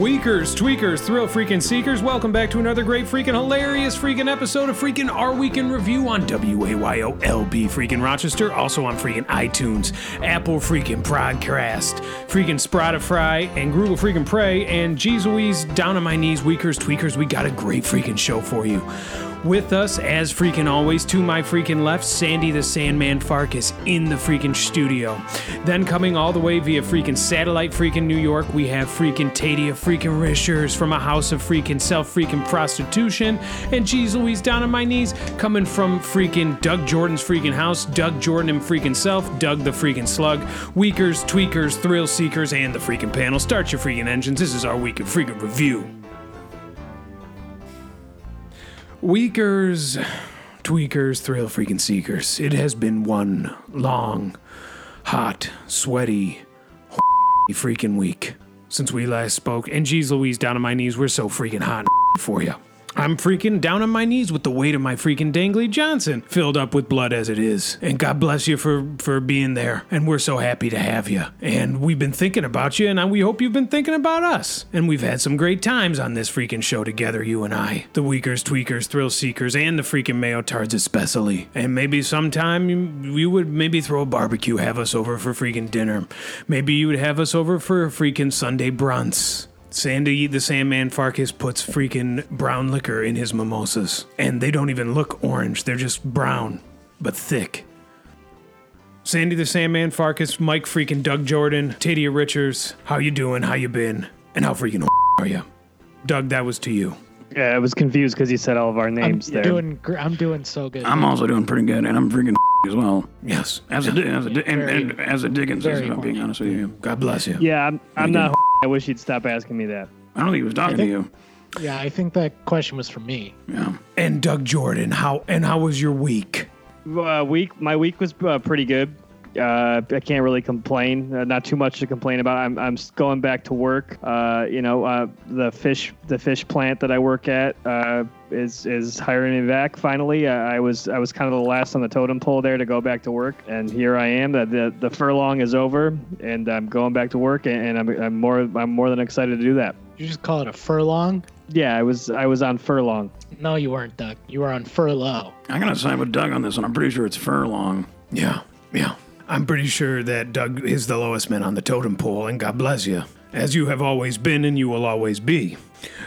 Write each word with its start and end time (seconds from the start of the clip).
Weakers, 0.00 0.54
tweakers, 0.54 1.00
thrill 1.00 1.28
freaking 1.28 1.62
seekers, 1.62 2.02
welcome 2.02 2.32
back 2.32 2.50
to 2.52 2.58
another 2.58 2.82
great 2.82 3.04
freaking 3.04 3.34
hilarious 3.34 3.98
freaking 3.98 4.32
episode 4.32 4.70
of 4.70 4.80
freaking 4.80 5.14
Our 5.14 5.34
Week 5.34 5.58
in 5.58 5.70
Review 5.70 6.08
on 6.08 6.26
WAYOLB 6.26 7.64
freaking 7.66 8.02
Rochester, 8.02 8.50
also 8.50 8.86
on 8.86 8.96
freaking 8.96 9.26
iTunes, 9.26 9.92
Apple 10.26 10.56
freaking 10.56 11.02
Podcast, 11.02 12.00
freaking 12.28 12.56
Spotify, 12.56 13.46
and 13.58 13.74
Google 13.74 13.94
freaking 13.94 14.24
Play, 14.24 14.64
and 14.68 14.96
Jeez 14.96 15.26
Louise, 15.26 15.66
down 15.66 15.98
on 15.98 16.02
my 16.02 16.16
knees, 16.16 16.42
weakers, 16.42 16.78
tweakers, 16.78 17.18
we 17.18 17.26
got 17.26 17.44
a 17.44 17.50
great 17.50 17.84
freaking 17.84 18.16
show 18.16 18.40
for 18.40 18.64
you. 18.64 18.80
With 19.44 19.72
us, 19.72 19.98
as 19.98 20.30
freaking 20.30 20.68
always, 20.68 21.06
to 21.06 21.22
my 21.22 21.40
freaking 21.40 21.82
left, 21.82 22.04
Sandy 22.04 22.50
the 22.50 22.62
Sandman 22.62 23.20
Farkas 23.20 23.72
in 23.86 24.04
the 24.04 24.16
freaking 24.16 24.54
studio. 24.54 25.18
Then 25.64 25.86
coming 25.86 26.14
all 26.14 26.30
the 26.30 26.38
way 26.38 26.58
via 26.58 26.82
freaking 26.82 27.16
satellite 27.16 27.72
freaking 27.72 28.02
New 28.02 28.18
York, 28.18 28.52
we 28.52 28.68
have 28.68 28.88
freaking 28.88 29.30
Tadia 29.30 29.72
freaking 29.72 30.20
Rishers 30.20 30.76
from 30.76 30.92
a 30.92 30.98
house 30.98 31.32
of 31.32 31.42
freaking 31.42 31.80
self 31.80 32.14
freaking 32.14 32.46
prostitution. 32.48 33.38
And 33.72 33.86
geez 33.86 34.14
Louise, 34.14 34.42
down 34.42 34.62
on 34.62 34.70
my 34.70 34.84
knees, 34.84 35.14
coming 35.38 35.64
from 35.64 36.00
freaking 36.00 36.60
Doug 36.60 36.86
Jordan's 36.86 37.24
freaking 37.24 37.54
house, 37.54 37.86
Doug 37.86 38.20
Jordan 38.20 38.50
and 38.50 38.60
freaking 38.60 38.94
self, 38.94 39.38
Doug 39.38 39.60
the 39.60 39.70
freaking 39.70 40.06
slug, 40.06 40.46
Weakers, 40.74 41.24
Tweakers, 41.24 41.80
Thrill 41.80 42.06
Seekers, 42.06 42.52
and 42.52 42.74
the 42.74 42.78
freaking 42.78 43.10
panel. 43.12 43.38
Start 43.38 43.72
your 43.72 43.80
freaking 43.80 44.06
engines. 44.06 44.38
This 44.38 44.52
is 44.52 44.66
our 44.66 44.76
week 44.76 45.00
of 45.00 45.06
freaking 45.06 45.40
review. 45.40 45.99
Weakers, 49.02 49.96
tweakers, 50.62 51.22
thrill 51.22 51.46
freaking 51.46 51.80
seekers. 51.80 52.38
It 52.38 52.52
has 52.52 52.74
been 52.74 53.02
one 53.02 53.56
long, 53.70 54.36
hot, 55.04 55.48
sweaty, 55.66 56.40
freaking 57.52 57.96
week 57.96 58.34
since 58.68 58.92
we 58.92 59.06
last 59.06 59.34
spoke. 59.34 59.68
And 59.68 59.86
geez 59.86 60.12
Louise, 60.12 60.36
down 60.36 60.54
on 60.56 60.60
my 60.60 60.74
knees, 60.74 60.98
we're 60.98 61.08
so 61.08 61.30
freaking 61.30 61.62
hot 61.62 61.86
for 62.18 62.42
you. 62.42 62.54
I'm 62.96 63.16
freaking 63.16 63.60
down 63.60 63.82
on 63.82 63.90
my 63.90 64.04
knees 64.04 64.32
with 64.32 64.42
the 64.42 64.50
weight 64.50 64.74
of 64.74 64.80
my 64.80 64.96
freaking 64.96 65.32
dangly 65.32 65.70
Johnson, 65.70 66.22
filled 66.22 66.56
up 66.56 66.74
with 66.74 66.88
blood 66.88 67.12
as 67.12 67.28
it 67.28 67.38
is. 67.38 67.78
And 67.80 67.98
God 67.98 68.18
bless 68.18 68.48
you 68.48 68.56
for 68.56 68.86
for 68.98 69.20
being 69.20 69.54
there. 69.54 69.84
And 69.90 70.06
we're 70.06 70.18
so 70.18 70.38
happy 70.38 70.70
to 70.70 70.78
have 70.78 71.08
you. 71.08 71.24
And 71.40 71.80
we've 71.80 71.98
been 71.98 72.12
thinking 72.12 72.44
about 72.44 72.78
you, 72.78 72.88
and 72.88 73.10
we 73.10 73.20
hope 73.20 73.40
you've 73.40 73.52
been 73.52 73.68
thinking 73.68 73.94
about 73.94 74.24
us. 74.24 74.64
And 74.72 74.88
we've 74.88 75.00
had 75.00 75.20
some 75.20 75.36
great 75.36 75.62
times 75.62 75.98
on 75.98 76.14
this 76.14 76.30
freaking 76.30 76.62
show 76.62 76.84
together, 76.84 77.22
you 77.22 77.44
and 77.44 77.54
I, 77.54 77.86
the 77.92 78.02
Weakers, 78.02 78.42
Tweakers, 78.42 78.86
Thrill 78.86 79.10
Seekers, 79.10 79.54
and 79.54 79.78
the 79.78 79.82
freaking 79.82 80.16
Mayo 80.16 80.42
Tards 80.42 80.74
especially. 80.74 81.48
And 81.54 81.74
maybe 81.74 82.02
sometime 82.02 82.68
you, 82.68 83.18
you 83.18 83.30
would 83.30 83.48
maybe 83.48 83.80
throw 83.80 84.02
a 84.02 84.06
barbecue, 84.06 84.56
have 84.56 84.78
us 84.78 84.94
over 84.94 85.16
for 85.18 85.32
freaking 85.32 85.70
dinner. 85.70 86.06
Maybe 86.48 86.74
you 86.74 86.88
would 86.88 86.98
have 86.98 87.20
us 87.20 87.34
over 87.34 87.58
for 87.58 87.84
a 87.84 87.88
freaking 87.88 88.32
Sunday 88.32 88.70
brunch. 88.70 89.46
Sandy 89.70 90.26
the 90.26 90.40
Sandman 90.40 90.90
Farkas 90.90 91.30
puts 91.32 91.64
freaking 91.66 92.28
brown 92.30 92.70
liquor 92.70 93.02
in 93.02 93.14
his 93.16 93.32
mimosas. 93.32 94.06
And 94.18 94.40
they 94.40 94.50
don't 94.50 94.70
even 94.70 94.94
look 94.94 95.22
orange, 95.22 95.64
they're 95.64 95.76
just 95.76 96.04
brown, 96.04 96.60
but 97.00 97.16
thick. 97.16 97.64
Sandy 99.04 99.34
the 99.34 99.46
Sandman 99.46 99.90
Farkas, 99.90 100.38
Mike 100.38 100.64
freaking 100.66 101.02
Doug 101.02 101.24
Jordan, 101.24 101.70
Tadia 101.80 102.14
Richards, 102.14 102.74
how 102.84 102.98
you 102.98 103.10
doing? 103.10 103.42
How 103.42 103.54
you 103.54 103.68
been? 103.68 104.06
And 104.34 104.44
how 104.44 104.52
freaking 104.54 104.86
are 105.18 105.26
you? 105.26 105.42
Doug, 106.06 106.28
that 106.28 106.44
was 106.44 106.58
to 106.60 106.70
you. 106.70 106.94
Yeah, 107.34 107.50
I 107.54 107.58
was 107.58 107.74
confused 107.74 108.16
because 108.16 108.30
you 108.30 108.36
said 108.38 108.56
all 108.56 108.70
of 108.70 108.78
our 108.78 108.90
names 108.90 109.04
I'm 109.04 109.10
names 109.12 109.26
there. 109.28 109.42
doing. 109.44 109.76
gr- 109.82 109.96
I'm 109.96 110.16
doing 110.16 110.44
so 110.44 110.68
good. 110.68 110.84
I'm 110.84 111.04
also 111.04 111.26
doing 111.28 111.46
pretty 111.46 111.64
good, 111.64 111.84
and 111.84 111.96
I'm 111.96 112.10
freaking 112.10 112.34
as 112.66 112.74
well. 112.74 113.08
Yes. 113.22 113.60
As 113.70 113.86
a, 113.86 113.90
as 113.92 114.26
a, 114.26 114.30
and, 114.48 114.62
and 114.62 115.00
as 115.00 115.22
a 115.22 115.28
Dickens, 115.28 115.64
very 115.64 115.86
if 115.86 115.92
I'm 115.92 116.00
being 116.00 116.20
honest 116.20 116.40
with 116.40 116.50
you. 116.50 116.68
God 116.80 116.98
bless 117.00 117.26
you. 117.28 117.38
yeah, 117.40 117.66
I'm, 117.66 117.80
I'm 117.96 118.10
not. 118.12 118.34
I 118.62 118.66
wish 118.66 118.88
you'd 118.88 118.98
stop 119.00 119.26
asking 119.26 119.56
me 119.56 119.66
that. 119.66 119.88
I 120.14 120.20
don't 120.20 120.28
think 120.28 120.36
he 120.36 120.42
was 120.42 120.54
talking 120.54 120.76
to 120.78 120.86
you. 120.86 121.10
yeah, 121.60 121.78
I 121.78 121.88
think 121.88 122.12
that 122.14 122.44
question 122.44 122.76
was 122.76 122.88
for 122.88 123.00
me. 123.00 123.34
Yeah. 123.48 123.72
And 123.96 124.20
Doug 124.22 124.44
Jordan, 124.44 124.90
how 124.90 125.24
and 125.28 125.44
how 125.44 125.58
was 125.58 125.80
your 125.80 125.92
week? 125.92 126.48
Uh, 126.86 127.24
week, 127.26 127.60
my 127.60 127.76
week 127.76 128.00
was 128.00 128.14
uh, 128.24 128.38
pretty 128.38 128.64
good. 128.64 128.94
Uh, 129.38 129.80
I 129.90 130.00
can't 130.00 130.22
really 130.22 130.42
complain. 130.42 131.14
Uh, 131.14 131.24
not 131.24 131.44
too 131.44 131.56
much 131.56 131.78
to 131.80 131.86
complain 131.86 132.20
about. 132.20 132.36
I'm, 132.36 132.58
I'm 132.58 132.76
going 132.96 133.20
back 133.20 133.44
to 133.44 133.54
work. 133.54 133.98
Uh, 134.02 134.46
you 134.50 134.62
know, 134.62 134.84
uh, 134.84 135.06
the 135.26 135.52
fish 135.52 135.92
the 136.08 136.18
fish 136.18 136.46
plant 136.46 136.80
that 136.80 136.90
I 136.90 136.98
work 136.98 137.28
at 137.28 137.54
uh, 137.64 138.04
is 138.30 138.66
is 138.66 138.98
hiring 138.98 139.40
me 139.40 139.48
back. 139.48 139.76
Finally, 139.76 140.26
uh, 140.26 140.32
I 140.32 140.58
was 140.58 140.88
I 140.88 140.98
was 140.98 141.12
kind 141.12 141.32
of 141.32 141.40
the 141.40 141.48
last 141.48 141.74
on 141.74 141.82
the 141.82 141.88
totem 141.88 142.18
pole 142.18 142.42
there 142.42 142.56
to 142.56 142.64
go 142.64 142.80
back 142.80 143.02
to 143.04 143.12
work, 143.12 143.36
and 143.46 143.70
here 143.70 143.96
I 143.96 144.06
am. 144.06 144.32
The 144.32 144.46
the, 144.46 144.74
the 144.80 144.90
furlong 144.90 145.40
is 145.40 145.54
over, 145.54 145.96
and 146.20 146.48
I'm 146.48 146.66
going 146.66 146.92
back 146.92 147.10
to 147.10 147.18
work, 147.18 147.46
and, 147.46 147.64
and 147.64 147.78
I'm, 147.78 148.02
I'm 148.02 148.20
more 148.20 148.40
I'm 148.40 148.70
more 148.70 148.90
than 148.90 148.98
excited 148.98 149.38
to 149.38 149.44
do 149.44 149.54
that. 149.54 149.76
You 149.96 150.06
just 150.06 150.22
call 150.22 150.40
it 150.40 150.48
a 150.48 150.52
furlong? 150.52 151.22
Yeah, 151.48 151.76
I 151.76 151.82
was 151.82 152.10
I 152.10 152.26
was 152.26 152.42
on 152.42 152.58
furlong. 152.58 153.10
No, 153.38 153.54
you 153.56 153.70
weren't, 153.70 153.96
Doug. 153.96 154.16
You 154.28 154.40
were 154.40 154.50
on 154.50 154.64
furlough. 154.64 155.32
I'm 155.48 155.60
going 155.60 155.72
to 155.72 155.78
side 155.78 155.98
with 155.98 156.10
Doug 156.12 156.32
on 156.32 156.42
this 156.42 156.56
one. 156.56 156.64
I'm 156.64 156.72
pretty 156.72 156.90
sure 156.90 157.06
it's 157.06 157.16
furlong. 157.16 157.86
Yeah, 158.10 158.42
yeah. 158.72 158.96
I'm 159.30 159.46
pretty 159.46 159.66
sure 159.68 160.02
that 160.02 160.32
Doug 160.32 160.64
is 160.64 160.86
the 160.88 160.98
lowest 160.98 161.30
man 161.30 161.42
on 161.42 161.54
the 161.54 161.62
totem 161.62 161.96
pole, 161.96 162.26
and 162.26 162.38
God 162.40 162.58
bless 162.58 162.84
you, 162.86 163.04
as 163.32 163.54
you 163.54 163.66
have 163.66 163.80
always 163.80 164.18
been 164.18 164.44
and 164.44 164.58
you 164.58 164.68
will 164.68 164.84
always 164.84 165.20
be. 165.20 165.56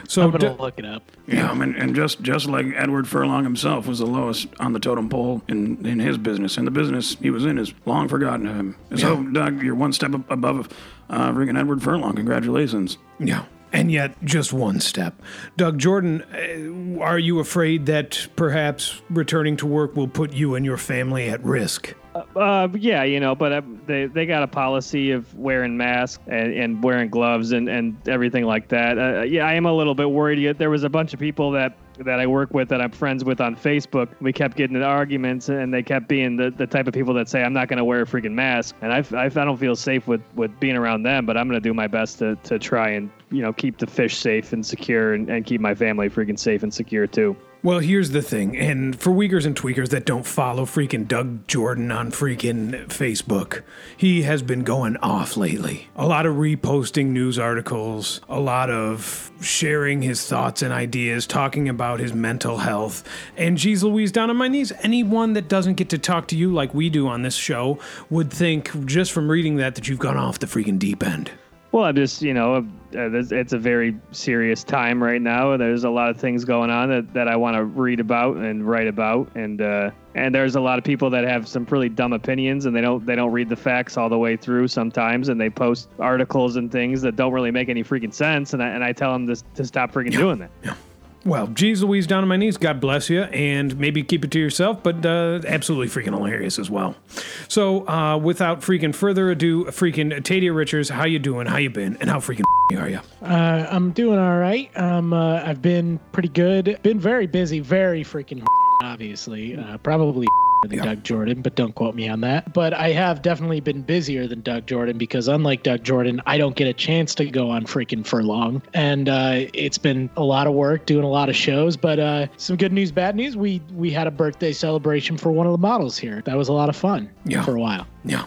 So, 0.07 0.21
I'm 0.21 0.29
gonna 0.31 0.49
Doug- 0.49 0.59
look 0.59 0.77
it 0.77 0.85
up. 0.85 1.03
Yeah, 1.25 1.49
I 1.49 1.53
mean, 1.53 1.73
and 1.75 1.95
just 1.95 2.21
just 2.21 2.47
like 2.47 2.65
Edward 2.75 3.07
Furlong 3.07 3.43
himself 3.45 3.87
was 3.87 3.99
the 3.99 4.05
lowest 4.05 4.47
on 4.59 4.73
the 4.73 4.79
totem 4.79 5.07
pole 5.09 5.41
in, 5.47 5.83
in 5.85 5.99
his 5.99 6.17
business, 6.17 6.57
and 6.57 6.67
the 6.67 6.71
business 6.71 7.15
he 7.21 7.29
was 7.29 7.45
in 7.45 7.57
is 7.57 7.73
long 7.85 8.07
forgotten 8.09 8.45
to 8.45 8.53
him. 8.53 8.75
So, 8.97 9.23
Doug, 9.23 9.63
you're 9.63 9.73
one 9.73 9.93
step 9.93 10.13
above 10.29 10.67
uh, 11.09 11.31
freaking 11.31 11.57
Edward 11.57 11.81
Furlong. 11.81 12.15
Congratulations. 12.15 12.97
yeah. 13.19 13.45
And 13.73 13.91
yet, 13.91 14.15
just 14.23 14.53
one 14.53 14.79
step. 14.79 15.19
Doug 15.57 15.79
Jordan, 15.79 16.21
uh, 16.31 17.01
are 17.01 17.17
you 17.17 17.39
afraid 17.39 17.87
that 17.87 18.27
perhaps 18.35 19.01
returning 19.09 19.57
to 19.57 19.65
work 19.65 19.95
will 19.95 20.07
put 20.07 20.31
you 20.31 20.53
and 20.53 20.63
your 20.63 20.77
family 20.77 21.27
at 21.27 21.43
risk? 21.43 21.95
Uh, 22.35 22.67
yeah, 22.75 23.03
you 23.03 23.19
know, 23.19 23.33
but 23.33 23.51
uh, 23.51 23.61
they 23.87 24.05
they 24.05 24.27
got 24.27 24.43
a 24.43 24.47
policy 24.47 25.09
of 25.09 25.33
wearing 25.35 25.75
masks 25.75 26.23
and, 26.27 26.53
and 26.53 26.83
wearing 26.83 27.09
gloves 27.09 27.51
and, 27.51 27.67
and 27.67 27.97
everything 28.07 28.43
like 28.43 28.67
that. 28.67 28.99
Uh, 28.99 29.21
yeah, 29.23 29.47
I 29.47 29.53
am 29.53 29.65
a 29.65 29.73
little 29.73 29.95
bit 29.95 30.11
worried. 30.11 30.37
Yet 30.37 30.59
There 30.59 30.69
was 30.69 30.83
a 30.83 30.89
bunch 30.89 31.15
of 31.15 31.19
people 31.19 31.49
that 31.51 31.75
that 31.99 32.19
I 32.19 32.27
work 32.27 32.53
with 32.53 32.69
that 32.69 32.81
I'm 32.81 32.91
friends 32.91 33.23
with 33.23 33.41
on 33.41 33.55
Facebook. 33.55 34.09
We 34.21 34.33
kept 34.33 34.57
getting 34.57 34.75
into 34.75 34.87
arguments, 34.87 35.49
and 35.49 35.73
they 35.73 35.83
kept 35.83 36.07
being 36.07 36.35
the, 36.35 36.51
the 36.51 36.67
type 36.67 36.87
of 36.87 36.93
people 36.93 37.13
that 37.15 37.29
say 37.29 37.43
I'm 37.43 37.53
not 37.53 37.67
going 37.67 37.77
to 37.77 37.85
wear 37.85 38.01
a 38.01 38.05
freaking 38.05 38.33
mask, 38.33 38.75
and 38.81 38.91
I, 38.91 39.03
I, 39.15 39.25
I 39.25 39.29
don't 39.29 39.57
feel 39.57 39.75
safe 39.75 40.07
with, 40.07 40.21
with 40.35 40.57
being 40.59 40.75
around 40.75 41.03
them. 41.03 41.25
But 41.25 41.37
I'm 41.37 41.47
going 41.47 41.61
to 41.61 41.69
do 41.69 41.73
my 41.73 41.87
best 41.87 42.19
to, 42.19 42.35
to 42.35 42.59
try 42.59 42.89
and 42.89 43.09
you 43.31 43.41
know 43.41 43.53
keep 43.53 43.77
the 43.77 43.87
fish 43.87 44.17
safe 44.17 44.53
and 44.53 44.65
secure, 44.65 45.13
and, 45.13 45.29
and 45.29 45.45
keep 45.45 45.61
my 45.61 45.75
family 45.75 46.09
freaking 46.09 46.39
safe 46.39 46.63
and 46.63 46.73
secure 46.73 47.07
too. 47.07 47.35
Well, 47.63 47.79
here's 47.79 48.09
the 48.09 48.21
thing, 48.21 48.57
and 48.57 48.93
for 48.93 49.11
weakers 49.11 49.45
and 49.45 49.55
tweakers 49.55 49.87
that 49.91 50.03
don't 50.03 50.25
follow 50.25 50.65
freaking 50.65 51.07
Doug 51.07 51.47
Jordan 51.47 51.93
on 51.93 52.11
freaking 52.11 52.87
Facebook, 52.87 53.63
he 53.95 54.23
has 54.23 54.41
been 54.41 54.65
going 54.65 54.97
off 54.97 55.37
lately. 55.37 55.87
A 55.95 56.05
lot 56.05 56.25
of 56.25 56.35
reposting 56.35 57.11
news 57.11 57.39
articles, 57.39 58.19
a 58.27 58.37
lot 58.37 58.69
of 58.69 59.31
sharing 59.39 60.01
his 60.01 60.27
thoughts 60.27 60.61
and 60.61 60.73
ideas, 60.73 61.25
talking 61.25 61.69
about 61.69 62.01
his 62.01 62.11
mental 62.11 62.57
health. 62.57 63.07
And 63.37 63.57
geez 63.57 63.81
Louise, 63.81 64.11
down 64.11 64.29
on 64.29 64.35
my 64.35 64.49
knees, 64.49 64.73
anyone 64.81 65.31
that 65.31 65.47
doesn't 65.47 65.75
get 65.75 65.87
to 65.91 65.97
talk 65.97 66.27
to 66.27 66.35
you 66.35 66.53
like 66.53 66.73
we 66.73 66.89
do 66.89 67.07
on 67.07 67.21
this 67.21 67.35
show 67.35 67.79
would 68.09 68.29
think, 68.29 68.85
just 68.85 69.13
from 69.13 69.31
reading 69.31 69.55
that, 69.55 69.75
that 69.75 69.87
you've 69.87 69.99
gone 69.99 70.17
off 70.17 70.39
the 70.39 70.47
freaking 70.47 70.77
deep 70.77 71.01
end. 71.01 71.31
Well, 71.73 71.85
I'm 71.85 71.95
just, 71.95 72.21
you 72.21 72.35
know, 72.35 72.57
uh, 72.95 73.09
it's- 73.11 73.51
a 73.51 73.57
very 73.57 73.95
serious 74.11 74.63
time 74.63 75.01
right 75.01 75.19
now. 75.19 75.57
There's 75.57 75.85
a 75.85 75.89
lot 75.89 76.11
of 76.11 76.17
things 76.17 76.45
going 76.45 76.69
on 76.69 76.89
that, 76.89 77.11
that 77.15 77.27
I 77.27 77.35
want 77.35 77.57
to 77.57 77.63
read 77.63 77.99
about 77.99 78.37
and 78.37 78.63
write 78.63 78.87
about, 78.87 79.27
and 79.33 79.59
uh, 79.59 79.89
and 80.13 80.35
there's 80.35 80.55
a 80.55 80.61
lot 80.61 80.77
of 80.77 80.83
people 80.83 81.09
that 81.09 81.23
have 81.23 81.47
some 81.47 81.65
really 81.71 81.89
dumb 81.89 82.13
opinions, 82.13 82.67
and 82.67 82.75
they 82.75 82.81
don't 82.81 83.03
they 83.03 83.15
don't 83.15 83.31
read 83.31 83.49
the 83.49 83.55
facts 83.55 83.97
all 83.97 84.07
the 84.07 84.19
way 84.19 84.37
through 84.37 84.67
sometimes, 84.67 85.29
and 85.29 85.41
they 85.41 85.49
post 85.49 85.89
articles 85.97 86.57
and 86.57 86.71
things 86.71 87.01
that 87.01 87.15
don't 87.15 87.33
really 87.33 87.49
make 87.49 87.69
any 87.69 87.83
freaking 87.83 88.13
sense, 88.13 88.53
and 88.53 88.61
I, 88.61 88.67
and 88.67 88.83
I 88.83 88.93
tell 88.93 89.11
them 89.11 89.25
to, 89.25 89.35
to 89.55 89.65
stop 89.65 89.91
freaking 89.91 90.11
doing 90.11 90.37
that. 90.37 90.77
Well, 91.25 91.47
geez 91.47 91.81
Louise, 91.81 92.05
down 92.05 92.23
on 92.23 92.27
my 92.27 92.35
knees, 92.35 92.57
God 92.57 92.81
bless 92.81 93.09
you, 93.09 93.23
and 93.23 93.77
maybe 93.77 94.03
keep 94.03 94.25
it 94.25 94.31
to 94.31 94.39
yourself, 94.39 94.83
but 94.83 95.05
uh, 95.05 95.41
absolutely 95.47 95.87
freaking 95.87 96.13
hilarious 96.13 96.59
as 96.59 96.69
well. 96.69 96.95
So, 97.47 97.87
uh, 97.87 98.17
without 98.17 98.59
freaking 98.59 98.93
further 98.93 99.31
ado, 99.31 99.65
freaking 99.65 100.11
Tadia 100.21 100.53
Richards, 100.53 100.89
how 100.89 101.05
you 101.05 101.19
doing? 101.19 101.47
How 101.47 101.57
you 101.57 101.69
been? 101.69 101.95
And 102.01 102.09
how 102.09 102.19
freaking 102.19 102.43
are 102.77 102.89
you? 102.89 102.99
Uh, 103.21 103.67
I'm 103.71 103.91
doing 103.91 104.19
all 104.19 104.37
right. 104.37 104.69
Um, 104.77 105.13
uh, 105.13 105.41
I've 105.43 105.61
been 105.61 105.99
pretty 106.11 106.29
good. 106.29 106.77
Been 106.83 106.99
very 106.99 107.27
busy. 107.27 107.61
Very 107.61 108.03
freaking 108.03 108.45
obviously. 108.83 109.55
Uh, 109.55 109.77
probably 109.77 110.27
than 110.69 110.79
Yeah. 110.79 110.85
Doug 110.85 111.03
Jordan, 111.03 111.41
but 111.41 111.55
don't 111.55 111.73
quote 111.75 111.95
me 111.95 112.07
on 112.09 112.21
that. 112.21 112.53
But 112.53 112.73
I 112.73 112.89
have 112.91 113.21
definitely 113.21 113.59
been 113.59 113.81
busier 113.81 114.27
than 114.27 114.41
Doug 114.41 114.65
Jordan 114.65 114.97
because 114.97 115.27
unlike 115.27 115.63
Doug 115.63 115.83
Jordan, 115.83 116.21
I 116.25 116.37
don't 116.37 116.55
get 116.55 116.67
a 116.67 116.73
chance 116.73 117.15
to 117.15 117.25
go 117.25 117.49
on 117.49 117.65
freaking 117.65 118.05
furlong. 118.05 118.61
And 118.73 119.09
uh, 119.09 119.45
it's 119.53 119.77
been 119.77 120.09
a 120.17 120.23
lot 120.23 120.47
of 120.47 120.53
work 120.53 120.85
doing 120.85 121.03
a 121.03 121.09
lot 121.09 121.29
of 121.29 121.35
shows. 121.35 121.75
But 121.77 121.99
uh, 121.99 122.27
some 122.37 122.57
good 122.57 122.73
news, 122.73 122.91
bad 122.91 123.15
news. 123.15 123.35
We 123.37 123.61
we 123.73 123.91
had 123.91 124.07
a 124.07 124.11
birthday 124.11 124.53
celebration 124.53 125.17
for 125.17 125.31
one 125.31 125.45
of 125.47 125.51
the 125.51 125.57
models 125.57 125.97
here. 125.97 126.21
That 126.25 126.37
was 126.37 126.47
a 126.49 126.53
lot 126.53 126.69
of 126.69 126.75
fun 126.75 127.09
Yeah. 127.25 127.43
for 127.43 127.55
a 127.55 127.59
while. 127.59 127.87
Yeah. 128.05 128.25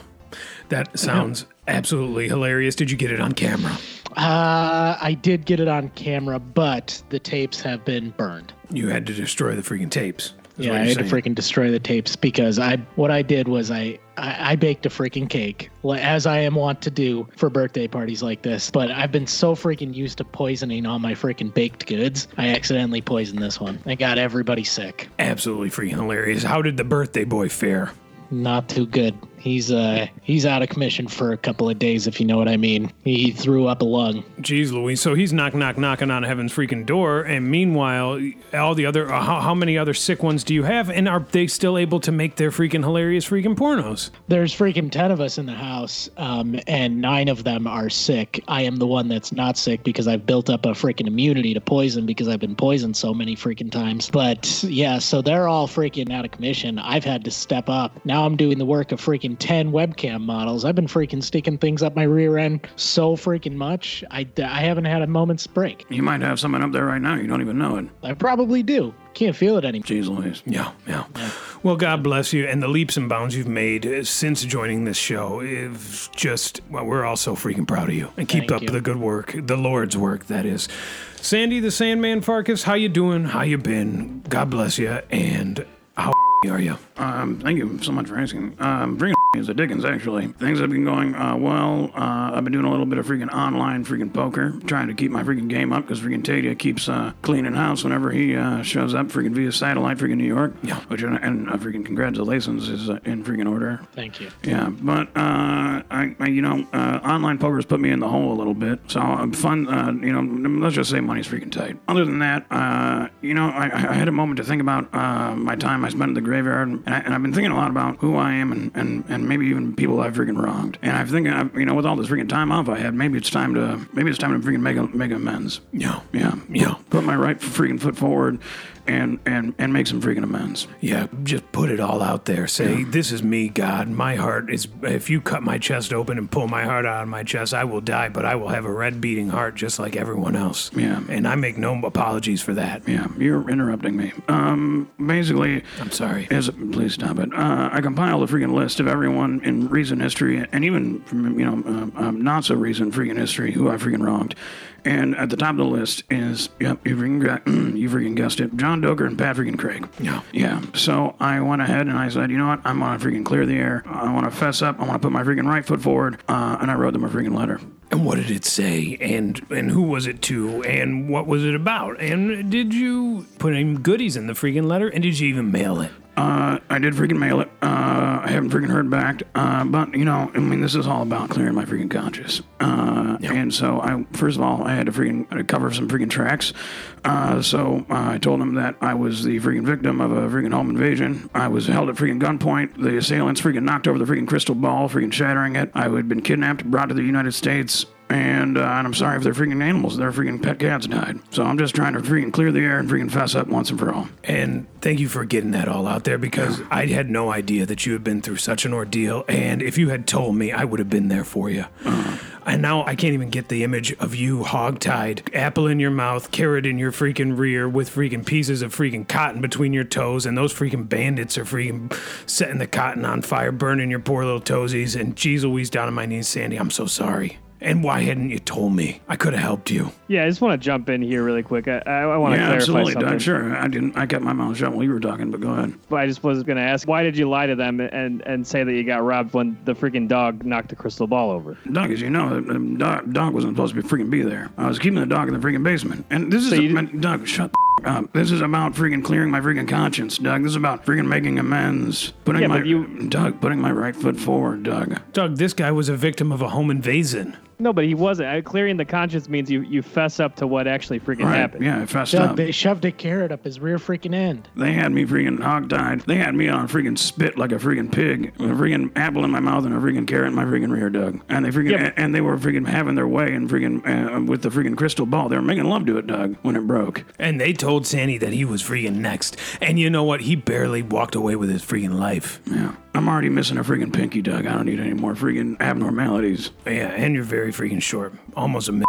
That 0.69 0.99
sounds 0.99 1.45
absolutely 1.67 2.27
hilarious. 2.27 2.75
Did 2.75 2.91
you 2.91 2.97
get 2.97 3.11
it 3.11 3.21
on 3.21 3.31
camera? 3.31 3.77
Uh, 4.17 4.97
I 4.99 5.13
did 5.21 5.45
get 5.45 5.59
it 5.59 5.67
on 5.67 5.89
camera, 5.89 6.39
but 6.39 7.01
the 7.09 7.19
tapes 7.19 7.61
have 7.61 7.85
been 7.85 8.09
burned. 8.11 8.51
You 8.71 8.89
had 8.89 9.05
to 9.07 9.13
destroy 9.13 9.55
the 9.55 9.61
freaking 9.61 9.89
tapes. 9.91 10.33
Yeah, 10.57 10.73
I 10.73 10.77
had 10.79 10.97
to 10.97 11.03
freaking 11.03 11.35
destroy 11.35 11.71
the 11.71 11.79
tapes 11.79 12.15
because 12.15 12.59
I 12.59 12.77
what 12.95 13.11
I 13.11 13.21
did 13.21 13.47
was 13.47 13.69
I, 13.69 13.99
I 14.17 14.51
I 14.51 14.55
baked 14.55 14.85
a 14.85 14.89
freaking 14.89 15.29
cake 15.29 15.69
as 15.85 16.25
I 16.25 16.39
am 16.39 16.55
wont 16.55 16.81
to 16.81 16.91
do 16.91 17.27
for 17.35 17.49
birthday 17.49 17.87
parties 17.87 18.23
like 18.23 18.41
this. 18.41 18.71
But 18.71 18.91
I've 18.91 19.11
been 19.11 19.27
so 19.27 19.55
freaking 19.55 19.93
used 19.93 20.17
to 20.17 20.23
poisoning 20.23 20.85
all 20.85 20.99
my 20.99 21.13
freaking 21.13 21.53
baked 21.53 21.85
goods. 21.85 22.27
I 22.37 22.49
accidentally 22.49 23.01
poisoned 23.01 23.41
this 23.41 23.59
one. 23.59 23.79
I 23.85 23.95
got 23.95 24.17
everybody 24.17 24.63
sick. 24.63 25.09
Absolutely 25.19 25.69
freaking 25.69 25.95
hilarious. 25.95 26.43
How 26.43 26.61
did 26.61 26.77
the 26.77 26.83
birthday 26.83 27.23
boy 27.23 27.49
fare? 27.49 27.91
Not 28.29 28.67
too 28.67 28.85
good. 28.85 29.15
He's 29.47 29.71
uh 29.71 30.07
he's 30.21 30.45
out 30.45 30.61
of 30.61 30.69
commission 30.69 31.07
for 31.07 31.31
a 31.31 31.37
couple 31.37 31.69
of 31.69 31.79
days 31.79 32.05
if 32.05 32.19
you 32.19 32.25
know 32.25 32.37
what 32.37 32.49
I 32.49 32.57
mean. 32.57 32.91
He 33.03 33.31
threw 33.31 33.67
up 33.67 33.81
a 33.81 33.85
lung. 33.85 34.23
Jeez 34.41 34.71
Louise. 34.71 35.01
So 35.01 35.13
he's 35.13 35.31
knock 35.31 35.53
knock 35.53 35.77
knocking 35.77 36.11
on 36.11 36.23
heaven's 36.23 36.53
freaking 36.53 36.85
door, 36.85 37.21
and 37.21 37.49
meanwhile, 37.49 38.19
all 38.53 38.75
the 38.75 38.85
other 38.85 39.11
uh, 39.11 39.21
how, 39.21 39.39
how 39.39 39.55
many 39.55 39.77
other 39.77 39.93
sick 39.93 40.21
ones 40.21 40.43
do 40.43 40.53
you 40.53 40.63
have, 40.63 40.89
and 40.89 41.07
are 41.07 41.25
they 41.31 41.47
still 41.47 41.77
able 41.77 41.99
to 42.01 42.11
make 42.11 42.35
their 42.35 42.51
freaking 42.51 42.83
hilarious 42.83 43.27
freaking 43.27 43.55
pornos? 43.55 44.09
There's 44.27 44.53
freaking 44.53 44.91
10 44.91 45.11
of 45.11 45.21
us 45.21 45.37
in 45.37 45.45
the 45.45 45.53
house, 45.53 46.09
um, 46.17 46.59
and 46.67 46.99
nine 46.99 47.29
of 47.29 47.43
them 47.43 47.67
are 47.67 47.89
sick. 47.89 48.43
I 48.47 48.63
am 48.63 48.77
the 48.77 48.87
one 48.87 49.07
that's 49.07 49.31
not 49.31 49.57
sick 49.57 49.83
because 49.83 50.07
I've 50.07 50.25
built 50.25 50.49
up 50.49 50.65
a 50.65 50.69
freaking 50.69 51.07
immunity 51.07 51.53
to 51.53 51.61
poison 51.61 52.05
because 52.05 52.27
I've 52.27 52.39
been 52.39 52.55
poisoned 52.55 52.97
so 52.97 53.13
many 53.13 53.35
freaking 53.35 53.71
times. 53.71 54.09
But 54.09 54.63
yeah, 54.63 54.99
so 54.99 55.21
they're 55.21 55.47
all 55.47 55.67
freaking 55.67 56.11
out 56.11 56.25
of 56.25 56.31
commission. 56.31 56.79
I've 56.79 57.05
had 57.05 57.23
to 57.25 57.31
step 57.31 57.69
up. 57.69 57.93
Now 58.05 58.25
I'm 58.25 58.35
doing 58.35 58.57
the 58.57 58.65
work 58.65 58.91
of 58.91 58.99
freaking 58.99 59.36
10 59.39 59.71
webcam 59.71 60.21
models. 60.21 60.65
I've 60.65 60.75
been 60.75 60.87
freaking 60.87 61.23
sticking 61.23 61.57
things 61.57 61.83
up 61.83 61.95
my 61.95 62.03
rear 62.03 62.37
end 62.37 62.67
so 62.75 63.15
freaking 63.15 63.55
much. 63.55 64.03
I, 64.11 64.27
I 64.37 64.61
haven't 64.61 64.85
had 64.85 65.01
a 65.01 65.07
moment's 65.07 65.47
break. 65.47 65.85
You 65.89 66.03
might 66.03 66.21
have 66.21 66.39
someone 66.39 66.63
up 66.63 66.71
there 66.71 66.85
right 66.85 67.01
now. 67.01 67.15
You 67.15 67.27
don't 67.27 67.41
even 67.41 67.57
know 67.57 67.77
it. 67.77 67.85
I 68.03 68.13
probably 68.13 68.63
do. 68.63 68.93
Can't 69.13 69.35
feel 69.35 69.57
it 69.57 69.65
anymore. 69.65 69.85
Jeez 69.85 70.07
Louise. 70.07 70.43
Yeah, 70.45 70.71
yeah. 70.87 71.05
Well, 71.63 71.75
God 71.75 72.03
bless 72.03 72.33
you, 72.33 72.45
and 72.45 72.61
the 72.61 72.67
leaps 72.67 72.97
and 72.97 73.09
bounds 73.09 73.35
you've 73.35 73.47
made 73.47 73.83
uh, 73.83 74.03
since 74.03 74.43
joining 74.43 74.85
this 74.85 74.97
show 74.97 75.39
is 75.39 76.07
just 76.15 76.61
well, 76.69 76.85
we're 76.85 77.03
all 77.03 77.17
so 77.17 77.35
freaking 77.35 77.67
proud 77.67 77.89
of 77.89 77.95
you, 77.95 78.11
and 78.15 78.29
keep 78.29 78.47
Thank 78.47 78.51
up 78.51 78.61
you. 78.61 78.69
the 78.69 78.79
good 78.79 78.97
work, 78.97 79.33
the 79.35 79.57
Lord's 79.57 79.97
work, 79.97 80.27
that 80.27 80.45
is. 80.45 80.69
Sandy 81.15 81.59
the 81.59 81.71
Sandman 81.71 82.21
Farkas, 82.21 82.63
how 82.63 82.75
you 82.75 82.89
doing? 82.89 83.25
How 83.25 83.41
you 83.41 83.57
been? 83.57 84.21
God 84.29 84.51
bless 84.51 84.77
you, 84.77 84.99
and 85.09 85.65
how 85.95 86.13
are 86.45 86.61
you? 86.61 86.77
Um, 86.97 87.39
thank 87.39 87.57
you 87.57 87.79
so 87.81 87.91
much 87.91 88.07
for 88.07 88.17
asking. 88.17 88.55
Um, 88.59 88.97
freaking 88.97 89.13
is 89.35 89.49
a 89.49 89.53
Dickens, 89.53 89.83
actually. 89.83 90.27
Things 90.27 90.59
have 90.59 90.69
been 90.69 90.85
going 90.85 91.15
uh, 91.15 91.35
well. 91.35 91.91
Uh, 91.95 92.31
I've 92.33 92.43
been 92.43 92.53
doing 92.53 92.65
a 92.65 92.71
little 92.71 92.85
bit 92.85 92.99
of 92.99 93.07
freaking 93.07 93.31
online 93.33 93.83
freaking 93.83 94.13
poker, 94.13 94.53
trying 94.65 94.87
to 94.87 94.93
keep 94.93 95.11
my 95.11 95.23
freaking 95.23 95.47
game 95.47 95.73
up 95.73 95.83
because 95.83 95.99
freaking 95.99 96.23
Tadia 96.23 96.57
keeps 96.57 96.87
uh, 96.87 97.11
cleaning 97.21 97.53
house 97.53 97.83
whenever 97.83 98.11
he 98.11 98.35
uh, 98.35 98.61
shows 98.61 98.93
up 98.93 99.07
freaking 99.07 99.33
via 99.33 99.51
satellite 99.51 99.97
freaking 99.97 100.17
New 100.17 100.25
York. 100.25 100.53
Yeah. 100.63 100.79
Which, 100.81 101.03
uh, 101.03 101.17
and 101.21 101.49
uh, 101.49 101.57
freaking 101.57 101.85
congratulations 101.85 102.69
is 102.69 102.89
uh, 102.89 102.99
in 103.03 103.23
freaking 103.23 103.49
order. 103.49 103.81
Thank 103.93 104.19
you. 104.19 104.29
Yeah, 104.43 104.69
but 104.69 105.07
uh, 105.17 105.81
I, 105.89 106.15
I, 106.19 106.27
you 106.27 106.41
know, 106.41 106.67
uh, 106.71 106.99
online 107.03 107.39
poker's 107.39 107.65
put 107.65 107.79
me 107.79 107.89
in 107.89 107.99
the 107.99 108.07
hole 108.07 108.31
a 108.31 108.37
little 108.37 108.53
bit. 108.53 108.79
So 108.87 109.01
uh, 109.01 109.27
fun, 109.31 109.67
uh, 109.67 109.91
you 109.91 110.13
know, 110.13 110.21
let's 110.61 110.75
just 110.75 110.91
say 110.91 110.99
money's 110.99 111.27
freaking 111.27 111.51
tight. 111.51 111.77
Other 111.87 112.05
than 112.05 112.19
that, 112.19 112.45
uh, 112.51 113.09
you 113.21 113.33
know, 113.33 113.49
I, 113.49 113.65
I 113.65 113.93
had 113.93 114.07
a 114.07 114.11
moment 114.11 114.37
to 114.37 114.43
think 114.43 114.61
about 114.61 114.93
uh, 114.93 115.35
my 115.35 115.55
time 115.55 115.83
I 115.83 115.89
spent 115.89 116.09
in 116.09 116.13
the 116.13 116.21
graveyard, 116.27 116.67
and, 116.67 116.83
I, 116.87 116.99
and 116.99 117.13
I've 117.13 117.21
been 117.21 117.33
thinking 117.33 117.51
a 117.51 117.55
lot 117.55 117.71
about 117.71 117.97
who 117.97 118.15
I 118.15 118.33
am 118.33 118.51
and, 118.51 118.71
and, 118.75 119.03
and 119.09 119.27
maybe 119.27 119.47
even 119.47 119.75
people 119.75 119.99
I've 119.99 120.13
freaking 120.13 120.41
wronged. 120.41 120.77
And 120.81 120.95
I'm 120.95 121.07
thinking, 121.07 121.33
uh, 121.33 121.49
you 121.55 121.65
know, 121.65 121.73
with 121.73 121.85
all 121.85 121.95
this 121.95 122.07
freaking 122.07 122.29
time 122.29 122.51
off 122.51 122.69
I 122.69 122.77
had, 122.77 122.93
maybe 122.93 123.17
it's 123.17 123.29
time 123.29 123.53
to 123.55 123.85
maybe 123.93 124.09
it's 124.09 124.19
time 124.19 124.39
to 124.39 124.47
freaking 124.47 124.61
make 124.61 124.77
a, 124.77 124.83
make 124.83 125.11
amends. 125.11 125.61
Yeah, 125.73 126.01
Yeah, 126.13 126.35
Yeah. 126.49 126.75
Put 126.89 127.03
my 127.03 127.15
right 127.15 127.39
freaking 127.39 127.79
foot 127.79 127.97
forward, 127.97 128.39
and 128.87 129.19
and 129.25 129.53
and 129.57 129.73
make 129.73 129.87
some 129.87 130.01
freaking 130.01 130.23
amends. 130.23 130.67
yeah. 130.81 131.07
Just 131.23 131.51
put 131.51 131.69
it 131.69 131.79
all 131.79 132.01
out 132.01 132.25
there. 132.25 132.47
Say, 132.47 132.83
this 132.83 133.11
is 133.11 133.21
me, 133.23 133.49
God. 133.49 133.87
My 133.89 134.15
heart 134.15 134.49
is. 134.51 134.67
If 134.83 135.09
you 135.09 135.21
cut 135.21 135.43
my 135.43 135.57
chest 135.57 135.93
open 135.93 136.17
and 136.17 136.29
pull 136.29 136.47
my 136.47 136.63
heart 136.63 136.85
out 136.85 137.03
of 137.03 137.09
my 137.09 137.23
chest, 137.23 137.53
I 137.53 137.63
will 137.63 137.81
die, 137.81 138.09
but 138.09 138.25
I 138.25 138.35
will 138.35 138.49
have 138.49 138.65
a 138.65 138.71
red 138.71 139.01
beating 139.01 139.29
heart 139.29 139.55
just 139.55 139.79
like 139.79 139.95
everyone 139.95 140.35
else. 140.35 140.71
Yeah. 140.75 141.01
and 141.09 141.27
I 141.27 141.35
make 141.35 141.57
no 141.57 141.79
apologies 141.83 142.41
for 142.41 142.53
that. 142.53 142.87
Yeah, 142.87 143.07
you're 143.17 143.49
interrupting 143.49 143.95
me. 143.97 144.13
Um, 144.27 144.89
basically, 145.05 145.63
I'm 145.79 145.91
sorry. 145.91 146.27
As, 146.31 146.49
please 146.49 146.93
stop 146.93 147.19
it. 147.19 147.33
Uh, 147.33 147.69
I 147.71 147.81
compiled 147.81 148.23
a 148.23 148.31
freaking 148.31 148.53
list 148.53 148.79
of 148.79 148.87
everyone 148.87 149.41
in 149.43 149.67
recent 149.69 150.01
history 150.01 150.45
and 150.51 150.63
even 150.63 151.01
from, 151.03 151.39
you 151.39 151.45
know, 151.45 151.53
um, 151.53 151.93
um, 151.95 152.21
not 152.21 152.45
so 152.45 152.55
recent 152.55 152.93
freaking 152.93 153.17
history 153.17 153.51
who 153.51 153.69
I 153.69 153.75
freaking 153.75 154.05
wronged. 154.05 154.35
And 154.87 155.17
at 155.17 155.29
the 155.29 155.35
top 155.35 155.51
of 155.51 155.57
the 155.57 155.65
list 155.65 156.03
is, 156.09 156.47
yep, 156.61 156.85
you 156.87 156.95
freaking, 156.95 157.77
you 157.77 157.89
freaking 157.89 158.15
guessed 158.15 158.39
it, 158.39 158.55
John 158.55 158.79
Doker 158.79 159.05
and 159.05 159.17
Pat 159.17 159.35
freaking 159.35 159.59
Craig. 159.59 159.87
Yeah. 159.99 160.21
Yeah. 160.31 160.61
So 160.73 161.15
I 161.19 161.41
went 161.41 161.61
ahead 161.61 161.87
and 161.87 161.97
I 161.97 162.07
said, 162.07 162.31
you 162.31 162.37
know 162.37 162.47
what? 162.47 162.61
I'm 162.63 162.79
going 162.79 162.97
to 162.97 163.05
freaking 163.05 163.25
clear 163.25 163.45
the 163.45 163.57
air. 163.57 163.83
I 163.85 164.13
want 164.13 164.25
to 164.25 164.31
fess 164.31 164.61
up. 164.61 164.79
I 164.79 164.83
want 164.83 164.93
to 164.93 164.99
put 164.99 165.11
my 165.11 165.23
freaking 165.23 165.45
right 165.45 165.65
foot 165.65 165.81
forward. 165.81 166.21
Uh, 166.29 166.57
and 166.61 166.71
I 166.71 166.75
wrote 166.75 166.93
them 166.93 167.03
a 167.03 167.09
freaking 167.09 167.35
letter. 167.35 167.59
And 167.91 168.05
what 168.05 168.15
did 168.15 168.31
it 168.31 168.45
say? 168.45 168.97
And 168.99 169.45
and 169.49 169.71
who 169.71 169.81
was 169.81 170.07
it 170.07 170.21
to? 170.23 170.61
And 170.63 171.09
what 171.09 171.25
was 171.25 171.45
it 171.45 171.55
about? 171.55 172.01
And 172.01 172.51
did 172.51 172.73
you 172.73 173.25
put 173.39 173.53
any 173.53 173.75
goodies 173.75 174.17
in 174.17 174.27
the 174.27 174.33
freaking 174.33 174.65
letter? 174.65 174.89
And 174.89 175.03
did 175.03 175.19
you 175.19 175.29
even 175.29 175.51
mail 175.51 175.79
it? 175.81 175.91
Uh, 176.17 176.57
I 176.67 176.79
did 176.79 176.95
freaking 176.95 177.19
mail 177.19 177.41
it. 177.41 177.49
Uh, 177.61 178.21
I 178.23 178.29
haven't 178.31 178.49
freaking 178.49 178.71
heard 178.71 178.89
back. 178.89 179.21
Uh, 179.35 179.63
but 179.65 179.93
you 179.93 180.03
know, 180.03 180.31
I 180.33 180.39
mean, 180.39 180.61
this 180.61 180.73
is 180.73 180.87
all 180.87 181.03
about 181.03 181.29
clearing 181.29 181.53
my 181.53 181.63
freaking 181.63 181.91
conscience. 181.91 182.41
Uh, 182.59 183.19
and 183.21 183.53
so 183.53 183.79
I, 183.79 184.03
first 184.13 184.37
of 184.37 184.43
all, 184.43 184.63
I 184.63 184.73
had 184.73 184.87
to 184.87 184.91
freaking 184.91 185.27
I 185.31 185.35
had 185.35 185.37
to 185.37 185.43
cover 185.43 185.71
some 185.71 185.87
freaking 185.87 186.09
tracks. 186.09 186.53
Uh, 187.05 187.41
so 187.43 187.85
uh, 187.89 188.13
I 188.13 188.17
told 188.17 188.41
him 188.41 188.55
that 188.55 188.75
I 188.81 188.95
was 188.95 189.23
the 189.23 189.39
freaking 189.39 189.63
victim 189.63 190.01
of 190.01 190.11
a 190.11 190.27
freaking 190.27 190.53
home 190.53 190.71
invasion. 190.71 191.29
I 191.35 191.49
was 191.49 191.67
held 191.67 191.87
at 191.89 191.95
freaking 191.95 192.21
gunpoint. 192.21 192.81
The 192.81 192.97
assailants 192.97 193.39
freaking 193.39 193.63
knocked 193.63 193.87
over 193.87 193.99
the 193.99 194.11
freaking 194.11 194.27
crystal 194.27 194.55
ball, 194.55 194.89
freaking 194.89 195.13
shattering 195.13 195.55
it. 195.55 195.69
I 195.75 195.87
had 195.87 196.09
been 196.09 196.21
kidnapped, 196.21 196.65
brought 196.65 196.89
to 196.89 196.95
the 196.95 197.03
United 197.03 197.35
States. 197.35 197.85
And, 198.09 198.57
uh, 198.57 198.61
and 198.61 198.87
I'm 198.87 198.93
sorry 198.93 199.17
if 199.17 199.23
they're 199.23 199.33
freaking 199.33 199.61
animals. 199.61 199.97
Their 199.97 200.11
freaking 200.11 200.41
pet 200.41 200.59
cats 200.59 200.87
died. 200.87 201.19
So 201.31 201.43
I'm 201.43 201.57
just 201.57 201.75
trying 201.75 201.93
to 201.93 201.99
freaking 201.99 202.31
clear 202.31 202.51
the 202.51 202.61
air 202.61 202.79
and 202.79 202.89
freaking 202.89 203.11
fess 203.11 203.35
up 203.35 203.47
once 203.47 203.69
and 203.69 203.77
for 203.77 203.93
all. 203.93 204.07
And 204.23 204.65
thank 204.79 204.99
you 204.99 205.09
for 205.09 205.25
getting 205.25 205.51
that 205.51 205.67
all 205.67 205.87
out 205.87 206.05
there 206.05 206.17
because 206.17 206.61
I 206.71 206.85
had 206.85 207.09
no 207.09 207.31
idea 207.31 207.65
that 207.65 207.85
you 207.85 207.93
had 207.93 208.03
been 208.03 208.21
through 208.21 208.37
such 208.37 208.65
an 208.65 208.73
ordeal. 208.73 209.25
And 209.27 209.61
if 209.61 209.77
you 209.77 209.89
had 209.89 210.07
told 210.07 210.35
me, 210.37 210.53
I 210.53 210.63
would 210.63 210.79
have 210.79 210.89
been 210.89 211.09
there 211.09 211.25
for 211.25 211.49
you. 211.49 211.65
And 212.45 212.61
now 212.61 212.85
I 212.85 212.95
can't 212.95 213.13
even 213.13 213.29
get 213.29 213.49
the 213.49 213.65
image 213.65 213.91
of 213.95 214.15
you 214.15 214.45
hog-tied, 214.45 215.29
apple 215.33 215.67
in 215.67 215.81
your 215.81 215.91
mouth, 215.91 216.31
carrot 216.31 216.65
in 216.65 216.79
your 216.79 216.93
freaking 216.93 217.37
rear, 217.37 217.67
with 217.67 217.93
freaking 217.93 218.25
pieces 218.25 218.61
of 218.61 218.73
freaking 218.73 219.05
cotton 219.05 219.41
between 219.41 219.73
your 219.73 219.83
toes, 219.83 220.25
and 220.25 220.37
those 220.37 220.53
freaking 220.53 220.87
bandits 220.87 221.37
are 221.37 221.43
freaking 221.43 221.93
setting 222.25 222.57
the 222.57 222.65
cotton 222.65 223.03
on 223.03 223.21
fire, 223.21 223.51
burning 223.51 223.91
your 223.91 223.99
poor 223.99 224.23
little 224.23 224.39
toesies. 224.39 224.97
And 224.97 225.13
geez 225.17 225.43
Louise, 225.43 225.69
down 225.69 225.89
on 225.89 225.93
my 225.93 226.05
knees, 226.05 226.29
Sandy, 226.29 226.55
I'm 226.55 226.71
so 226.71 226.85
sorry. 226.85 227.37
And 227.59 227.83
why 227.83 228.01
hadn't 228.01 228.29
you 228.29 228.37
told 228.39 228.73
me? 228.75 229.01
I 229.07 229.15
could 229.15 229.33
have 229.33 229.41
helped 229.41 229.71
you. 229.71 229.91
Yeah, 230.07 230.23
I 230.25 230.29
just 230.29 230.41
want 230.41 230.59
to 230.61 230.63
jump 230.63 230.89
in 230.89 231.01
here 231.01 231.23
really 231.23 231.41
quick. 231.41 231.67
I, 231.67 231.79
I, 231.85 232.01
I 232.03 232.17
want 232.17 232.35
to 232.35 232.39
Yeah, 232.39 232.45
clarify 232.47 232.55
absolutely, 232.55 232.93
something. 232.93 233.11
Doug. 233.13 233.21
Sure, 233.21 233.55
I 233.55 233.67
didn't. 233.67 233.97
I 233.97 234.05
kept 234.05 234.23
my 234.23 234.33
mouth 234.33 234.55
shut 234.57 234.71
while 234.73 234.83
you 234.83 234.91
were 234.91 234.99
talking, 234.99 235.31
but 235.31 235.41
go 235.41 235.49
ahead. 235.51 235.73
But 235.89 235.95
I 235.97 236.07
just 236.07 236.23
was 236.23 236.43
going 236.43 236.57
to 236.57 236.61
ask, 236.63 236.87
why 236.87 237.01
did 237.03 237.17
you 237.17 237.27
lie 237.27 237.47
to 237.47 237.55
them 237.55 237.79
and, 237.79 238.21
and 238.21 238.45
say 238.45 238.63
that 238.63 238.71
you 238.73 238.83
got 238.83 239.03
robbed 239.03 239.33
when 239.33 239.57
the 239.65 239.73
freaking 239.73 240.07
dog 240.07 240.45
knocked 240.45 240.69
the 240.69 240.75
crystal 240.75 241.07
ball 241.07 241.31
over? 241.31 241.57
Doug, 241.71 241.91
as 241.91 241.99
you 241.99 242.09
know, 242.11 242.39
the 242.39 242.53
the 242.53 242.59
dog, 242.77 243.11
dog 243.13 243.33
wasn't 243.33 243.55
supposed 243.55 243.73
to 243.75 243.81
be 243.81 243.87
freaking 243.87 244.09
be 244.11 244.21
there. 244.21 244.49
I 244.57 244.67
was 244.67 244.77
keeping 244.77 244.99
the 244.99 245.05
dog 245.07 245.27
in 245.27 245.33
the 245.33 245.39
freaking 245.39 245.63
basement, 245.63 246.05
and 246.11 246.31
this 246.31 246.43
is 246.43 246.51
So 246.51 246.57
a, 246.57 246.61
you 246.61 246.69
man, 246.73 246.99
Doug. 247.01 247.27
Shut 247.27 247.51
the 247.81 247.89
up. 247.89 248.13
This 248.13 248.31
is 248.31 248.41
about 248.41 248.73
freaking 248.73 249.03
clearing 249.03 249.31
my 249.31 249.39
freaking 249.39 249.67
conscience, 249.67 250.17
Doug. 250.19 250.43
This 250.43 250.51
is 250.51 250.55
about 250.55 250.85
freaking 250.85 251.07
making 251.07 251.39
amends. 251.39 252.13
Putting 252.25 252.43
Yeah, 252.43 252.47
my 252.49 252.63
you- 252.63 253.07
Doug, 253.09 253.41
putting 253.41 253.59
my 253.59 253.71
right 253.71 253.95
foot 253.95 254.19
forward, 254.19 254.63
Doug. 254.63 254.99
Doug, 255.13 255.37
this 255.37 255.53
guy 255.53 255.71
was 255.71 255.89
a 255.89 255.95
victim 255.95 256.31
of 256.31 256.41
a 256.43 256.49
home 256.49 256.69
invasion. 256.71 257.35
No, 257.59 257.73
but 257.73 257.85
he 257.85 257.93
wasn't. 257.95 258.29
Uh, 258.29 258.41
Clearing 258.41 258.77
the 258.77 258.85
conscience 258.85 259.27
means 259.27 259.49
you, 259.49 259.61
you 259.61 259.81
fess 259.81 260.19
up 260.19 260.35
to 260.37 260.45
what 260.47 260.67
actually 260.67 260.99
freaking 260.99 261.25
Right? 261.25 261.35
happened. 261.37 261.65
Yeah, 261.65 261.81
I 261.81 261.85
fessed 261.87 262.11
Doug, 262.11 262.29
up. 262.31 262.35
they 262.35 262.51
shoved 262.51 262.85
a 262.85 262.91
carrot 262.91 263.31
up 263.31 263.43
his 263.43 263.59
rear 263.59 263.77
freaking 263.77 264.13
end. 264.13 264.47
They 264.55 264.73
had 264.73 264.91
me 264.91 265.05
freaking 265.05 265.39
hog-tied. 265.41 266.01
They 266.01 266.15
had 266.17 266.35
me 266.35 266.47
on 266.49 266.65
a 266.65 266.67
freaking 266.67 266.97
spit 266.97 267.37
like 267.37 267.51
a 267.51 267.55
freaking 267.55 267.91
pig, 267.91 268.33
with 268.37 268.51
a 268.51 268.53
freaking 268.53 268.91
apple 268.95 269.23
in 269.25 269.31
my 269.31 269.39
mouth 269.39 269.65
and 269.65 269.73
a 269.73 269.79
freaking 269.79 270.07
carrot 270.07 270.27
in 270.27 270.35
my 270.35 270.43
freaking 270.45 270.71
rear, 270.71 270.89
Doug. 270.89 271.19
And 271.29 271.43
they 271.43 271.49
freaking 271.49 271.71
Yep. 271.71 271.93
and 271.97 272.13
they 272.13 272.21
were 272.21 272.37
freaking 272.37 272.67
having 272.67 272.95
their 272.95 273.07
way 273.07 273.33
and 273.33 273.49
freaking 273.49 273.81
uh, 273.87 274.21
with 274.23 274.43
the 274.43 274.49
freaking 274.49 274.77
crystal 274.77 275.05
ball. 275.07 275.27
They 275.29 275.35
were 275.35 275.41
making 275.41 275.65
love 275.65 275.85
to 275.87 275.97
it, 275.97 276.05
Doug, 276.07 276.35
when 276.43 276.55
it 276.55 276.67
broke. 276.67 277.03
And 277.17 277.41
they 277.41 277.53
told 277.53 277.87
Sandy 277.87 278.17
that 278.19 278.33
he 278.33 278.45
was 278.45 278.61
freaking 278.61 278.97
next. 278.97 279.35
And 279.61 279.79
you 279.79 279.89
know 279.89 280.03
what? 280.03 280.21
He 280.21 280.35
barely 280.35 280.83
walked 280.83 281.15
away 281.15 281.35
with 281.35 281.49
his 281.49 281.63
freaking 281.63 281.97
life. 281.99 282.39
Yeah, 282.45 282.73
I'm 282.97 283.07
already 283.07 283.29
missing 283.29 283.57
a 283.59 283.63
freaking 283.63 283.93
pinky, 283.93 284.23
Doug. 284.23 284.47
I 284.47 284.53
don't 284.53 284.65
need 284.65 284.79
any 284.79 284.93
more 284.93 285.13
freaking 285.13 285.59
abnormalities. 285.61 286.49
Yeah, 286.65 286.87
and 286.89 287.13
you're 287.13 287.23
very 287.23 287.51
freaking 287.53 287.79
short. 287.81 288.13
Almost 288.35 288.69
a 288.69 288.71
mi- 288.71 288.85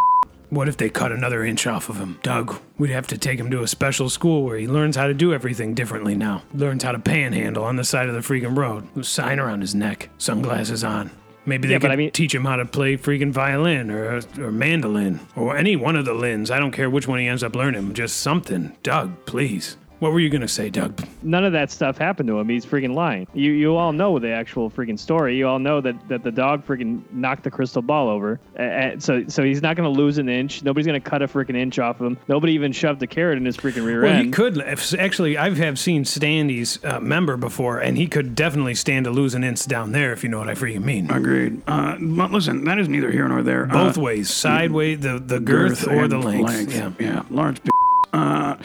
What 0.49 0.67
if 0.67 0.77
they 0.77 0.89
cut 0.89 1.11
another 1.11 1.43
inch 1.45 1.67
off 1.67 1.89
of 1.89 1.97
him? 1.97 2.17
Doug, 2.23 2.59
we'd 2.79 2.89
have 2.89 3.05
to 3.07 3.19
take 3.19 3.39
him 3.39 3.51
to 3.51 3.61
a 3.61 3.67
special 3.67 4.09
school 4.09 4.43
where 4.43 4.57
he 4.57 4.67
learns 4.67 4.95
how 4.95 5.05
to 5.05 5.13
do 5.13 5.31
everything 5.31 5.75
differently 5.75 6.15
now. 6.15 6.41
Learns 6.55 6.81
how 6.83 6.91
to 6.91 6.97
panhandle 6.97 7.63
on 7.63 7.75
the 7.75 7.83
side 7.83 8.09
of 8.09 8.15
the 8.15 8.21
freaking 8.21 8.57
road. 8.57 8.87
With 8.95 9.05
a 9.05 9.07
sign 9.07 9.39
around 9.39 9.61
his 9.61 9.75
neck, 9.75 10.09
sunglasses 10.17 10.83
on. 10.83 11.11
Maybe 11.45 11.67
they 11.67 11.75
Yeah, 11.75 11.79
could 11.79 11.91
I 11.91 11.95
mean- 11.95 12.09
teach 12.11 12.33
him 12.33 12.45
how 12.45 12.55
to 12.55 12.65
play 12.65 12.97
freaking 12.97 13.31
violin 13.31 13.91
or 13.91 14.21
or 14.39 14.51
mandolin 14.51 15.19
or 15.35 15.55
any 15.55 15.75
one 15.75 15.95
of 15.95 16.05
the 16.05 16.13
lins. 16.15 16.49
I 16.49 16.57
don't 16.57 16.71
care 16.71 16.89
which 16.89 17.07
one 17.07 17.19
he 17.19 17.27
ends 17.27 17.43
up 17.43 17.55
learning. 17.55 17.93
Just 17.93 18.17
something. 18.17 18.71
Doug, 18.81 19.11
please. 19.27 19.77
What 19.99 20.13
were 20.13 20.19
you 20.21 20.29
gonna 20.29 20.47
say, 20.47 20.69
Doug? 20.69 21.05
None 21.23 21.43
of 21.43 21.51
that 21.53 21.69
stuff 21.71 21.97
happened 21.97 22.27
to 22.27 22.39
him. 22.39 22.47
He's 22.47 22.65
freaking 22.65 22.93
lying. 22.93 23.27
You 23.33 23.51
you 23.51 23.75
all 23.75 23.91
know 23.91 24.17
the 24.19 24.29
actual 24.31 24.69
freaking 24.69 24.97
story. 24.97 25.35
You 25.37 25.47
all 25.47 25.59
know 25.59 25.81
that, 25.81 26.07
that 26.07 26.23
the 26.23 26.31
dog 26.31 26.65
freaking 26.65 27.01
knocked 27.11 27.43
the 27.43 27.51
crystal 27.51 27.81
ball 27.81 28.07
over. 28.09 28.39
Uh, 28.57 28.91
so 28.99 29.25
so 29.27 29.43
he's 29.43 29.61
not 29.61 29.75
going 29.75 29.91
to 29.93 29.97
lose 29.99 30.17
an 30.17 30.29
inch. 30.29 30.63
Nobody's 30.63 30.85
going 30.87 31.01
to 31.01 31.09
cut 31.09 31.21
a 31.21 31.27
freaking 31.27 31.57
inch 31.57 31.79
off 31.79 31.99
of 31.99 32.07
him. 32.07 32.17
Nobody 32.29 32.53
even 32.53 32.71
shoved 32.71 33.03
a 33.03 33.07
carrot 33.07 33.37
in 33.37 33.45
his 33.45 33.57
freaking 33.57 33.85
rear 33.85 34.05
end. 34.05 34.15
Well, 34.15 34.23
he 34.23 34.31
could 34.31 34.57
if- 34.57 34.93
actually. 34.93 35.37
I 35.37 35.49
have 35.53 35.77
seen 35.77 36.05
Sandy's 36.05 36.83
uh, 36.85 36.99
member 37.01 37.35
before, 37.35 37.79
and 37.79 37.97
he 37.97 38.07
could 38.07 38.35
definitely 38.35 38.75
stand 38.75 39.03
to 39.05 39.11
lose 39.11 39.33
an 39.35 39.43
inch 39.43 39.65
down 39.67 39.91
there, 39.91 40.13
if 40.13 40.23
you 40.23 40.29
know 40.29 40.39
what 40.39 40.47
I 40.49 40.53
freaking 40.53 40.83
mean. 40.83 41.11
Agreed. 41.11 41.61
Uh, 41.67 41.97
but 41.99 42.31
listen, 42.31 42.63
that 42.65 42.79
is 42.79 42.87
neither 42.87 43.11
here 43.11 43.27
nor 43.27 43.43
there. 43.43 43.65
Both 43.65 43.97
uh, 43.97 44.01
ways, 44.01 44.29
sideways, 44.29 45.01
the 45.01 45.19
the 45.19 45.39
girth, 45.41 45.85
or 45.87 46.07
the 46.07 46.17
length. 46.19 46.73
Yeah. 46.73 46.91
yeah, 46.99 47.23
large. 47.29 47.61
p- 47.61 47.69
Uh, 48.13 48.55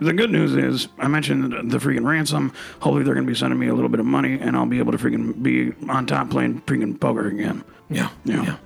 the 0.00 0.12
good 0.12 0.30
news 0.30 0.54
is, 0.56 0.88
I 0.98 1.08
mentioned 1.08 1.70
the, 1.70 1.78
freaking 1.78 2.06
ransom. 2.06 2.52
Hopefully, 2.80 3.04
they're 3.04 3.14
going 3.14 3.26
to 3.26 3.30
be 3.30 3.36
sending 3.38 3.58
me 3.58 3.68
a 3.68 3.74
little 3.74 3.88
bit 3.90 4.00
of 4.00 4.06
money, 4.06 4.38
and 4.40 4.56
I'll 4.56 4.66
be 4.66 4.78
able 4.78 4.92
to 4.92 4.98
freaking 4.98 5.42
be 5.42 5.72
on 5.88 6.06
top 6.06 6.30
playing 6.30 6.62
freaking 6.62 6.98
poker 6.98 7.28
again. 7.28 7.64
yeah, 7.88 8.10
Yeah. 8.24 8.42
yeah. 8.42 8.56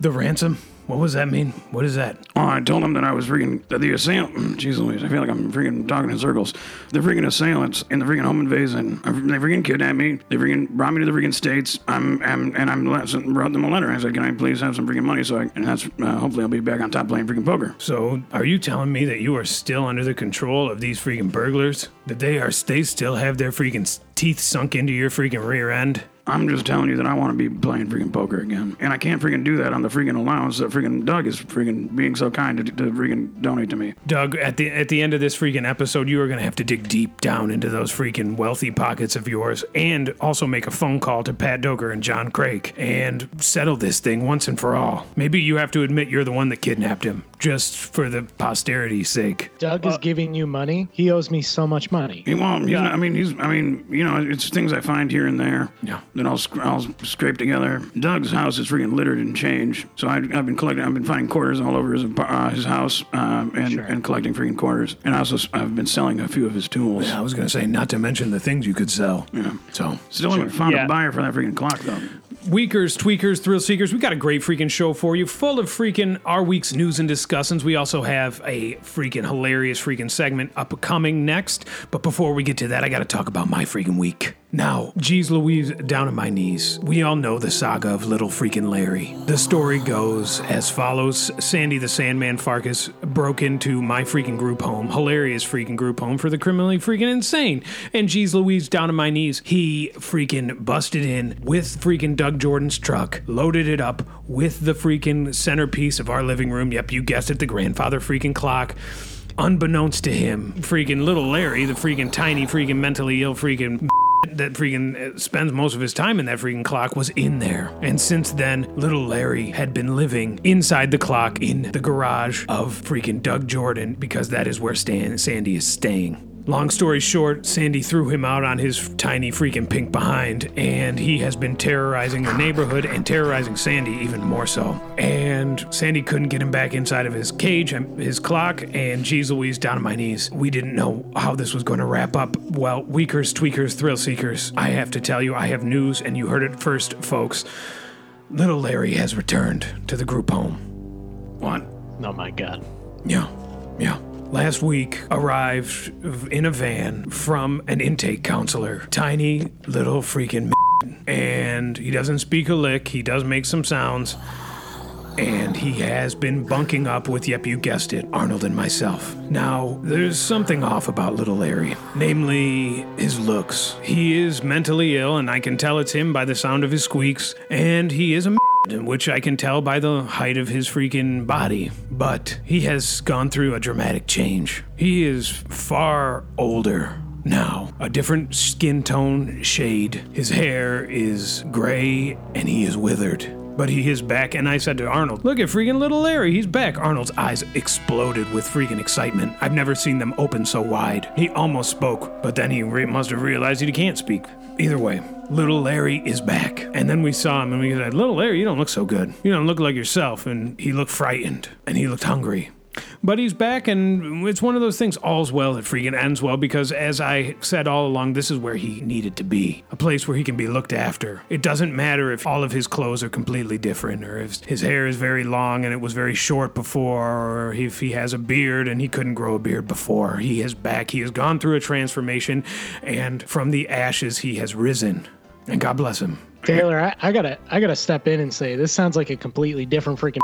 The 0.00 0.10
ransom. 0.10 0.58
What 0.86 1.02
does 1.02 1.14
that 1.14 1.28
mean? 1.28 1.50
What 1.72 1.84
is 1.84 1.96
that? 1.96 2.16
Oh, 2.36 2.46
I 2.46 2.60
told 2.60 2.82
them 2.82 2.92
that 2.94 3.02
I 3.04 3.12
was 3.12 3.26
freaking 3.26 3.66
that 3.68 3.80
the 3.80 3.92
assailant. 3.92 4.34
Jeez 4.60 4.78
Louise, 4.78 5.02
I 5.02 5.08
feel 5.08 5.20
like 5.20 5.30
I'm 5.30 5.52
freaking 5.52 5.86
talking 5.88 6.10
in 6.10 6.18
circles. 6.18 6.54
The 6.92 7.00
freaking 7.00 7.26
assailants 7.26 7.84
in 7.90 7.98
the 7.98 8.04
freaking 8.04 8.22
home 8.24 8.40
invasion. 8.40 9.00
uh, 9.04 9.10
They 9.12 9.38
freaking 9.38 9.64
kidnapped 9.64 9.96
me. 9.96 10.20
They 10.28 10.36
freaking 10.36 10.68
brought 10.68 10.92
me 10.94 11.00
to 11.00 11.06
the 11.06 11.12
freaking 11.12 11.34
states. 11.34 11.80
I'm, 11.88 12.22
I'm 12.22 12.54
and 12.54 12.70
I'm 12.70 12.86
wrote 12.88 13.52
them 13.52 13.64
a 13.64 13.68
letter. 13.70 13.90
I 13.90 13.98
said, 13.98 14.14
can 14.14 14.22
I 14.22 14.30
please 14.32 14.60
have 14.60 14.76
some 14.76 14.86
freaking 14.86 15.04
money? 15.04 15.24
So 15.24 15.38
I 15.38 15.50
and 15.56 15.66
that's 15.66 15.88
uh, 16.00 16.18
hopefully 16.18 16.42
I'll 16.44 16.48
be 16.48 16.60
back 16.60 16.80
on 16.80 16.90
top 16.90 17.08
playing 17.08 17.26
freaking 17.26 17.44
poker. 17.44 17.74
So, 17.78 18.22
are 18.32 18.44
you 18.44 18.58
telling 18.58 18.92
me 18.92 19.04
that 19.06 19.20
you 19.20 19.36
are 19.36 19.44
still 19.44 19.86
under 19.86 20.04
the 20.04 20.14
control 20.14 20.70
of 20.70 20.80
these 20.80 21.00
freaking 21.00 21.32
burglars? 21.32 21.88
That 22.06 22.20
they 22.20 22.38
are, 22.38 22.50
they 22.50 22.84
still 22.84 23.16
have 23.16 23.38
their 23.38 23.50
freaking 23.50 23.98
teeth 24.14 24.38
sunk 24.38 24.74
into 24.76 24.92
your 24.92 25.10
freaking 25.10 25.44
rear 25.44 25.70
end? 25.70 26.04
I'm 26.28 26.48
just 26.48 26.66
telling 26.66 26.88
you 26.88 26.96
that 26.96 27.06
I 27.06 27.14
want 27.14 27.32
to 27.32 27.48
be 27.48 27.48
playing 27.48 27.88
freaking 27.88 28.12
poker 28.12 28.40
again, 28.40 28.76
and 28.80 28.92
I 28.92 28.98
can't 28.98 29.22
freaking 29.22 29.44
do 29.44 29.56
that 29.58 29.72
on 29.72 29.82
the 29.82 29.88
freaking 29.88 30.16
allowance 30.16 30.58
that 30.58 30.70
freaking 30.70 31.04
Doug 31.04 31.26
is 31.26 31.40
freaking 31.40 31.94
being 31.94 32.16
so 32.16 32.30
kind 32.30 32.58
to, 32.58 32.64
to 32.64 32.90
freaking 32.90 33.40
donate 33.40 33.70
to 33.70 33.76
me. 33.76 33.94
Doug, 34.06 34.34
at 34.36 34.56
the 34.56 34.70
at 34.70 34.88
the 34.88 35.02
end 35.02 35.14
of 35.14 35.20
this 35.20 35.36
freaking 35.36 35.68
episode, 35.68 36.08
you 36.08 36.20
are 36.20 36.26
going 36.26 36.38
to 36.38 36.44
have 36.44 36.56
to 36.56 36.64
dig 36.64 36.88
deep 36.88 37.20
down 37.20 37.50
into 37.50 37.68
those 37.68 37.92
freaking 37.92 38.36
wealthy 38.36 38.70
pockets 38.70 39.14
of 39.14 39.28
yours, 39.28 39.64
and 39.74 40.14
also 40.20 40.46
make 40.46 40.66
a 40.66 40.70
phone 40.70 40.98
call 40.98 41.22
to 41.22 41.32
Pat 41.32 41.60
Doker 41.60 41.92
and 41.92 42.02
John 42.02 42.30
Craig 42.30 42.74
and 42.76 43.28
settle 43.38 43.76
this 43.76 44.00
thing 44.00 44.26
once 44.26 44.48
and 44.48 44.58
for 44.58 44.74
all. 44.74 45.06
Maybe 45.14 45.40
you 45.40 45.56
have 45.56 45.70
to 45.72 45.82
admit 45.82 46.08
you're 46.08 46.24
the 46.24 46.32
one 46.32 46.48
that 46.48 46.56
kidnapped 46.56 47.04
him, 47.04 47.24
just 47.38 47.76
for 47.76 48.08
the 48.08 48.24
posterity's 48.38 49.08
sake. 49.08 49.52
Doug 49.58 49.86
is 49.86 49.94
uh, 49.94 49.98
giving 49.98 50.34
you 50.34 50.46
money. 50.46 50.88
He 50.90 51.10
owes 51.10 51.30
me 51.30 51.42
so 51.42 51.66
much 51.66 51.92
money. 51.92 52.22
He 52.26 52.34
won't. 52.34 52.64
He's 52.64 52.72
not, 52.72 52.92
I 52.92 52.96
mean, 52.96 53.14
he's. 53.14 53.32
I 53.38 53.46
mean, 53.46 53.86
you 53.88 54.02
know, 54.02 54.16
it's 54.16 54.48
things 54.48 54.72
I 54.72 54.80
find 54.80 55.10
here 55.10 55.26
and 55.28 55.38
there. 55.38 55.68
Yeah. 55.82 56.00
That 56.16 56.26
I'll 56.26 56.40
I'll 56.60 56.80
scrape 57.04 57.36
together. 57.38 57.82
Doug's 57.98 58.30
house 58.32 58.58
is 58.58 58.68
freaking 58.68 58.92
littered 58.94 59.18
in 59.18 59.34
change. 59.34 59.86
So 59.96 60.08
I, 60.08 60.16
I've 60.16 60.46
been 60.46 60.56
collecting. 60.56 60.84
I've 60.84 60.94
been 60.94 61.04
finding 61.04 61.28
quarters 61.28 61.60
all 61.60 61.76
over 61.76 61.92
his 61.92 62.04
uh, 62.18 62.50
his 62.50 62.64
house, 62.64 63.04
um, 63.12 63.52
and 63.56 63.78
and 63.80 64.02
collecting 64.04 64.34
freaking 64.34 64.56
quarters. 64.58 64.96
And 65.04 65.14
I 65.14 65.18
also, 65.18 65.36
s- 65.36 65.48
I've 65.52 65.74
been 65.76 65.86
selling 65.86 66.20
a 66.20 66.28
few 66.28 66.46
of 66.46 66.54
his 66.54 66.68
tools. 66.68 67.06
Yeah, 67.08 67.18
I 67.18 67.20
was 67.22 67.34
going 67.34 67.46
to 67.46 67.50
say, 67.52 67.66
not 67.66 67.88
to 67.90 67.98
mention 67.98 68.30
the 68.30 68.40
things 68.40 68.66
you 68.66 68.74
could 68.74 68.90
sell. 68.90 69.26
Yeah. 69.32 69.52
So, 69.72 69.98
Still 70.10 70.30
haven't 70.32 70.50
found 70.50 70.74
Yeah. 70.74 70.84
a 70.84 70.88
buyer 70.88 71.12
for 71.12 71.22
that 71.22 71.34
freaking 71.34 71.54
clock 71.56 71.78
though. 71.80 72.00
Weakers, 72.48 72.96
tweakers, 72.96 73.42
thrill 73.42 73.58
seekers, 73.58 73.92
we 73.92 73.98
got 73.98 74.12
a 74.12 74.16
great 74.16 74.40
freaking 74.40 74.70
show 74.70 74.92
for 74.92 75.16
you, 75.16 75.26
full 75.26 75.58
of 75.58 75.66
freaking 75.66 76.20
our 76.24 76.44
week's 76.44 76.72
news 76.74 77.00
and 77.00 77.08
discussions. 77.08 77.64
We 77.64 77.74
also 77.74 78.02
have 78.02 78.40
a 78.44 78.74
freaking 78.76 79.24
hilarious 79.24 79.80
freaking 79.80 80.10
segment 80.10 80.52
upcoming 80.54 81.24
next. 81.26 81.64
But 81.90 82.02
before 82.04 82.34
we 82.34 82.44
get 82.44 82.56
to 82.58 82.68
that, 82.68 82.84
I 82.84 82.88
got 82.88 83.00
to 83.00 83.04
talk 83.04 83.26
about 83.28 83.50
my 83.50 83.64
freaking 83.64 83.98
week. 83.98 84.34
Now, 84.52 84.92
geez 84.96 85.30
Louise, 85.30 85.72
down 85.72 86.06
on 86.06 86.14
my 86.14 86.30
knees. 86.30 86.78
We 86.80 87.02
all 87.02 87.16
know 87.16 87.38
the 87.38 87.50
saga 87.50 87.92
of 87.92 88.06
little 88.06 88.28
freaking 88.28 88.70
Larry. 88.70 89.14
The 89.26 89.36
story 89.36 89.80
goes 89.80 90.40
as 90.40 90.70
follows 90.70 91.30
Sandy 91.44 91.78
the 91.78 91.88
Sandman 91.88 92.38
Farkas 92.38 92.88
broke 93.02 93.42
into 93.42 93.82
my 93.82 94.02
freaking 94.02 94.38
group 94.38 94.62
home, 94.62 94.88
hilarious 94.88 95.44
freaking 95.44 95.76
group 95.76 96.00
home 96.00 96.16
for 96.16 96.30
the 96.30 96.38
criminally 96.38 96.78
freaking 96.78 97.12
insane. 97.12 97.64
And 97.92 98.08
geez 98.08 98.34
Louise, 98.34 98.68
down 98.68 98.88
on 98.88 98.94
my 98.94 99.10
knees, 99.10 99.42
he 99.44 99.90
freaking 99.94 100.64
busted 100.64 101.04
in 101.04 101.38
with 101.42 101.80
freaking 101.80 102.14
Doug 102.14 102.38
Jordan's 102.38 102.78
truck, 102.78 103.22
loaded 103.26 103.68
it 103.68 103.80
up 103.80 104.04
with 104.28 104.64
the 104.64 104.74
freaking 104.74 105.34
centerpiece 105.34 105.98
of 105.98 106.08
our 106.08 106.22
living 106.22 106.50
room. 106.50 106.72
Yep, 106.72 106.92
you 106.92 107.02
guessed 107.02 107.30
it, 107.30 107.40
the 107.40 107.46
grandfather 107.46 108.00
freaking 108.00 108.34
clock. 108.34 108.76
Unbeknownst 109.38 110.04
to 110.04 110.12
him, 110.12 110.54
freaking 110.54 111.04
little 111.04 111.28
Larry, 111.28 111.66
the 111.66 111.74
freaking 111.74 112.10
tiny, 112.10 112.46
freaking 112.46 112.76
mentally 112.76 113.22
ill, 113.22 113.34
freaking 113.34 113.86
that 114.28 114.52
freaking 114.54 115.14
uh, 115.14 115.18
spends 115.18 115.52
most 115.52 115.74
of 115.74 115.80
his 115.80 115.94
time 115.94 116.18
in 116.18 116.26
that 116.26 116.38
freaking 116.38 116.64
clock 116.64 116.96
was 116.96 117.10
in 117.10 117.38
there. 117.38 117.76
And 117.82 118.00
since 118.00 118.32
then, 118.32 118.62
little 118.76 119.06
Larry 119.06 119.50
had 119.50 119.72
been 119.72 119.96
living 119.96 120.40
inside 120.44 120.90
the 120.90 120.98
clock 120.98 121.40
in 121.42 121.70
the 121.72 121.80
garage 121.80 122.44
of 122.48 122.80
freaking 122.82 123.22
Doug 123.22 123.46
Jordan 123.46 123.94
because 123.94 124.30
that 124.30 124.46
is 124.46 124.60
where 124.60 124.74
Stan, 124.74 125.18
Sandy 125.18 125.56
is 125.56 125.66
staying. 125.66 126.35
Long 126.48 126.70
story 126.70 127.00
short, 127.00 127.44
Sandy 127.44 127.82
threw 127.82 128.08
him 128.08 128.24
out 128.24 128.44
on 128.44 128.58
his 128.58 128.88
tiny 128.90 129.32
freaking 129.32 129.68
pink 129.68 129.90
behind, 129.90 130.52
and 130.56 130.96
he 130.96 131.18
has 131.18 131.34
been 131.34 131.56
terrorizing 131.56 132.22
the 132.22 132.32
neighborhood 132.34 132.84
and 132.84 133.04
terrorizing 133.04 133.56
Sandy 133.56 133.90
even 133.90 134.22
more 134.22 134.46
so. 134.46 134.80
And 134.96 135.66
Sandy 135.70 136.02
couldn't 136.02 136.28
get 136.28 136.40
him 136.40 136.52
back 136.52 136.72
inside 136.72 137.04
of 137.04 137.12
his 137.14 137.32
cage, 137.32 137.74
um, 137.74 137.98
his 137.98 138.20
clock, 138.20 138.62
and 138.72 139.04
geez 139.04 139.32
Louise, 139.32 139.58
down 139.58 139.76
on 139.76 139.82
my 139.82 139.96
knees. 139.96 140.30
We 140.30 140.50
didn't 140.50 140.76
know 140.76 141.04
how 141.16 141.34
this 141.34 141.52
was 141.52 141.64
going 141.64 141.80
to 141.80 141.84
wrap 141.84 142.14
up. 142.14 142.36
Well, 142.36 142.84
Weakers, 142.84 143.34
Tweakers, 143.34 143.74
Thrill 143.74 143.96
Seekers, 143.96 144.52
I 144.56 144.68
have 144.68 144.92
to 144.92 145.00
tell 145.00 145.20
you, 145.20 145.34
I 145.34 145.48
have 145.48 145.64
news, 145.64 146.00
and 146.00 146.16
you 146.16 146.28
heard 146.28 146.44
it 146.44 146.60
first, 146.60 146.94
folks. 147.02 147.44
Little 148.30 148.60
Larry 148.60 148.94
has 148.94 149.16
returned 149.16 149.66
to 149.88 149.96
the 149.96 150.04
group 150.04 150.30
home. 150.30 150.58
What? 151.40 151.66
Oh 152.04 152.12
my 152.12 152.30
god. 152.30 152.64
Yeah, 153.04 153.28
yeah. 153.80 153.98
Last 154.30 154.62
week 154.62 155.02
arrived 155.10 155.92
in 156.32 156.46
a 156.46 156.50
van 156.50 157.10
from 157.10 157.62
an 157.68 157.80
intake 157.80 158.24
counselor. 158.24 158.86
Tiny 158.90 159.52
little 159.66 160.02
freaking 160.02 160.52
and 161.06 161.78
he 161.78 161.90
doesn't 161.90 162.18
speak 162.18 162.48
a 162.48 162.54
lick. 162.54 162.88
He 162.88 163.02
does 163.02 163.24
make 163.24 163.44
some 163.44 163.64
sounds. 163.64 164.16
And 165.18 165.56
he 165.56 165.72
has 165.80 166.14
been 166.14 166.44
bunking 166.44 166.86
up 166.86 167.08
with, 167.08 167.26
yep, 167.26 167.46
you 167.46 167.56
guessed 167.56 167.94
it, 167.94 168.06
Arnold 168.12 168.44
and 168.44 168.54
myself. 168.54 169.16
Now, 169.30 169.80
there's 169.82 170.18
something 170.18 170.62
off 170.62 170.88
about 170.88 171.14
little 171.14 171.36
Larry, 171.36 171.74
namely 171.94 172.84
his 172.98 173.18
looks. 173.18 173.76
He 173.82 174.18
is 174.18 174.42
mentally 174.42 174.98
ill, 174.98 175.16
and 175.16 175.30
I 175.30 175.40
can 175.40 175.56
tell 175.56 175.78
it's 175.78 175.92
him 175.92 176.12
by 176.12 176.26
the 176.26 176.34
sound 176.34 176.64
of 176.64 176.70
his 176.70 176.84
squeaks, 176.84 177.34
and 177.48 177.92
he 177.92 178.12
is 178.12 178.26
a 178.26 178.36
which 178.72 179.08
I 179.08 179.20
can 179.20 179.36
tell 179.36 179.60
by 179.60 179.78
the 179.78 180.02
height 180.02 180.36
of 180.36 180.48
his 180.48 180.68
freaking 180.68 181.26
body. 181.26 181.70
But 181.90 182.40
he 182.44 182.62
has 182.62 183.00
gone 183.00 183.30
through 183.30 183.54
a 183.54 183.60
dramatic 183.60 184.06
change. 184.06 184.64
He 184.76 185.04
is 185.04 185.28
far 185.28 186.24
older 186.38 187.02
now, 187.24 187.72
a 187.80 187.88
different 187.88 188.34
skin 188.34 188.82
tone 188.82 189.42
shade. 189.42 190.04
His 190.12 190.30
hair 190.30 190.84
is 190.84 191.44
gray 191.50 192.16
and 192.34 192.48
he 192.48 192.64
is 192.64 192.76
withered. 192.76 193.32
But 193.56 193.70
he 193.70 193.88
is 193.88 194.02
back, 194.02 194.34
and 194.34 194.46
I 194.46 194.58
said 194.58 194.76
to 194.78 194.86
Arnold, 194.86 195.24
Look 195.24 195.40
at 195.40 195.48
freaking 195.48 195.78
little 195.78 196.02
Larry, 196.02 196.32
he's 196.32 196.46
back. 196.46 196.76
Arnold's 196.76 197.10
eyes 197.12 197.42
exploded 197.54 198.30
with 198.32 198.46
freaking 198.46 198.78
excitement. 198.78 199.34
I've 199.40 199.54
never 199.54 199.74
seen 199.74 199.98
them 199.98 200.14
open 200.18 200.44
so 200.44 200.60
wide. 200.60 201.10
He 201.16 201.30
almost 201.30 201.70
spoke, 201.70 202.22
but 202.22 202.34
then 202.34 202.50
he 202.50 202.62
re- 202.62 202.84
must 202.84 203.08
have 203.10 203.22
realized 203.22 203.62
he 203.62 203.72
can't 203.72 203.96
speak. 203.96 204.26
Either 204.58 204.76
way, 204.78 205.00
little 205.30 205.60
Larry 205.60 206.02
is 206.04 206.20
back. 206.20 206.60
And 206.74 206.88
then 206.88 207.02
we 207.02 207.12
saw 207.12 207.42
him 207.42 207.52
and 207.52 207.60
we 207.60 207.74
said, 207.74 207.94
Little 207.94 208.16
Larry, 208.16 208.38
you 208.38 208.44
don't 208.44 208.58
look 208.58 208.68
so 208.68 208.84
good. 208.84 209.14
You 209.22 209.32
don't 209.32 209.46
look 209.46 209.60
like 209.60 209.74
yourself. 209.74 210.26
And 210.26 210.58
he 210.60 210.72
looked 210.72 210.90
frightened 210.90 211.48
and 211.66 211.76
he 211.76 211.88
looked 211.88 212.04
hungry. 212.04 212.50
But 213.02 213.18
he's 213.18 213.32
back, 213.32 213.68
and 213.68 214.26
it's 214.26 214.42
one 214.42 214.54
of 214.54 214.60
those 214.60 214.78
things. 214.78 214.96
All's 214.98 215.32
well 215.32 215.54
that 215.54 215.64
freaking 215.64 215.96
ends 216.00 216.22
well 216.22 216.36
because, 216.36 216.72
as 216.72 217.00
I 217.00 217.36
said 217.40 217.68
all 217.68 217.86
along, 217.86 218.14
this 218.14 218.30
is 218.30 218.38
where 218.38 218.56
he 218.56 218.80
needed 218.80 219.16
to 219.16 219.24
be 219.24 219.64
a 219.70 219.76
place 219.76 220.08
where 220.08 220.16
he 220.16 220.24
can 220.24 220.36
be 220.36 220.46
looked 220.46 220.72
after. 220.72 221.22
It 221.28 221.42
doesn't 221.42 221.74
matter 221.74 222.12
if 222.12 222.26
all 222.26 222.42
of 222.42 222.52
his 222.52 222.66
clothes 222.66 223.02
are 223.02 223.08
completely 223.08 223.58
different, 223.58 224.04
or 224.04 224.18
if 224.18 224.44
his 224.44 224.60
hair 224.60 224.86
is 224.86 224.96
very 224.96 225.24
long 225.24 225.64
and 225.64 225.72
it 225.72 225.80
was 225.80 225.92
very 225.92 226.14
short 226.14 226.54
before, 226.54 227.48
or 227.48 227.52
if 227.52 227.80
he 227.80 227.92
has 227.92 228.12
a 228.12 228.18
beard 228.18 228.68
and 228.68 228.80
he 228.80 228.88
couldn't 228.88 229.14
grow 229.14 229.36
a 229.36 229.38
beard 229.38 229.66
before. 229.68 230.16
He 230.16 230.40
is 230.40 230.54
back. 230.54 230.90
He 230.90 231.00
has 231.00 231.10
gone 231.10 231.38
through 231.38 231.56
a 231.56 231.60
transformation, 231.60 232.44
and 232.82 233.22
from 233.22 233.50
the 233.50 233.68
ashes, 233.68 234.18
he 234.18 234.36
has 234.36 234.54
risen. 234.54 235.06
And 235.46 235.60
God 235.60 235.76
bless 235.76 236.00
him. 236.00 236.18
Taylor, 236.42 236.80
I, 236.80 236.94
I 237.00 237.12
gotta 237.12 237.38
I 237.50 237.60
gotta 237.60 237.76
step 237.76 238.06
in 238.06 238.20
and 238.20 238.32
say 238.32 238.54
this 238.54 238.72
sounds 238.72 238.96
like 238.96 239.10
a 239.10 239.16
completely 239.16 239.66
different 239.66 239.98
freaking 239.98 240.20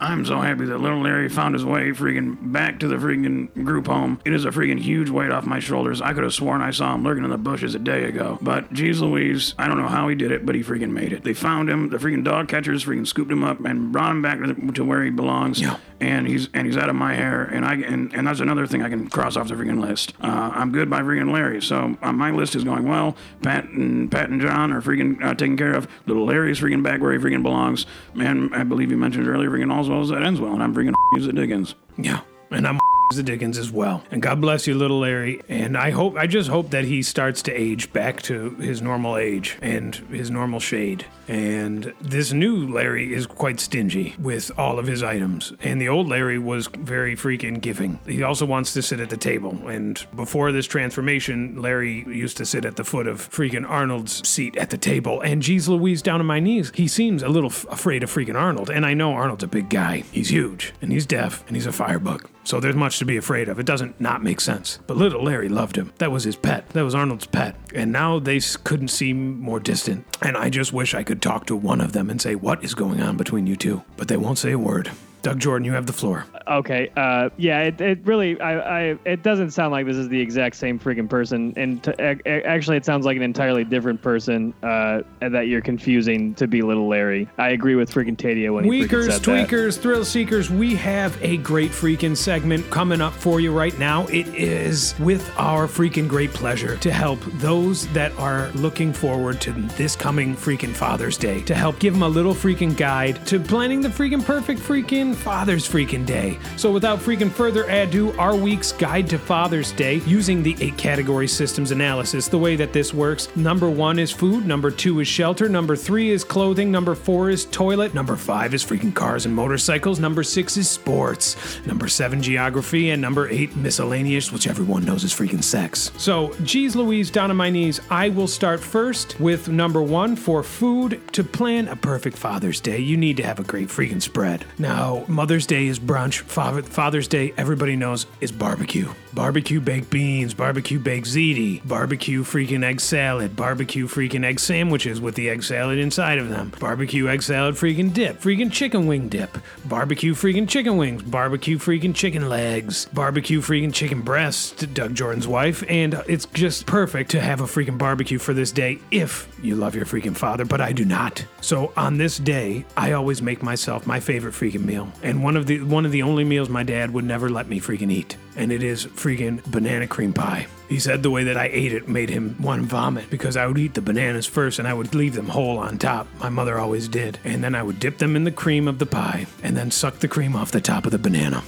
I'm 0.00 0.24
so 0.24 0.40
happy 0.40 0.64
that 0.66 0.78
little 0.78 1.00
Larry 1.00 1.28
found 1.28 1.54
his 1.54 1.64
way 1.64 1.90
freaking 1.90 2.52
back 2.52 2.80
to 2.80 2.88
the 2.88 2.96
freaking 2.96 3.52
group 3.64 3.86
home. 3.86 4.20
It 4.24 4.32
is 4.32 4.44
a 4.44 4.50
freaking 4.50 4.80
huge 4.80 5.08
weight 5.08 5.30
off 5.30 5.46
my 5.46 5.60
shoulders. 5.60 6.02
I 6.02 6.12
could 6.12 6.24
have 6.24 6.34
sworn 6.34 6.62
I 6.62 6.72
saw 6.72 6.94
him 6.94 7.04
lurking 7.04 7.24
in 7.24 7.30
the 7.30 7.38
bushes 7.38 7.74
a 7.74 7.78
day 7.78 8.04
ago. 8.04 8.38
But 8.42 8.72
geez 8.72 9.00
Louise, 9.00 9.54
I 9.58 9.68
don't 9.68 9.78
know 9.78 9.88
how 9.88 10.08
he 10.08 10.14
did 10.14 10.32
it, 10.32 10.44
but 10.44 10.54
he 10.54 10.62
freaking 10.62 10.90
made 10.90 11.12
it. 11.12 11.22
They 11.22 11.34
found 11.34 11.70
him. 11.70 11.90
The 11.90 11.98
freaking 11.98 12.24
dog 12.24 12.48
catchers 12.48 12.84
freaking 12.84 13.06
scooped 13.06 13.30
him 13.30 13.44
up 13.44 13.64
and 13.64 13.92
brought 13.92 14.10
him 14.10 14.20
back 14.22 14.40
to, 14.40 14.52
the, 14.52 14.72
to 14.72 14.84
where 14.84 15.04
he 15.04 15.10
belongs. 15.10 15.60
Yeah. 15.60 15.78
And 16.00 16.26
he's 16.26 16.48
and 16.52 16.66
he's 16.66 16.76
out 16.76 16.90
of 16.90 16.96
my 16.96 17.14
hair. 17.14 17.44
And 17.44 17.64
I 17.64 17.74
and, 17.76 18.12
and 18.12 18.26
that's 18.26 18.40
another 18.40 18.66
thing 18.66 18.82
I 18.82 18.90
can 18.90 19.08
cross 19.08 19.36
off 19.36 19.48
the 19.48 19.54
freaking 19.54 19.80
list. 19.80 20.12
Uh, 20.20 20.50
I'm 20.52 20.72
good 20.72 20.90
by 20.90 21.00
freaking 21.00 21.32
Larry. 21.32 21.62
So 21.62 21.96
uh, 22.02 22.12
my 22.12 22.30
list 22.30 22.56
is 22.56 22.64
going 22.64 22.86
well. 22.86 23.16
Pat 23.42 23.64
and 23.66 24.10
Pat 24.10 24.28
and 24.28 24.40
John 24.40 24.72
are 24.72 24.82
freaking 24.82 25.22
uh, 25.24 25.34
taken 25.34 25.56
care 25.56 25.72
of. 25.72 25.88
Little 26.06 26.26
Larry's 26.26 26.60
freaking 26.60 26.82
back 26.82 27.00
where 27.00 27.12
he 27.12 27.18
freaking 27.18 27.42
belongs. 27.42 27.86
Man, 28.12 28.52
I 28.52 28.64
believe 28.64 28.90
you 28.90 28.98
mentioned 28.98 29.28
earlier, 29.28 29.48
freaking 29.48 29.72
all's 29.88 30.10
well 30.10 30.16
as 30.16 30.20
that 30.20 30.26
ends 30.26 30.40
well. 30.40 30.52
And 30.52 30.62
I'm 30.62 30.72
use 31.14 31.26
the 31.26 31.32
Dickens. 31.32 31.74
Yeah. 31.96 32.20
And 32.50 32.66
I'm 32.66 32.78
the 33.12 33.22
Dickens 33.22 33.58
as 33.58 33.70
well. 33.70 34.02
And 34.10 34.22
God 34.22 34.40
bless 34.40 34.66
you, 34.66 34.74
little 34.74 35.00
Larry. 35.00 35.40
And 35.48 35.76
I 35.76 35.90
hope, 35.90 36.16
I 36.16 36.26
just 36.26 36.48
hope 36.48 36.70
that 36.70 36.84
he 36.84 37.02
starts 37.02 37.42
to 37.42 37.52
age 37.52 37.92
back 37.92 38.22
to 38.22 38.50
his 38.56 38.82
normal 38.82 39.16
age 39.16 39.58
and 39.62 39.94
his 39.94 40.30
normal 40.30 40.58
shade. 40.58 41.06
And 41.28 41.92
this 42.00 42.32
new 42.32 42.66
Larry 42.66 43.14
is 43.14 43.26
quite 43.26 43.60
stingy 43.60 44.14
with 44.18 44.50
all 44.58 44.78
of 44.78 44.86
his 44.86 45.02
items. 45.02 45.52
And 45.60 45.80
the 45.80 45.88
old 45.88 46.08
Larry 46.08 46.38
was 46.38 46.66
very 46.66 47.16
freaking 47.16 47.60
giving. 47.60 47.98
He 48.06 48.22
also 48.22 48.46
wants 48.46 48.72
to 48.74 48.82
sit 48.82 49.00
at 49.00 49.10
the 49.10 49.16
table. 49.16 49.68
And 49.68 50.04
before 50.16 50.50
this 50.52 50.66
transformation, 50.66 51.60
Larry 51.60 52.04
used 52.08 52.36
to 52.38 52.46
sit 52.46 52.64
at 52.64 52.76
the 52.76 52.84
foot 52.84 53.06
of 53.06 53.28
freaking 53.30 53.68
Arnold's 53.68 54.26
seat 54.26 54.56
at 54.56 54.70
the 54.70 54.78
table. 54.78 55.20
And 55.20 55.42
geez 55.42 55.68
Louise, 55.68 56.02
down 56.02 56.20
on 56.20 56.26
my 56.26 56.40
knees, 56.40 56.72
he 56.74 56.88
seems 56.88 57.22
a 57.22 57.28
little 57.28 57.50
f- 57.50 57.66
afraid 57.70 58.02
of 58.02 58.12
freaking 58.12 58.38
Arnold. 58.38 58.70
And 58.70 58.84
I 58.84 58.94
know 58.94 59.12
Arnold's 59.12 59.44
a 59.44 59.48
big 59.48 59.70
guy. 59.70 60.04
He's 60.12 60.30
huge, 60.30 60.72
and 60.82 60.92
he's 60.92 61.06
deaf, 61.06 61.46
and 61.46 61.56
he's 61.56 61.66
a 61.66 61.72
firebug. 61.72 62.28
So 62.44 62.60
there's 62.60 62.76
much 62.76 62.98
to 62.98 63.04
be 63.04 63.16
afraid 63.16 63.48
of. 63.48 63.58
It 63.58 63.66
doesn't 63.66 64.00
not 64.00 64.22
make 64.22 64.40
sense. 64.40 64.78
But 64.86 64.96
little 64.96 65.24
Larry 65.24 65.48
loved 65.48 65.76
him. 65.76 65.92
That 65.98 66.12
was 66.12 66.24
his 66.24 66.36
pet. 66.36 66.68
That 66.70 66.84
was 66.84 66.94
Arnold's 66.94 67.26
pet. 67.26 67.56
And 67.74 67.90
now 67.90 68.18
they 68.18 68.38
couldn't 68.62 68.88
seem 68.88 69.40
more 69.40 69.60
distant. 69.60 70.06
And 70.22 70.36
I 70.36 70.50
just 70.50 70.72
wish 70.72 70.94
I 70.94 71.02
could 71.02 71.22
talk 71.22 71.46
to 71.46 71.56
one 71.56 71.80
of 71.80 71.92
them 71.92 72.10
and 72.10 72.20
say, 72.20 72.34
What 72.34 72.62
is 72.62 72.74
going 72.74 73.00
on 73.00 73.16
between 73.16 73.46
you 73.46 73.56
two? 73.56 73.82
But 73.96 74.08
they 74.08 74.16
won't 74.16 74.38
say 74.38 74.52
a 74.52 74.58
word. 74.58 74.90
Doug 75.24 75.40
Jordan, 75.40 75.64
you 75.64 75.72
have 75.72 75.86
the 75.86 75.92
floor. 75.92 76.26
Okay. 76.46 76.90
Uh, 76.96 77.30
yeah. 77.38 77.62
It, 77.62 77.80
it 77.80 77.98
really. 78.04 78.38
I, 78.40 78.90
I. 78.90 78.98
It 79.06 79.22
doesn't 79.22 79.52
sound 79.52 79.72
like 79.72 79.86
this 79.86 79.96
is 79.96 80.08
the 80.08 80.20
exact 80.20 80.56
same 80.56 80.78
freaking 80.78 81.08
person. 81.08 81.54
And 81.56 81.82
to, 81.82 81.92
ac- 81.98 82.20
ac- 82.26 82.44
actually, 82.44 82.76
it 82.76 82.84
sounds 82.84 83.06
like 83.06 83.16
an 83.16 83.22
entirely 83.22 83.64
different 83.64 84.02
person. 84.02 84.52
Uh, 84.62 85.00
and 85.22 85.34
that 85.34 85.48
you're 85.48 85.62
confusing 85.62 86.34
to 86.34 86.46
be 86.46 86.60
Little 86.60 86.86
Larry. 86.86 87.26
I 87.38 87.48
agree 87.50 87.74
with 87.74 87.90
freaking 87.90 88.16
Tadia 88.16 88.52
when 88.52 88.64
he 88.64 88.70
Weakers, 88.70 89.06
said 89.06 89.22
that. 89.22 89.48
tweakers, 89.48 89.78
thrill 89.78 90.04
seekers, 90.04 90.50
we 90.50 90.74
have 90.74 91.20
a 91.22 91.38
great 91.38 91.70
freaking 91.70 92.14
segment 92.14 92.68
coming 92.70 93.00
up 93.00 93.14
for 93.14 93.40
you 93.40 93.50
right 93.50 93.76
now. 93.78 94.06
It 94.08 94.28
is 94.28 94.94
with 94.98 95.26
our 95.38 95.66
freaking 95.66 96.06
great 96.06 96.34
pleasure 96.34 96.76
to 96.76 96.92
help 96.92 97.18
those 97.38 97.86
that 97.94 98.12
are 98.18 98.50
looking 98.50 98.92
forward 98.92 99.40
to 99.40 99.52
this 99.52 99.96
coming 99.96 100.36
freaking 100.36 100.74
Father's 100.74 101.16
Day, 101.16 101.40
to 101.42 101.54
help 101.54 101.78
give 101.78 101.94
them 101.94 102.02
a 102.02 102.08
little 102.08 102.34
freaking 102.34 102.76
guide 102.76 103.26
to 103.26 103.40
planning 103.40 103.80
the 103.80 103.88
freaking 103.88 104.22
perfect 104.22 104.60
freaking 104.60 105.13
Father's 105.14 105.68
freaking 105.68 106.04
Day. 106.06 106.38
So 106.56 106.70
without 106.70 106.98
freaking 106.98 107.30
further 107.30 107.64
ado, 107.64 108.12
our 108.18 108.34
week's 108.34 108.72
guide 108.72 109.08
to 109.10 109.18
Father's 109.18 109.72
Day 109.72 109.96
using 110.06 110.42
the 110.42 110.56
eight 110.60 110.76
category 110.76 111.28
systems 111.28 111.70
analysis. 111.70 112.28
The 112.28 112.38
way 112.38 112.56
that 112.56 112.72
this 112.72 112.92
works 112.92 113.34
number 113.36 113.70
one 113.70 113.98
is 113.98 114.10
food, 114.10 114.46
number 114.46 114.70
two 114.70 115.00
is 115.00 115.08
shelter, 115.08 115.48
number 115.48 115.76
three 115.76 116.10
is 116.10 116.24
clothing, 116.24 116.70
number 116.70 116.94
four 116.94 117.30
is 117.30 117.44
toilet, 117.46 117.94
number 117.94 118.16
five 118.16 118.54
is 118.54 118.64
freaking 118.64 118.94
cars 118.94 119.26
and 119.26 119.34
motorcycles, 119.34 120.00
number 120.00 120.22
six 120.22 120.56
is 120.56 120.68
sports, 120.68 121.36
number 121.66 121.88
seven, 121.88 122.22
geography, 122.22 122.90
and 122.90 123.00
number 123.00 123.28
eight, 123.28 123.54
miscellaneous, 123.56 124.32
which 124.32 124.46
everyone 124.46 124.84
knows 124.84 125.04
is 125.04 125.12
freaking 125.12 125.42
sex. 125.42 125.90
So, 125.98 126.34
geez 126.42 126.74
Louise, 126.76 127.10
down 127.10 127.30
on 127.30 127.36
my 127.36 127.50
knees, 127.50 127.80
I 127.90 128.08
will 128.08 128.28
start 128.28 128.60
first 128.60 129.18
with 129.20 129.48
number 129.48 129.82
one 129.82 130.16
for 130.16 130.42
food. 130.42 131.00
To 131.12 131.24
plan 131.24 131.68
a 131.68 131.76
perfect 131.76 132.16
Father's 132.16 132.60
Day, 132.60 132.78
you 132.78 132.96
need 132.96 133.16
to 133.18 133.22
have 133.22 133.38
a 133.38 133.44
great 133.44 133.68
freaking 133.68 134.02
spread. 134.02 134.44
Now, 134.58 135.03
Mother's 135.08 135.46
Day 135.46 135.66
is 135.66 135.78
brunch, 135.78 136.20
Fa- 136.20 136.62
Father's 136.62 137.08
Day, 137.08 137.32
everybody 137.36 137.76
knows, 137.76 138.06
is 138.20 138.32
barbecue. 138.32 138.88
Barbecue 139.14 139.60
baked 139.60 139.90
beans, 139.90 140.34
barbecue 140.34 140.80
baked 140.80 141.06
ziti, 141.06 141.64
barbecue 141.64 142.24
freaking 142.24 142.64
egg 142.64 142.80
salad, 142.80 143.36
barbecue 143.36 143.86
freaking 143.86 144.24
egg 144.24 144.40
sandwiches 144.40 145.00
with 145.00 145.14
the 145.14 145.30
egg 145.30 145.44
salad 145.44 145.78
inside 145.78 146.18
of 146.18 146.30
them, 146.30 146.50
barbecue 146.58 147.08
egg 147.08 147.22
salad 147.22 147.54
freaking 147.54 147.94
dip, 147.94 148.20
freaking 148.20 148.50
chicken 148.50 148.88
wing 148.88 149.08
dip, 149.08 149.38
barbecue 149.66 150.14
freaking 150.14 150.48
chicken 150.48 150.76
wings, 150.76 151.00
barbecue 151.04 151.58
freaking 151.58 151.94
chicken 151.94 152.28
legs, 152.28 152.86
barbecue 152.86 153.40
freaking 153.40 153.72
chicken 153.72 154.00
breasts, 154.00 154.50
to 154.50 154.66
Doug 154.66 154.96
Jordan's 154.96 155.28
wife, 155.28 155.62
and 155.68 155.94
it's 156.08 156.26
just 156.26 156.66
perfect 156.66 157.12
to 157.12 157.20
have 157.20 157.40
a 157.40 157.44
freaking 157.44 157.78
barbecue 157.78 158.18
for 158.18 158.34
this 158.34 158.50
day 158.50 158.80
if 158.90 159.28
you 159.40 159.54
love 159.54 159.76
your 159.76 159.86
freaking 159.86 160.16
father, 160.16 160.44
but 160.44 160.60
I 160.60 160.72
do 160.72 160.84
not. 160.84 161.24
So 161.40 161.72
on 161.76 161.98
this 161.98 162.18
day, 162.18 162.64
I 162.76 162.92
always 162.92 163.22
make 163.22 163.44
myself 163.44 163.86
my 163.86 164.00
favorite 164.00 164.34
freaking 164.34 164.64
meal, 164.64 164.90
and 165.04 165.22
one 165.22 165.36
of 165.36 165.46
the 165.46 165.62
one 165.62 165.86
of 165.86 165.92
the 165.92 166.02
only 166.02 166.24
meals 166.24 166.48
my 166.48 166.64
dad 166.64 166.92
would 166.92 167.04
never 167.04 167.30
let 167.30 167.48
me 167.48 167.60
freaking 167.60 167.92
eat, 167.92 168.16
and 168.36 168.52
it 168.52 168.62
is 168.62 168.86
freaking 168.86 169.44
banana 169.50 169.86
cream 169.86 170.12
pie. 170.12 170.46
He 170.68 170.78
said 170.78 171.02
the 171.02 171.10
way 171.10 171.24
that 171.24 171.36
I 171.36 171.46
ate 171.52 171.72
it 171.72 171.88
made 171.88 172.10
him 172.10 172.36
want 172.40 172.62
to 172.62 172.68
vomit 172.68 173.10
because 173.10 173.36
I 173.36 173.46
would 173.46 173.58
eat 173.58 173.74
the 173.74 173.82
bananas 173.82 174.26
first 174.26 174.58
and 174.58 174.66
I 174.66 174.74
would 174.74 174.94
leave 174.94 175.14
them 175.14 175.28
whole 175.28 175.58
on 175.58 175.78
top. 175.78 176.06
My 176.18 176.30
mother 176.30 176.58
always 176.58 176.88
did. 176.88 177.18
And 177.24 177.44
then 177.44 177.54
I 177.54 177.62
would 177.62 177.78
dip 177.78 177.98
them 177.98 178.16
in 178.16 178.24
the 178.24 178.30
cream 178.30 178.66
of 178.66 178.78
the 178.78 178.86
pie 178.86 179.26
and 179.42 179.56
then 179.56 179.70
suck 179.70 179.98
the 179.98 180.08
cream 180.08 180.34
off 180.34 180.50
the 180.50 180.60
top 180.60 180.86
of 180.86 180.92
the 180.92 180.98
banana. 180.98 181.42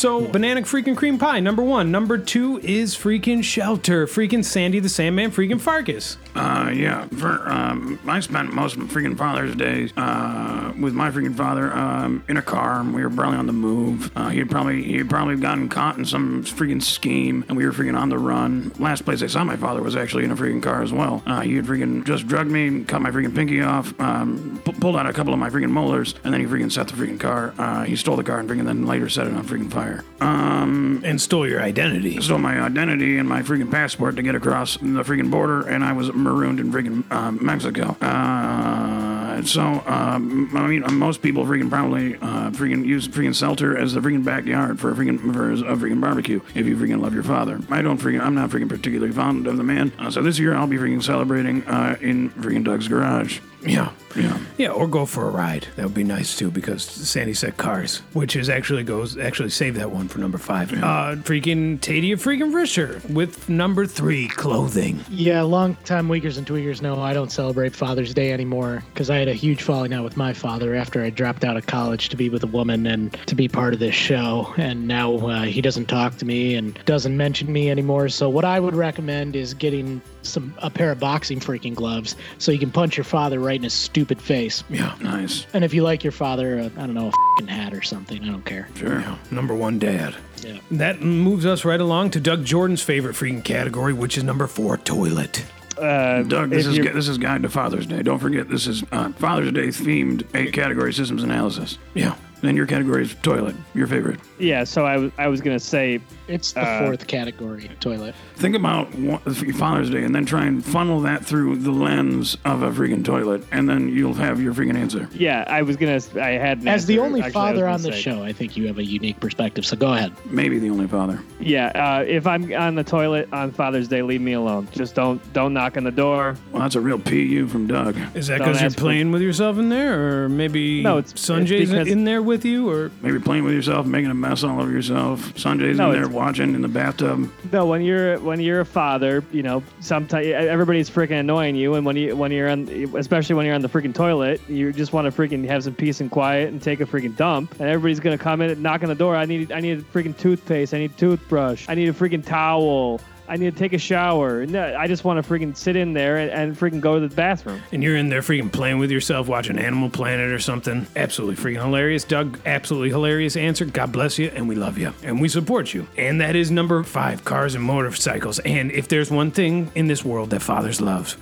So, 0.00 0.26
banana 0.26 0.62
freaking 0.62 0.96
cream 0.96 1.18
pie, 1.18 1.40
number 1.40 1.62
one. 1.62 1.90
Number 1.90 2.16
two 2.16 2.58
is 2.60 2.94
freaking 2.96 3.44
shelter. 3.44 4.06
Freaking 4.06 4.42
Sandy 4.42 4.80
the 4.80 4.88
Sandman, 4.88 5.30
freaking 5.30 5.60
Farkas. 5.60 6.16
Uh, 6.34 6.72
yeah. 6.74 7.04
For, 7.08 7.46
um, 7.46 7.98
I 8.06 8.20
spent 8.20 8.50
most 8.50 8.76
of 8.76 8.78
my 8.78 8.86
freaking 8.86 9.18
Father's 9.18 9.54
Days 9.54 9.92
uh, 9.98 10.72
with 10.80 10.94
my 10.94 11.10
freaking 11.10 11.36
father 11.36 11.70
um, 11.74 12.24
in 12.30 12.38
a 12.38 12.42
car. 12.42 12.80
and 12.80 12.94
We 12.94 13.02
were 13.02 13.10
probably 13.10 13.36
on 13.36 13.44
the 13.44 13.52
move. 13.52 14.10
Uh, 14.16 14.30
he'd 14.30 14.48
probably 14.48 14.82
he 14.82 14.96
had 14.96 15.10
probably 15.10 15.36
gotten 15.36 15.68
caught 15.68 15.98
in 15.98 16.06
some 16.06 16.44
freaking 16.44 16.82
scheme, 16.82 17.44
and 17.48 17.56
we 17.58 17.66
were 17.66 17.72
freaking 17.72 17.98
on 17.98 18.08
the 18.08 18.16
run. 18.16 18.72
Last 18.78 19.04
place 19.04 19.22
I 19.22 19.26
saw 19.26 19.44
my 19.44 19.56
father 19.56 19.82
was 19.82 19.96
actually 19.96 20.24
in 20.24 20.30
a 20.30 20.36
freaking 20.36 20.62
car 20.62 20.82
as 20.82 20.94
well. 20.94 21.22
Uh, 21.26 21.42
he 21.42 21.56
had 21.56 21.66
freaking 21.66 22.06
just 22.06 22.26
drugged 22.26 22.50
me, 22.50 22.84
cut 22.84 23.02
my 23.02 23.10
freaking 23.10 23.34
pinky 23.34 23.60
off, 23.60 23.92
um, 24.00 24.62
pu- 24.64 24.72
pulled 24.72 24.96
out 24.96 25.04
a 25.04 25.12
couple 25.12 25.34
of 25.34 25.38
my 25.38 25.50
freaking 25.50 25.70
molars, 25.70 26.14
and 26.24 26.32
then 26.32 26.40
he 26.40 26.46
freaking 26.46 26.72
set 26.72 26.88
the 26.88 26.94
freaking 26.94 27.20
car. 27.20 27.52
Uh, 27.58 27.84
he 27.84 27.96
stole 27.96 28.16
the 28.16 28.24
car 28.24 28.38
and 28.38 28.48
freaking 28.48 28.64
then 28.64 28.86
later 28.86 29.10
set 29.10 29.26
it 29.26 29.34
on 29.34 29.44
freaking 29.44 29.70
fire. 29.70 29.89
Um, 30.20 31.02
And 31.04 31.20
stole 31.20 31.46
your 31.48 31.62
identity. 31.62 32.20
stole 32.20 32.38
my 32.38 32.60
identity 32.60 33.16
and 33.18 33.28
my 33.28 33.42
freaking 33.42 33.70
passport 33.70 34.16
to 34.16 34.22
get 34.22 34.34
across 34.34 34.76
the 34.76 35.02
freaking 35.02 35.30
border, 35.30 35.66
and 35.66 35.82
I 35.84 35.92
was 35.92 36.12
marooned 36.12 36.60
in 36.60 36.70
freaking 36.72 37.10
um, 37.10 37.38
Mexico. 37.40 37.96
Uh, 38.00 39.42
so, 39.42 39.62
um, 39.86 40.50
I 40.54 40.66
mean, 40.66 40.84
most 40.92 41.22
people 41.22 41.44
freaking 41.46 41.70
probably 41.70 42.16
uh, 42.16 42.50
freaking 42.50 42.84
use 42.84 43.08
freaking 43.08 43.34
shelter 43.34 43.76
as 43.76 43.94
the 43.94 44.00
freaking 44.00 44.24
backyard 44.24 44.78
for 44.78 44.90
a 44.90 44.94
freaking 44.94 45.18
for 45.32 45.50
a 45.52 45.76
freaking 45.76 46.00
barbecue 46.00 46.40
if 46.54 46.66
you 46.66 46.76
freaking 46.76 47.00
love 47.00 47.14
your 47.14 47.22
father. 47.22 47.58
I 47.70 47.80
don't 47.82 47.98
freaking, 47.98 48.20
I'm 48.20 48.34
not 48.34 48.50
freaking 48.50 48.68
particularly 48.68 49.12
fond 49.12 49.46
of 49.46 49.56
the 49.56 49.64
man. 49.64 49.92
Uh, 49.98 50.10
so 50.10 50.22
this 50.22 50.38
year 50.38 50.54
I'll 50.54 50.66
be 50.66 50.76
freaking 50.76 51.02
celebrating 51.02 51.62
uh, 51.66 51.96
in 52.00 52.30
freaking 52.30 52.64
Doug's 52.64 52.88
garage. 52.88 53.40
Yeah. 53.62 53.92
Yeah. 54.16 54.38
Yeah, 54.58 54.70
or 54.70 54.88
go 54.88 55.06
for 55.06 55.26
a 55.28 55.30
ride. 55.30 55.68
That 55.76 55.84
would 55.84 55.94
be 55.94 56.04
nice 56.04 56.36
too, 56.36 56.50
because 56.50 56.82
Sandy 56.82 57.34
said 57.34 57.56
cars, 57.56 57.98
which 58.12 58.34
is 58.36 58.48
actually 58.48 58.82
goes 58.82 59.16
actually 59.16 59.50
save 59.50 59.76
that 59.76 59.90
one 59.90 60.08
for 60.08 60.18
number 60.18 60.38
five. 60.38 60.72
Uh, 60.72 61.16
freaking 61.22 61.78
Tadia 61.78 62.14
freaking 62.14 62.52
Risher 62.52 63.08
with 63.10 63.48
number 63.48 63.86
three 63.86 64.28
clothing. 64.28 65.04
Yeah, 65.10 65.42
long 65.42 65.76
time 65.84 66.08
weakers 66.08 66.38
and 66.38 66.46
tweakers 66.46 66.82
know 66.82 67.00
I 67.00 67.14
don't 67.14 67.30
celebrate 67.30 67.74
Father's 67.74 68.12
Day 68.12 68.32
anymore 68.32 68.82
because 68.92 69.10
I 69.10 69.16
had 69.16 69.28
a 69.28 69.34
huge 69.34 69.62
falling 69.62 69.94
out 69.94 70.04
with 70.04 70.16
my 70.16 70.32
father 70.32 70.74
after 70.74 71.02
I 71.02 71.10
dropped 71.10 71.44
out 71.44 71.56
of 71.56 71.66
college 71.66 72.08
to 72.08 72.16
be 72.16 72.28
with 72.28 72.42
a 72.42 72.48
woman 72.48 72.86
and 72.86 73.12
to 73.26 73.34
be 73.34 73.48
part 73.48 73.74
of 73.74 73.80
this 73.80 73.94
show. 73.94 74.52
And 74.56 74.88
now 74.88 75.14
uh, 75.18 75.42
he 75.42 75.60
doesn't 75.60 75.86
talk 75.86 76.16
to 76.16 76.24
me 76.24 76.56
and 76.56 76.78
doesn't 76.84 77.16
mention 77.16 77.52
me 77.52 77.70
anymore. 77.70 78.08
So 78.08 78.28
what 78.28 78.44
I 78.44 78.58
would 78.58 78.74
recommend 78.74 79.36
is 79.36 79.54
getting 79.54 80.02
some 80.22 80.54
a 80.58 80.70
pair 80.70 80.90
of 80.92 81.00
boxing 81.00 81.40
freaking 81.40 81.74
gloves 81.74 82.16
so 82.38 82.52
you 82.52 82.58
can 82.58 82.70
punch 82.70 82.96
your 82.96 83.04
father 83.04 83.38
right 83.40 83.56
in 83.56 83.62
his 83.62 83.72
stupid 83.72 84.20
face. 84.20 84.62
Yeah, 84.68 84.94
Nice. 85.00 85.46
And 85.54 85.64
if 85.64 85.72
you 85.74 85.82
like 85.82 86.04
your 86.04 86.12
father, 86.12 86.58
uh, 86.60 86.64
I 86.82 86.86
don't 86.86 86.94
know, 86.94 87.08
a 87.08 87.12
fucking 87.36 87.48
hat 87.48 87.72
or 87.74 87.82
something. 87.82 88.22
I 88.22 88.26
don't 88.26 88.44
care. 88.44 88.68
Sure. 88.76 89.00
yeah. 89.00 89.16
Number 89.30 89.54
one 89.54 89.78
dad. 89.78 90.14
Yeah. 90.42 90.58
That 90.72 91.00
moves 91.00 91.44
us 91.46 91.64
right 91.64 91.80
along 91.80 92.10
to 92.12 92.20
Doug 92.20 92.44
Jordan's 92.44 92.82
favorite 92.82 93.14
freaking 93.16 93.44
category, 93.44 93.92
which 93.92 94.16
is 94.18 94.24
number 94.24 94.46
four, 94.46 94.76
toilet. 94.76 95.44
Uh, 95.78 96.22
Doug, 96.24 96.50
this 96.50 96.66
is 96.66 96.76
you're- 96.76 96.92
this 96.92 97.08
is 97.08 97.16
Guide 97.18 97.42
to 97.42 97.48
Father's 97.48 97.86
Day. 97.86 98.02
Don't 98.02 98.18
forget, 98.18 98.48
this 98.50 98.66
is 98.66 98.82
uh, 98.92 99.10
Father's 99.12 99.52
Day 99.52 99.68
themed 99.68 100.26
eight 100.34 100.52
category 100.52 100.92
systems 100.92 101.22
analysis. 101.22 101.78
Yeah. 101.94 102.14
Then 102.42 102.56
your 102.56 102.66
category 102.66 103.02
is 103.02 103.14
toilet. 103.22 103.54
Your 103.74 103.86
favorite. 103.86 104.18
Yeah, 104.38 104.64
so 104.64 104.86
I 104.86 104.96
was 104.96 105.12
I 105.18 105.28
was 105.28 105.40
gonna 105.40 105.60
say 105.60 106.00
It's 106.28 106.52
the 106.52 106.60
Uh, 106.60 106.84
fourth 106.86 107.08
category, 107.08 107.68
toilet. 107.80 108.14
Think 108.36 108.54
about 108.54 108.94
one- 108.94 109.18
Father's 109.18 109.90
Day 109.90 110.04
and 110.04 110.14
then 110.14 110.24
try 110.24 110.44
and 110.46 110.64
funnel 110.64 111.00
that 111.00 111.24
through 111.26 111.56
the 111.56 111.72
lens 111.72 112.36
of 112.44 112.62
a 112.62 112.70
freaking 112.70 113.04
toilet, 113.04 113.42
and 113.50 113.68
then 113.68 113.88
you'll 113.88 114.14
have 114.14 114.40
your 114.40 114.54
freaking 114.54 114.76
answer. 114.76 115.08
yeah, 115.12 115.44
I 115.48 115.62
was 115.62 115.76
gonna 115.76 115.98
I 116.22 116.30
had 116.38 116.58
an 116.62 116.68
As 116.68 116.86
the 116.86 116.94
answer. 116.94 117.04
only 117.04 117.20
Actually, 117.20 117.22
I 117.22 117.26
was 117.26 117.32
father 117.50 117.60
gonna 117.62 117.72
on 117.74 117.82
the 117.82 117.92
say- 117.92 118.00
show, 118.00 118.22
I 118.22 118.32
think 118.32 118.56
you 118.56 118.68
have 118.68 118.78
a 118.78 118.84
unique 118.84 119.18
perspective. 119.18 119.66
So 119.66 119.76
go 119.76 119.92
ahead. 119.92 120.12
Maybe 120.30 120.60
the 120.60 120.70
only 120.70 120.86
father. 120.86 121.18
Yeah, 121.40 121.66
uh, 121.74 122.04
if 122.06 122.26
I'm 122.28 122.52
on 122.54 122.76
the 122.76 122.84
toilet 122.84 123.28
on 123.32 123.50
Father's 123.50 123.88
Day, 123.88 124.02
leave 124.02 124.20
me 124.20 124.34
alone. 124.34 124.68
Just 124.72 124.94
don't 124.94 125.20
don't 125.32 125.52
knock 125.52 125.76
on 125.76 125.82
the 125.82 125.90
door. 125.90 126.36
Well, 126.52 126.62
that's 126.62 126.76
a 126.76 126.80
real 126.80 126.98
PU 127.00 127.48
from 127.48 127.66
Doug. 127.66 127.96
Is 128.14 128.28
that 128.28 128.38
Don't 128.38 128.46
because 128.48 128.60
you're 128.60 128.66
ask 128.66 128.76
for- 128.76 128.82
playing 128.84 129.10
with 129.10 129.20
yourself 129.22 129.58
in 129.58 129.68
there, 129.68 130.24
or 130.24 130.28
maybe 130.28 130.80
No, 130.84 130.98
it's- 130.98 131.12
it's 131.12 131.28
Sanjay's 131.28 131.70
because- 131.70 131.88
in 131.88 132.04
there 132.04 132.22
with 132.30 132.44
you, 132.46 132.70
or 132.70 132.90
Maybe 133.02 133.18
playing 133.18 133.44
with 133.44 133.52
yourself, 133.52 133.84
making 133.86 134.10
a 134.10 134.14
mess 134.14 134.42
all 134.42 134.58
over 134.60 134.70
yourself. 134.70 135.34
Sanjay's 135.34 135.76
No, 135.76 135.88
in 135.88 135.92
there 135.92 136.02
it's- 136.04 136.14
watching 136.14 136.54
in 136.54 136.62
the 136.62 136.68
bathtub. 136.68 137.28
No, 137.52 137.66
when 137.66 137.82
you're 137.82 138.18
when 138.20 138.40
you're 138.40 138.60
a 138.60 138.64
father, 138.64 139.22
you 139.32 139.42
know, 139.42 139.62
sometimes 139.80 140.26
everybody's 140.28 140.88
freaking 140.88 141.20
annoying 141.20 141.56
you, 141.56 141.74
and 141.74 141.84
when 141.84 141.96
you 141.96 142.16
when 142.16 142.30
you're 142.32 142.48
on, 142.48 142.68
especially 142.96 143.34
when 143.34 143.44
you're 143.44 143.54
on 143.54 143.60
the 143.62 143.68
freaking 143.68 143.94
toilet, 143.94 144.40
you 144.48 144.72
just 144.72 144.92
want 144.92 145.12
to 145.12 145.22
freaking 145.22 145.46
have 145.46 145.64
some 145.64 145.74
peace 145.74 146.00
and 146.00 146.10
quiet 146.10 146.48
and 146.48 146.62
take 146.62 146.80
a 146.80 146.86
freaking 146.86 147.16
dump, 147.16 147.52
and 147.60 147.68
everybody's 147.68 148.00
gonna 148.00 148.16
come 148.16 148.40
in 148.40 148.50
and 148.50 148.62
knock 148.62 148.82
on 148.82 148.88
the 148.88 148.94
door. 148.94 149.14
I 149.16 149.24
need 149.26 149.52
I 149.52 149.60
need 149.60 149.78
a 149.78 149.82
freaking 149.82 150.16
toothpaste. 150.16 150.72
I 150.72 150.78
need 150.78 150.92
a 150.92 150.98
toothbrush. 150.98 151.66
I 151.68 151.74
need 151.74 151.88
a 151.88 151.92
freaking 151.92 152.24
towel. 152.24 153.00
I 153.30 153.36
need 153.36 153.52
to 153.52 153.58
take 153.58 153.72
a 153.72 153.78
shower. 153.78 154.44
No, 154.44 154.74
I 154.76 154.88
just 154.88 155.04
want 155.04 155.24
to 155.24 155.32
freaking 155.32 155.56
sit 155.56 155.76
in 155.76 155.92
there 155.92 156.16
and, 156.16 156.30
and 156.32 156.58
freaking 156.58 156.80
go 156.80 156.98
to 156.98 157.06
the 157.06 157.14
bathroom. 157.14 157.62
and 157.70 157.80
you're 157.80 157.96
in 157.96 158.08
there 158.08 158.22
freaking 158.22 158.50
playing 158.50 158.78
with 158.78 158.90
yourself, 158.90 159.28
watching 159.28 159.56
Animal 159.56 159.88
Planet 159.88 160.32
or 160.32 160.40
something. 160.40 160.84
Absolutely 160.96 161.36
freaking 161.36 161.62
hilarious. 161.62 162.02
Doug, 162.02 162.40
absolutely 162.44 162.88
hilarious 162.88 163.36
answer. 163.36 163.64
God 163.64 163.92
bless 163.92 164.18
you, 164.18 164.32
and 164.34 164.48
we 164.48 164.56
love 164.56 164.78
you, 164.78 164.92
and 165.04 165.20
we 165.20 165.28
support 165.28 165.72
you. 165.72 165.86
And 165.96 166.20
that 166.20 166.34
is 166.34 166.50
number 166.50 166.82
five 166.82 167.24
cars 167.24 167.54
and 167.54 167.62
motorcycles. 167.62 168.40
And 168.40 168.72
if 168.72 168.88
there's 168.88 169.12
one 169.12 169.30
thing 169.30 169.70
in 169.76 169.86
this 169.86 170.04
world 170.04 170.30
that 170.30 170.42
fathers 170.42 170.80
love, 170.80 171.16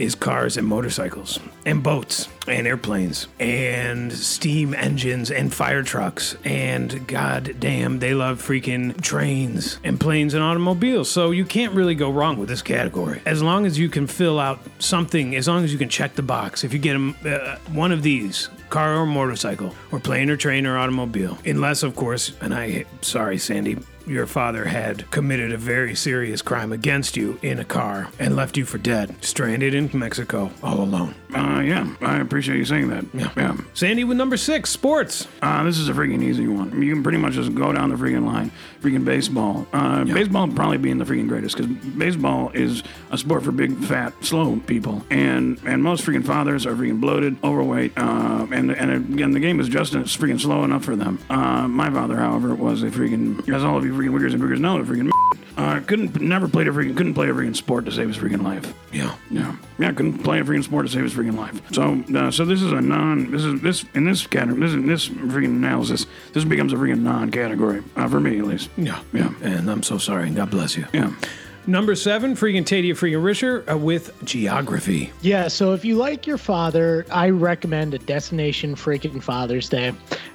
is 0.00 0.14
cars 0.14 0.56
and 0.56 0.66
motorcycles 0.66 1.38
and 1.66 1.82
boats 1.82 2.28
and 2.48 2.66
airplanes 2.66 3.28
and 3.38 4.12
steam 4.12 4.74
engines 4.74 5.30
and 5.30 5.52
fire 5.52 5.82
trucks 5.82 6.36
and 6.44 7.06
god 7.06 7.54
damn 7.60 7.98
they 7.98 8.14
love 8.14 8.40
freaking 8.40 8.98
trains 9.02 9.78
and 9.84 10.00
planes 10.00 10.34
and 10.34 10.42
automobiles. 10.42 11.10
So 11.10 11.30
you 11.30 11.44
can't 11.44 11.74
really 11.74 11.94
go 11.94 12.10
wrong 12.10 12.38
with 12.38 12.48
this 12.48 12.62
category. 12.62 13.20
As 13.26 13.42
long 13.42 13.66
as 13.66 13.78
you 13.78 13.88
can 13.88 14.06
fill 14.06 14.40
out 14.40 14.58
something 14.78 15.36
as 15.36 15.46
long 15.46 15.64
as 15.64 15.72
you 15.72 15.78
can 15.78 15.88
check 15.88 16.14
the 16.14 16.22
box. 16.22 16.64
If 16.64 16.72
you 16.72 16.78
get 16.78 16.96
uh, 16.96 17.56
one 17.72 17.92
of 17.92 18.02
these 18.02 18.48
car 18.70 18.96
or 18.96 19.06
motorcycle 19.06 19.74
or 19.92 20.00
plane 20.00 20.30
or 20.30 20.36
train 20.36 20.64
or 20.66 20.78
automobile 20.78 21.36
unless 21.44 21.82
of 21.82 21.96
course 21.96 22.32
and 22.40 22.54
i 22.54 22.84
sorry 23.00 23.36
sandy 23.36 23.76
your 24.10 24.26
father 24.26 24.64
had 24.64 25.08
committed 25.10 25.52
a 25.52 25.56
very 25.56 25.94
serious 25.94 26.42
crime 26.42 26.72
against 26.72 27.16
you 27.16 27.38
in 27.42 27.58
a 27.60 27.64
car 27.64 28.08
and 28.18 28.34
left 28.34 28.56
you 28.56 28.64
for 28.64 28.76
dead, 28.78 29.14
stranded 29.24 29.72
in 29.74 29.88
Mexico 29.94 30.50
all 30.62 30.80
alone. 30.80 31.14
Uh, 31.34 31.60
yeah, 31.60 31.94
I 32.00 32.18
appreciate 32.18 32.56
you 32.58 32.64
saying 32.64 32.88
that. 32.88 33.04
Yeah. 33.14 33.30
yeah. 33.36 33.56
Sandy 33.72 34.02
with 34.02 34.16
number 34.16 34.36
six, 34.36 34.70
sports. 34.70 35.28
Uh, 35.40 35.62
this 35.62 35.78
is 35.78 35.88
a 35.88 35.92
freaking 35.92 36.22
easy 36.24 36.48
one. 36.48 36.82
You 36.82 36.92
can 36.92 37.04
pretty 37.04 37.18
much 37.18 37.34
just 37.34 37.54
go 37.54 37.72
down 37.72 37.90
the 37.90 37.94
freaking 37.96 38.26
line. 38.26 38.50
Freaking 38.80 39.04
baseball. 39.04 39.66
Uh, 39.72 40.04
Baseball 40.04 40.48
probably 40.48 40.78
being 40.78 40.98
the 40.98 41.04
freaking 41.04 41.28
greatest 41.28 41.56
because 41.56 41.70
baseball 41.70 42.50
is 42.52 42.82
a 43.12 43.18
sport 43.18 43.44
for 43.44 43.52
big, 43.52 43.76
fat, 43.84 44.12
slow 44.24 44.56
people, 44.66 45.04
and 45.10 45.60
and 45.64 45.82
most 45.82 46.04
freaking 46.04 46.24
fathers 46.24 46.66
are 46.66 46.74
freaking 46.74 47.00
bloated, 47.00 47.36
overweight, 47.44 47.92
uh, 47.96 48.46
and 48.50 48.70
and 48.72 49.14
again 49.14 49.30
the 49.32 49.40
game 49.40 49.60
is 49.60 49.68
just 49.68 49.92
freaking 49.92 50.40
slow 50.40 50.64
enough 50.64 50.84
for 50.84 50.96
them. 50.96 51.18
Uh, 51.28 51.68
my 51.68 51.90
father, 51.90 52.16
however, 52.16 52.54
was 52.54 52.82
a 52.82 52.86
freaking 52.86 53.48
as 53.54 53.62
all 53.62 53.76
of 53.76 53.84
you 53.84 53.92
freaking 54.00 54.10
wiggers 54.10 54.32
and 54.32 54.42
wiggers 54.42 54.58
know, 54.58 54.78
a 54.78 54.84
freaking 54.84 55.10
uh, 55.56 55.80
couldn't 55.86 56.18
never 56.20 56.48
played 56.48 56.68
a 56.68 56.70
freaking 56.70 56.96
couldn't 56.96 57.14
play 57.14 57.28
a 57.28 57.32
freaking 57.32 57.54
sport 57.54 57.84
to 57.84 57.92
save 57.92 58.08
his 58.08 58.16
freaking 58.16 58.42
life. 58.42 58.72
Yeah. 58.92 59.14
Yeah, 59.30 59.56
yeah, 59.78 59.92
couldn't 59.92 60.18
play 60.18 60.40
a 60.40 60.44
freaking 60.44 60.64
sport 60.64 60.86
to 60.86 60.92
save 60.92 61.02
his 61.02 61.14
freaking 61.14 61.36
life. 61.36 61.60
So, 61.72 62.02
uh, 62.16 62.30
so 62.30 62.44
this 62.44 62.62
is 62.62 62.72
a 62.72 62.80
non. 62.80 63.30
This 63.30 63.44
is 63.44 63.60
this 63.60 63.84
in 63.94 64.04
this 64.04 64.26
category. 64.26 64.60
This 64.60 64.72
in 64.72 64.86
this 64.86 65.08
freaking 65.08 65.56
analysis. 65.56 66.06
This 66.32 66.44
becomes 66.44 66.72
a 66.72 66.76
freaking 66.76 67.00
non-category 67.00 67.82
uh, 67.96 68.08
for 68.08 68.20
me 68.20 68.38
at 68.38 68.46
least. 68.46 68.70
Yeah. 68.76 69.00
Yeah. 69.12 69.32
And 69.42 69.70
I'm 69.70 69.82
so 69.82 69.98
sorry. 69.98 70.30
God 70.30 70.50
bless 70.50 70.76
you. 70.76 70.86
Yeah. 70.92 71.12
Number 71.66 71.94
seven, 71.94 72.34
freaking 72.34 72.64
Tadia 72.64 72.92
freaking 72.92 73.22
Risher 73.22 73.70
uh, 73.70 73.76
with 73.76 74.24
geography. 74.24 75.12
Yeah, 75.20 75.48
so 75.48 75.74
if 75.74 75.84
you 75.84 75.96
like 75.96 76.26
your 76.26 76.38
father, 76.38 77.04
I 77.12 77.28
recommend 77.28 77.92
a 77.92 77.98
Destination 77.98 78.74
Freaking 78.74 79.22
Father's 79.22 79.68
Day. 79.68 79.92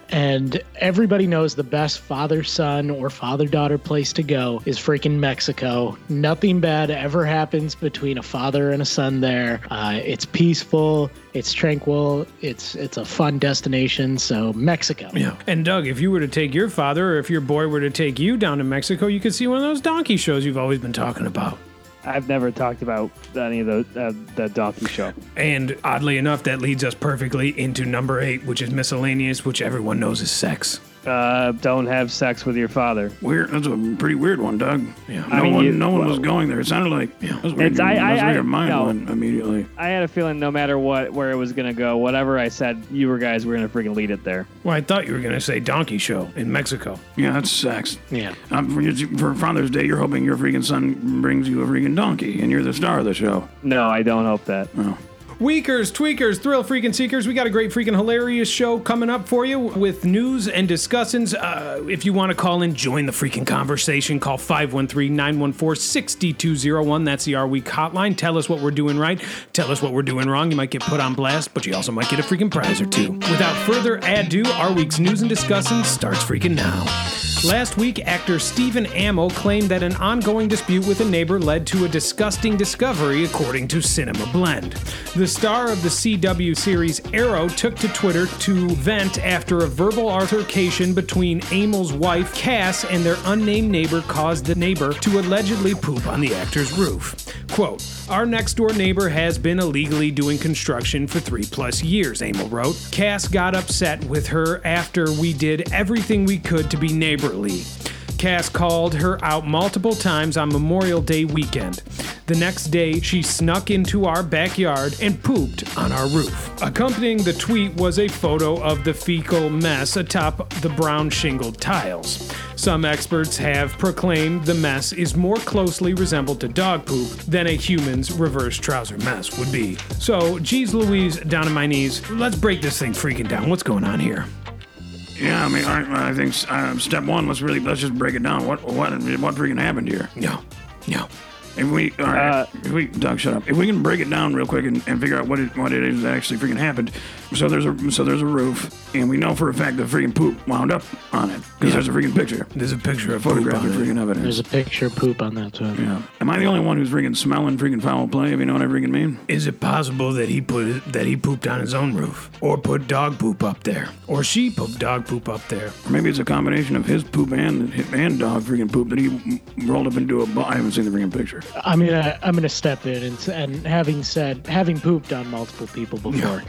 And 0.09 0.61
everybody 0.77 1.27
knows 1.27 1.55
the 1.55 1.63
best 1.63 1.99
father 1.99 2.43
son 2.43 2.89
or 2.89 3.09
father 3.09 3.47
daughter 3.47 3.77
place 3.77 4.13
to 4.13 4.23
go 4.23 4.61
is 4.65 4.77
freaking 4.77 5.19
Mexico. 5.19 5.97
Nothing 6.09 6.59
bad 6.59 6.91
ever 6.91 7.25
happens 7.25 7.75
between 7.75 8.17
a 8.17 8.23
father 8.23 8.71
and 8.71 8.81
a 8.81 8.85
son 8.85 9.21
there. 9.21 9.61
Uh, 9.71 9.99
it's 10.03 10.25
peaceful, 10.25 11.09
it's 11.33 11.53
tranquil, 11.53 12.27
it's 12.41 12.75
it's 12.75 12.97
a 12.97 13.05
fun 13.05 13.39
destination. 13.39 14.17
So 14.17 14.53
Mexico. 14.53 15.09
Yeah. 15.13 15.37
And 15.47 15.65
Doug, 15.65 15.87
if 15.87 15.99
you 15.99 16.11
were 16.11 16.19
to 16.19 16.27
take 16.27 16.53
your 16.53 16.69
father 16.69 17.13
or 17.13 17.19
if 17.19 17.29
your 17.29 17.41
boy 17.41 17.67
were 17.67 17.81
to 17.81 17.89
take 17.89 18.19
you 18.19 18.37
down 18.37 18.59
to 18.59 18.63
Mexico, 18.63 19.07
you 19.07 19.19
could 19.19 19.33
see 19.33 19.47
one 19.47 19.57
of 19.57 19.63
those 19.63 19.81
donkey 19.81 20.17
shows 20.17 20.45
you've 20.45 20.57
always 20.57 20.79
been 20.79 20.93
talking 20.93 21.25
about. 21.25 21.57
I've 22.05 22.27
never 22.27 22.51
talked 22.51 22.81
about 22.81 23.11
any 23.35 23.61
of 23.61 23.67
the 23.93 24.15
uh, 24.37 24.47
donkey 24.49 24.85
show. 24.87 25.13
And 25.35 25.77
oddly 25.83 26.17
enough, 26.17 26.43
that 26.43 26.61
leads 26.61 26.83
us 26.83 26.93
perfectly 26.93 27.57
into 27.59 27.85
number 27.85 28.21
eight, 28.21 28.43
which 28.45 28.61
is 28.61 28.69
miscellaneous, 28.69 29.43
which 29.43 29.61
everyone 29.61 29.99
knows 29.99 30.21
is 30.21 30.31
sex. 30.31 30.79
Uh, 31.05 31.51
don't 31.53 31.85
have 31.85 32.11
sex 32.11 32.45
with 32.45 32.55
your 32.57 32.67
father. 32.67 33.11
Weird. 33.21 33.49
That's 33.51 33.67
a 33.67 33.95
pretty 33.99 34.15
weird 34.15 34.39
one, 34.41 34.57
Doug. 34.57 34.85
Yeah. 35.07 35.21
No 35.27 35.27
I 35.35 35.41
mean, 35.41 35.53
one. 35.55 35.65
you- 35.65 35.71
no 35.71 35.89
one 35.91 36.07
was 36.07 36.19
going 36.19 36.47
there. 36.49 36.59
It 36.59 36.67
sounded 36.67 36.89
like. 36.89 37.09
Yeah. 37.21 37.33
That 37.33 37.43
was 37.43 37.53
It's- 37.53 37.71
making, 37.77 37.81
I- 37.81 37.95
that 37.95 38.11
was 38.13 38.21
I- 38.21 38.25
making 38.27 38.39
I- 38.39 38.43
mind 38.43 38.69
no. 38.69 38.85
went 38.85 39.09
immediately. 39.09 39.65
I 39.77 39.87
had 39.87 40.03
a 40.03 40.07
feeling 40.07 40.39
no 40.39 40.49
matter 40.51 40.77
what, 40.79 41.13
where 41.13 41.31
it 41.31 41.35
was 41.35 41.53
gonna 41.53 41.73
go, 41.73 41.97
whatever 41.97 42.39
I 42.39 42.47
said, 42.47 42.81
you 42.91 43.07
were 43.07 43.17
guys 43.17 43.45
were 43.45 43.53
gonna 43.55 43.69
freaking 43.69 43.95
lead 43.95 44.11
it 44.11 44.23
there. 44.23 44.47
Well, 44.63 44.75
I 44.75 44.81
thought 44.81 45.05
you 45.07 45.13
were 45.13 45.19
going 45.19 45.33
to 45.35 45.41
say 45.41 45.59
donkey 45.59 45.97
show 45.97 46.29
in 46.35 46.51
Mexico. 46.51 46.99
Yeah, 47.15 47.33
that's 47.33 47.51
sex. 47.51 47.97
Yeah. 48.09 48.33
Um, 48.51 48.69
for, 48.69 49.17
for 49.17 49.35
Father's 49.35 49.69
Day, 49.69 49.85
you're 49.85 49.97
hoping 49.97 50.23
your 50.25 50.37
freaking 50.37 50.63
son 50.63 51.21
brings 51.21 51.47
you 51.47 51.61
a 51.61 51.65
freaking 51.67 51.95
donkey, 51.95 52.41
and 52.41 52.49
you're 52.51 52.63
the 52.63 52.73
star 52.73 52.99
of 52.99 53.05
the 53.05 53.13
show. 53.13 53.47
No, 53.63 53.83
I 53.87 54.01
don't 54.01 54.25
hope 54.25 54.45
that. 54.45 54.69
Oh. 54.77 54.97
Weakers, 55.39 55.91
tweakers, 55.91 56.41
thrill 56.41 56.63
freaking 56.63 56.95
seekers, 56.95 57.27
we 57.27 57.33
got 57.33 57.45
a 57.45 57.49
great 57.49 57.69
freaking 57.71 57.93
hilarious 57.93 58.47
show 58.47 58.79
coming 58.79 59.09
up 59.09 59.27
for 59.27 59.45
you 59.45 59.59
with 59.59 60.05
news 60.05 60.47
and 60.47 60.65
discussions. 60.65 61.33
Uh, 61.33 61.83
if 61.89 62.05
you 62.05 62.13
want 62.13 62.29
to 62.29 62.35
call 62.35 62.61
in, 62.61 62.73
join 62.73 63.05
the 63.05 63.11
freaking 63.11 63.45
conversation. 63.45 64.17
Call 64.17 64.37
513 64.37 65.13
914 65.13 65.75
6201. 65.75 67.03
That's 67.03 67.25
the 67.25 67.35
Our 67.35 67.49
Week 67.49 67.65
hotline. 67.65 68.15
Tell 68.15 68.37
us 68.37 68.47
what 68.47 68.61
we're 68.61 68.71
doing 68.71 68.97
right. 68.97 69.21
Tell 69.51 69.69
us 69.71 69.81
what 69.81 69.91
we're 69.91 70.03
doing 70.03 70.29
wrong. 70.29 70.51
You 70.51 70.55
might 70.55 70.71
get 70.71 70.83
put 70.83 71.01
on 71.01 71.13
blast, 71.15 71.53
but 71.53 71.65
you 71.65 71.75
also 71.75 71.91
might 71.91 72.07
get 72.07 72.19
a 72.19 72.23
freaking 72.23 72.49
prize 72.49 72.79
or 72.79 72.85
two. 72.85 73.11
Without 73.11 73.55
further 73.65 73.99
ado, 74.03 74.43
our 74.51 74.71
week's 74.71 74.99
news 74.99 75.19
and 75.19 75.27
discussion 75.27 75.83
starts 75.83 76.23
freaking 76.23 76.55
now. 76.55 77.34
Last 77.43 77.77
week, 77.77 77.99
actor 78.07 78.39
Stephen 78.39 78.85
Amell 78.85 79.31
claimed 79.31 79.69
that 79.69 79.83
an 79.83 79.95
ongoing 79.97 80.47
dispute 80.47 80.87
with 80.87 81.01
a 81.01 81.05
neighbor 81.05 81.39
led 81.39 81.67
to 81.67 81.85
a 81.85 81.89
disgusting 81.89 82.57
discovery, 82.57 83.23
according 83.23 83.67
to 83.67 83.81
Cinema 83.81 84.25
Blend. 84.31 84.73
The 85.15 85.27
star 85.27 85.71
of 85.71 85.83
the 85.83 85.89
CW 85.89 86.57
series 86.57 87.01
Arrow 87.13 87.47
took 87.47 87.75
to 87.77 87.87
Twitter 87.89 88.25
to 88.25 88.69
vent 88.69 89.19
after 89.19 89.59
a 89.59 89.67
verbal 89.67 90.09
altercation 90.09 90.95
between 90.95 91.41
Amell's 91.41 91.93
wife, 91.93 92.33
Cass, 92.33 92.83
and 92.85 93.03
their 93.03 93.17
unnamed 93.25 93.69
neighbor 93.69 94.01
caused 94.01 94.45
the 94.45 94.55
neighbor 94.55 94.93
to 94.93 95.19
allegedly 95.19 95.75
poop 95.75 96.07
on 96.07 96.21
the 96.21 96.33
actor's 96.33 96.73
roof. 96.73 97.15
Quote, 97.51 97.85
Our 98.09 98.25
next 98.25 98.55
door 98.55 98.73
neighbor 98.73 99.07
has 99.07 99.37
been 99.37 99.59
illegally 99.59 100.09
doing 100.09 100.37
construction 100.37 101.05
for 101.07 101.19
three 101.19 101.45
plus 101.45 101.83
years, 101.83 102.21
Amell 102.21 102.51
wrote. 102.51 102.75
Cass 102.91 103.27
got 103.27 103.55
upset 103.55 104.03
with 104.05 104.27
her 104.27 104.65
after 104.65 105.11
we 105.13 105.31
did 105.31 105.71
everything 105.71 106.25
we 106.25 106.39
could 106.39 106.71
to 106.71 106.77
be 106.77 106.89
neighborly. 106.89 107.34
Cass 108.17 108.49
called 108.49 108.95
her 108.95 109.23
out 109.23 109.45
multiple 109.45 109.93
times 109.93 110.37
on 110.37 110.49
Memorial 110.49 111.01
Day 111.01 111.25
weekend. 111.25 111.83
The 112.27 112.35
next 112.35 112.65
day, 112.65 112.99
she 113.01 113.21
snuck 113.21 113.69
into 113.69 114.05
our 114.05 114.23
backyard 114.23 114.95
and 114.99 115.21
pooped 115.21 115.77
on 115.77 115.91
our 115.91 116.07
roof. 116.07 116.59
Accompanying 116.63 117.17
the 117.17 117.33
tweet 117.33 117.75
was 117.75 117.99
a 117.99 118.07
photo 118.07 118.59
of 118.63 118.83
the 118.83 118.95
fecal 118.95 119.51
mess 119.51 119.95
atop 119.95 120.49
the 120.61 120.69
brown 120.69 121.11
shingled 121.11 121.61
tiles. 121.61 122.33
Some 122.55 122.83
experts 122.83 123.37
have 123.37 123.77
proclaimed 123.77 124.45
the 124.45 124.55
mess 124.55 124.91
is 124.91 125.15
more 125.15 125.37
closely 125.37 125.93
resembled 125.93 126.41
to 126.41 126.47
dog 126.47 126.87
poop 126.87 127.11
than 127.25 127.45
a 127.45 127.55
human's 127.55 128.11
reverse 128.11 128.57
trouser 128.57 128.97
mess 128.99 129.37
would 129.37 129.51
be. 129.51 129.75
So, 129.99 130.39
geez 130.39 130.73
Louise, 130.73 131.19
down 131.19 131.45
on 131.45 131.53
my 131.53 131.67
knees, 131.67 132.09
let's 132.09 132.35
break 132.35 132.61
this 132.61 132.79
thing 132.79 132.93
freaking 132.93 133.27
down. 133.27 133.49
What's 133.51 133.61
going 133.61 133.83
on 133.83 133.99
here? 133.99 134.25
Yeah, 135.15 135.45
I 135.45 135.47
mean, 135.49 135.63
I, 135.63 136.09
I 136.09 136.13
think 136.13 136.33
uh, 136.51 136.77
step 136.77 137.03
one. 137.05 137.27
Let's 137.27 137.41
really 137.41 137.59
let's 137.59 137.79
just 137.81 137.95
break 137.95 138.15
it 138.15 138.23
down. 138.23 138.45
What 138.45 138.61
what 138.63 138.91
what 138.91 139.35
freaking 139.35 139.59
happened 139.59 139.87
here? 139.87 140.09
No, 140.15 140.41
no. 140.87 141.07
If 141.57 141.69
we, 141.71 141.91
all 141.99 142.05
right, 142.05 142.29
Uh, 142.41 142.45
if 142.63 142.71
we, 142.71 142.85
Doug, 142.87 143.19
shut 143.19 143.33
up. 143.33 143.49
If 143.49 143.55
we 143.57 143.65
can 143.67 143.81
break 143.81 143.99
it 144.01 144.09
down 144.09 144.33
real 144.33 144.45
quick 144.45 144.65
and, 144.65 144.81
and 144.87 144.99
figure 144.99 145.17
out 145.17 145.27
what 145.27 145.39
it 145.39 145.55
what 145.57 145.71
it 145.71 145.83
is 145.83 146.01
that 146.01 146.15
actually 146.15 146.37
freaking 146.39 146.57
happened. 146.57 146.91
So 147.33 147.47
there's 147.49 147.65
a 147.65 147.91
so 147.91 148.03
there's 148.03 148.21
a 148.21 148.25
roof, 148.25 148.93
and 148.95 149.09
we 149.09 149.17
know 149.17 149.33
for 149.35 149.49
a 149.49 149.53
fact 149.53 149.77
that 149.77 149.87
freaking 149.87 150.13
poop 150.13 150.45
wound 150.47 150.71
up 150.71 150.83
on 151.13 151.31
it 151.31 151.41
because 151.59 151.73
there's 151.73 151.87
a 151.87 151.91
freaking 151.91 152.13
picture, 152.15 152.45
There's 152.55 152.71
a 152.71 152.77
picture 152.77 153.15
of 153.15 153.23
poop 153.23 153.33
photographic 153.35 153.71
it. 153.71 153.73
freaking 153.77 153.99
evidence. 153.99 154.23
There's 154.23 154.39
a 154.39 154.43
picture 154.43 154.85
of 154.87 154.95
poop 154.95 155.21
on 155.21 155.35
that 155.35 155.53
too. 155.53 155.65
yeah. 155.81 156.01
Am 156.21 156.29
I 156.29 156.37
the 156.39 156.45
only 156.45 156.59
one 156.59 156.77
who's 156.77 156.89
freaking 156.89 157.15
smelling 157.17 157.57
freaking 157.57 157.81
foul 157.81 158.07
play? 158.07 158.31
If 158.33 158.39
you 158.39 158.45
know 158.45 158.53
what 158.53 158.61
I 158.61 158.65
freaking 158.65 158.89
mean? 158.91 159.19
Is 159.27 159.47
it 159.47 159.59
possible 159.59 160.11
that 160.13 160.29
he 160.29 160.41
put 160.41 160.81
that 160.93 161.05
he 161.07 161.15
pooped 161.17 161.47
on 161.47 161.61
his 161.61 161.73
own 161.73 161.93
roof, 161.95 162.29
or 162.41 162.57
put 162.57 162.87
dog 162.87 163.17
poop 163.17 163.43
up 163.43 163.63
there, 163.63 163.89
or 164.07 164.23
she 164.23 164.49
put 164.51 164.77
dog 164.77 165.07
poop 165.07 165.27
up 165.29 165.45
there? 165.47 165.71
Or 165.85 165.89
maybe 165.91 166.09
it's 166.09 166.19
a 166.19 166.25
combination 166.25 166.75
of 166.75 166.85
his 166.85 167.03
poop 167.03 167.31
and 167.31 167.73
and 167.93 168.19
dog 168.19 168.43
freaking 168.43 168.71
poop 168.71 168.89
that 168.89 168.99
he 168.99 169.41
rolled 169.65 169.87
up 169.87 169.95
into 169.97 170.21
a. 170.21 170.25
bu- 170.27 170.41
I 170.43 170.55
haven't 170.55 170.71
seen 170.73 170.85
the 170.85 170.91
freaking 170.91 171.11
picture. 171.13 171.41
I'm 171.63 171.79
gonna 171.79 172.19
I'm 172.21 172.35
gonna 172.35 172.49
step 172.49 172.85
in 172.85 173.03
and, 173.03 173.27
and 173.29 173.67
having 173.67 174.03
said 174.03 174.45
having 174.47 174.79
pooped 174.79 175.11
on 175.13 175.27
multiple 175.29 175.67
people 175.67 175.99
before, 175.99 176.43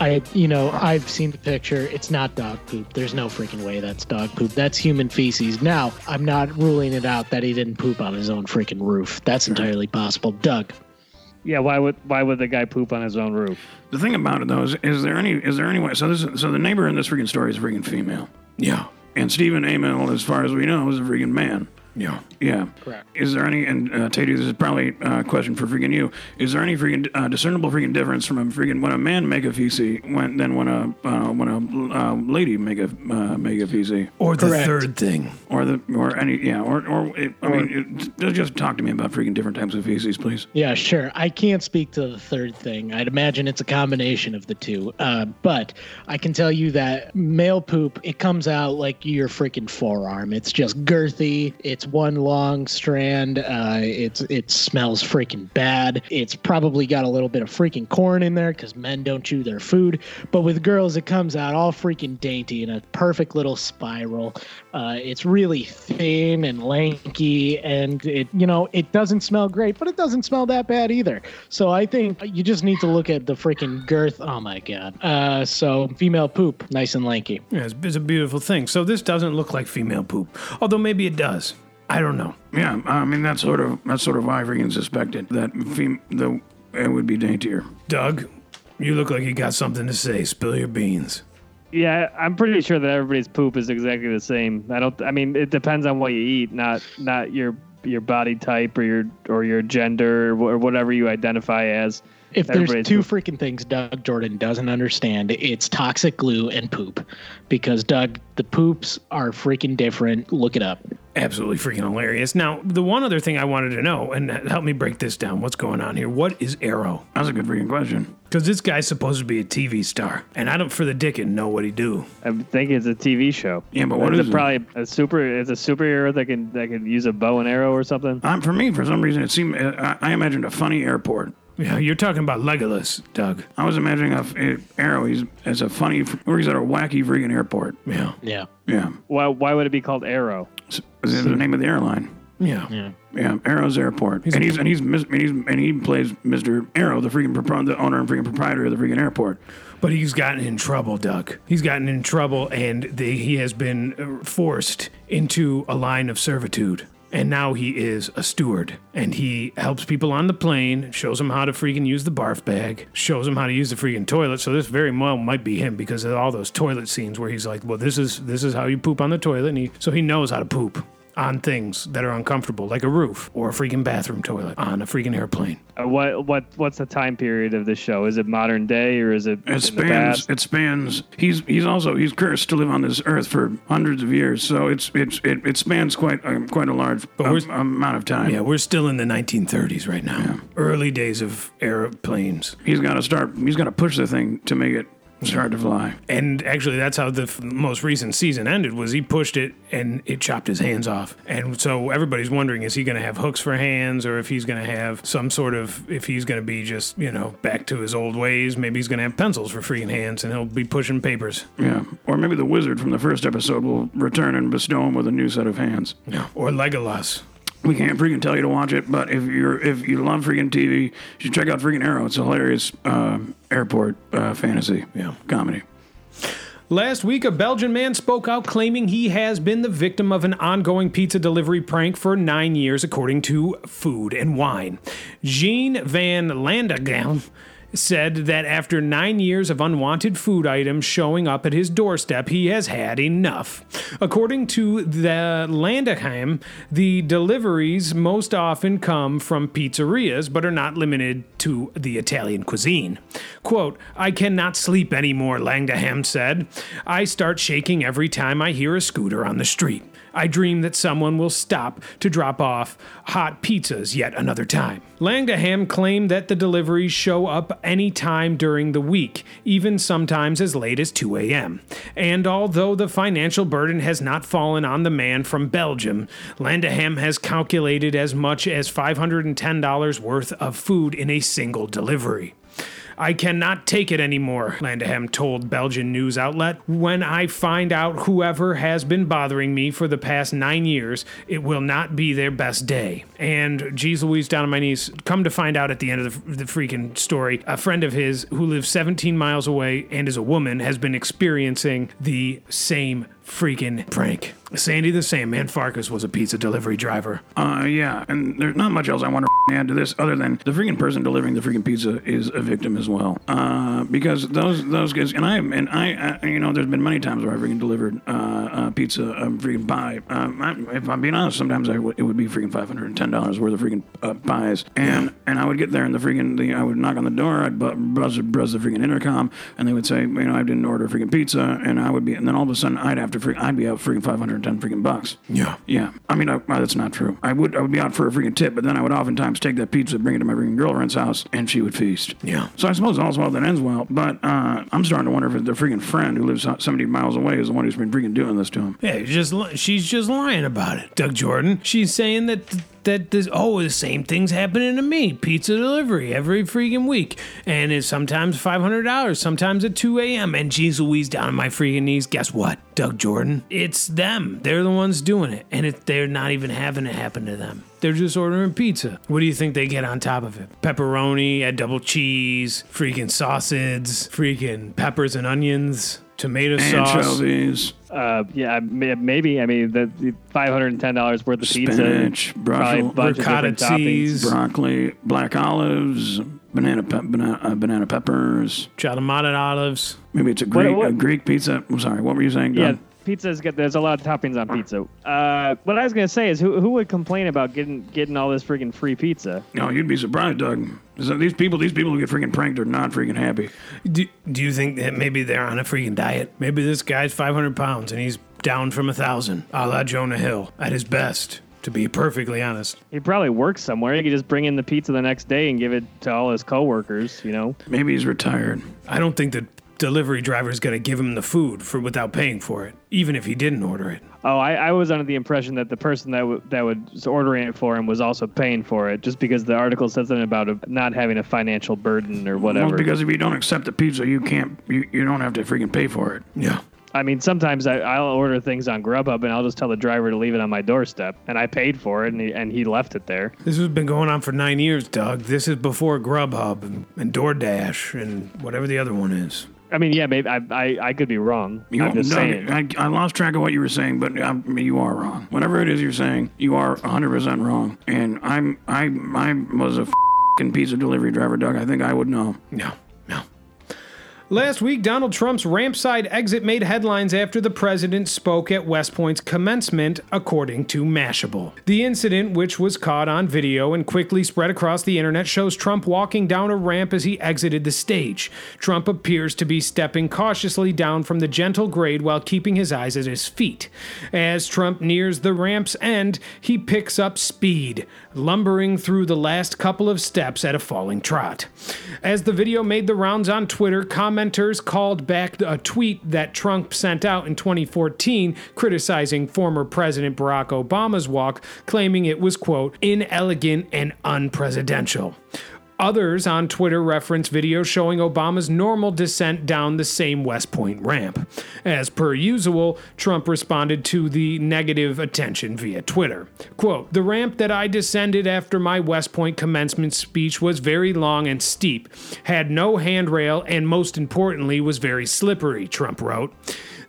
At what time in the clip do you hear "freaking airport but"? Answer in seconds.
148.82-149.92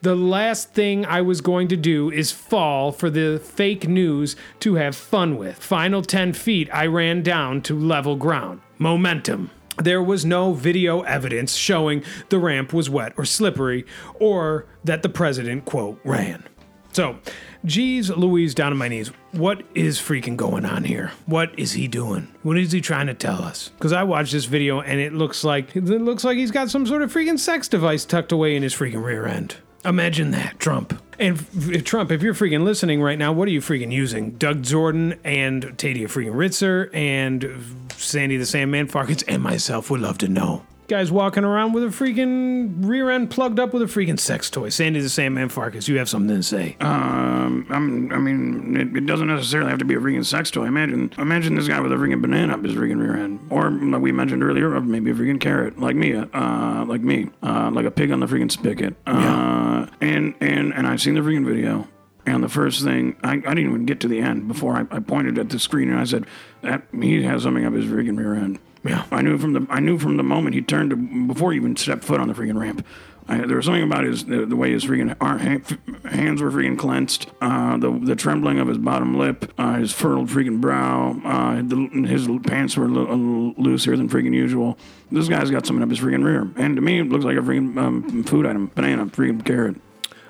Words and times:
The 0.04 0.16
last 0.16 0.74
thing 0.74 1.04
I 1.06 1.22
was 1.22 1.42
going 1.42 1.70
to 1.70 1.78
do 1.78 2.12
is 2.12 2.32
fall 2.32 2.92
for 2.92 3.10
the 3.10 3.42
fake 3.44 3.88
news 3.88 4.36
to 4.60 4.76
have 4.76 4.96
fun 4.96 5.38
with. 5.38 5.58
Final 5.58 6.04
10 6.04 6.34
feet, 6.34 6.70
I 6.72 6.86
ran 6.86 7.24
down 7.24 7.62
to 7.64 7.80
level 7.80 8.18
ground. 8.18 8.62
Momentum. 8.78 9.50
there 9.82 10.04
was 10.04 10.24
no 10.24 10.54
video 10.54 11.02
evidence 11.02 11.56
showing 11.56 12.04
the 12.30 12.38
ramp 12.38 12.74
was 12.74 12.90
wet 12.90 13.14
or 13.18 13.26
slippery 13.26 13.86
or 14.20 14.66
that 14.84 15.02
the 15.02 15.10
president, 15.10 15.66
quote, 15.66 16.00
ran. 16.04 16.44
So, 16.92 17.18
geez, 17.66 18.12
Louise, 18.12 18.54
down 18.54 18.72
on 18.72 18.78
my 18.78 18.88
knees. 18.88 19.08
What 19.32 19.64
is 19.74 19.98
freaking 19.98 20.38
going 20.38 20.64
on 20.64 20.84
here? 20.84 21.12
What 21.26 21.58
is 21.58 21.72
he 21.74 21.88
doing? 21.88 22.28
What 22.44 22.56
is 22.60 22.72
he 22.72 22.82
trying 22.82 23.08
to 23.08 23.16
tell 23.16 23.42
us? 23.42 23.70
Because 23.70 23.94
I 23.94 24.04
watched 24.04 24.32
this 24.32 24.46
video 24.46 24.82
and 24.82 25.00
it 25.00 25.12
looks 25.14 25.44
like 25.44 25.76
it 25.76 25.84
looks 25.84 26.24
like 26.24 26.38
he's 26.38 26.52
got 26.52 26.70
some 26.70 26.86
sort 26.86 27.02
of 27.02 27.12
freaking 27.12 27.40
sex 27.40 27.68
device 27.68 28.06
tucked 28.06 28.32
away 28.32 28.56
in 28.56 28.62
his 28.62 28.76
freaking 28.76 29.04
rear 29.04 29.26
end. 29.26 29.56
Imagine 29.84 30.30
that, 30.32 30.60
Trump. 30.60 31.02
And 31.24 31.86
Trump, 31.86 32.12
if 32.12 32.22
you're 32.22 32.34
freaking 32.34 32.66
listening 32.66 33.02
right 33.02 33.18
now, 33.18 33.32
what 33.32 33.48
are 33.48 33.52
you 33.52 33.62
freaking 33.62 33.94
using? 33.94 34.32
Doug 34.32 34.62
Jordan 34.62 35.18
and 35.24 35.64
Tadia 35.78 36.10
freaking 36.10 36.34
Ritzer 36.34 36.94
and 36.94 37.90
Sandy 37.96 38.36
the 38.36 38.46
Sandman 38.46 38.88
Farkins 38.88 39.24
and 39.26 39.42
myself 39.42 39.90
would 39.90 40.02
love 40.02 40.18
to 40.18 40.28
know. 40.28 40.66
Guys 40.88 41.12
walking 41.12 41.46
around 41.46 41.72
with 41.72 41.84
a 41.84 41.88
freaking 41.88 42.86
rear 42.86 43.10
end 43.10 43.32
plugged 43.32 43.58
up 43.58 43.74
with 43.74 43.82
a 43.82 43.86
freaking 43.86 44.20
sex 44.20 44.50
toy. 44.50 44.68
Sandy 44.68 45.00
the 45.00 45.08
Sandman 45.10 45.48
Farkas, 45.48 45.88
you 45.88 45.98
have 45.98 46.10
something 46.10 46.36
to 46.36 46.44
say. 46.44 46.76
Um, 46.82 47.66
I'm, 47.70 48.12
I 48.12 48.18
mean, 48.18 48.76
it, 48.76 48.98
it 48.98 49.06
doesn't 49.06 49.28
necessarily 49.28 49.70
have 49.70 49.80
to 49.80 49.86
be 49.86 49.96
a 49.96 50.00
freaking 50.00 50.26
sex 50.26 50.52
toy. 50.52 50.66
Imagine, 50.66 51.14
imagine 51.18 51.56
this 51.56 51.70
guy 51.70 51.80
with 51.80 51.94
a 51.94 51.96
freaking 51.96 52.22
banana 52.22 52.54
up 52.54 52.64
his 52.64 52.74
freaking 52.74 53.00
rear 53.00 53.16
end, 53.16 53.40
or 53.50 53.72
like 53.72 54.02
we 54.02 54.12
mentioned 54.12 54.44
earlier, 54.44 54.76
or 54.76 54.82
maybe 54.82 55.12
a 55.12 55.14
freaking 55.14 55.40
carrot, 55.40 55.80
like 55.80 55.96
me, 55.96 56.16
uh, 56.16 56.86
like 56.86 57.02
me, 57.02 57.30
uh, 57.42 57.72
like 57.72 57.86
a 57.86 57.92
pig 57.92 58.12
on 58.12 58.20
the 58.20 58.26
freaking 58.26 58.52
spigot. 58.52 58.96
Uh, 59.08 59.88
and 60.02 60.36
and 60.42 60.74
and 60.74 60.86
I've 60.86 61.02
seen 61.02 61.16
the 61.16 61.22
freaking 61.22 61.46
video. 61.46 61.88
And 62.26 62.42
the 62.42 62.50
first 62.50 62.84
thing, 62.84 63.18
I, 63.22 63.32
I 63.32 63.36
didn't 63.36 63.60
even 63.60 63.86
get 63.86 64.00
to 64.02 64.08
the 64.08 64.20
end 64.20 64.48
before 64.48 64.76
I, 64.78 64.96
I 64.96 65.00
pointed 65.00 65.38
at 65.38 65.50
the 65.50 65.60
screen 65.60 65.90
and 65.90 66.00
I 66.00 66.06
said, 66.06 66.26
"That 66.62 66.84
he 66.94 67.24
has 67.24 67.44
something 67.44 67.66
up 67.66 67.74
his 67.74 67.86
freaking 67.86 68.18
rear 68.18 68.34
end." 68.36 68.60
Yeah. 68.84 69.06
I 69.12 69.22
knew 69.22 69.38
from 69.38 69.54
the 69.54 69.66
I 69.70 69.80
knew 69.80 69.98
from 69.98 70.18
the 70.18 70.24
moment 70.24 70.56
he 70.56 70.62
turned 70.62 70.90
to 70.90 70.96
before 70.96 71.52
he 71.52 71.58
even 71.58 71.76
stepped 71.76 72.04
foot 72.04 72.20
on 72.20 72.28
the 72.28 72.34
freaking 72.34 72.60
ramp. 72.60 72.86
I, 73.28 73.38
there 73.38 73.56
was 73.56 73.66
something 73.66 73.84
about 73.84 74.04
his 74.04 74.26
the, 74.26 74.46
the 74.46 74.56
way 74.56 74.72
his 74.72 74.84
freaking 74.84 75.16
hand, 75.40 75.80
hands 76.04 76.42
were 76.42 76.52
freaking 76.52 76.78
clenched, 76.78 77.28
uh, 77.42 77.78
the 77.78 77.92
the 77.92 78.16
trembling 78.16 78.60
of 78.60 78.68
his 78.68 78.78
bottom 78.78 79.18
lip, 79.18 79.54
uh, 79.58 79.76
his 79.76 79.94
furrowed 79.94 80.28
freaking 80.28 80.60
brow, 80.60 81.16
uh, 81.24 81.62
the, 81.62 82.06
his 82.06 82.28
pants 82.46 82.76
were 82.76 82.86
a 82.86 82.90
little, 82.90 83.10
a 83.10 83.16
little 83.16 83.54
looser 83.58 83.96
than 83.96 84.10
freaking 84.10 84.34
usual. 84.34 84.78
This 85.12 85.30
guy's 85.30 85.50
got 85.50 85.66
something 85.66 85.84
up 85.84 85.90
his 85.90 86.00
freaking 86.00 86.26
rear, 86.26 86.52
and 86.58 86.76
to 86.76 86.82
me 86.82 87.00
it 87.00 87.08
looks 87.08 87.24
like 87.24 87.38
a 87.38 87.42
freaking 87.42 87.78
um, 87.78 88.24
food 88.26 88.46
item, 88.46 88.72
banana, 88.76 89.06
freaking 89.06 89.46
carrot. 89.46 89.78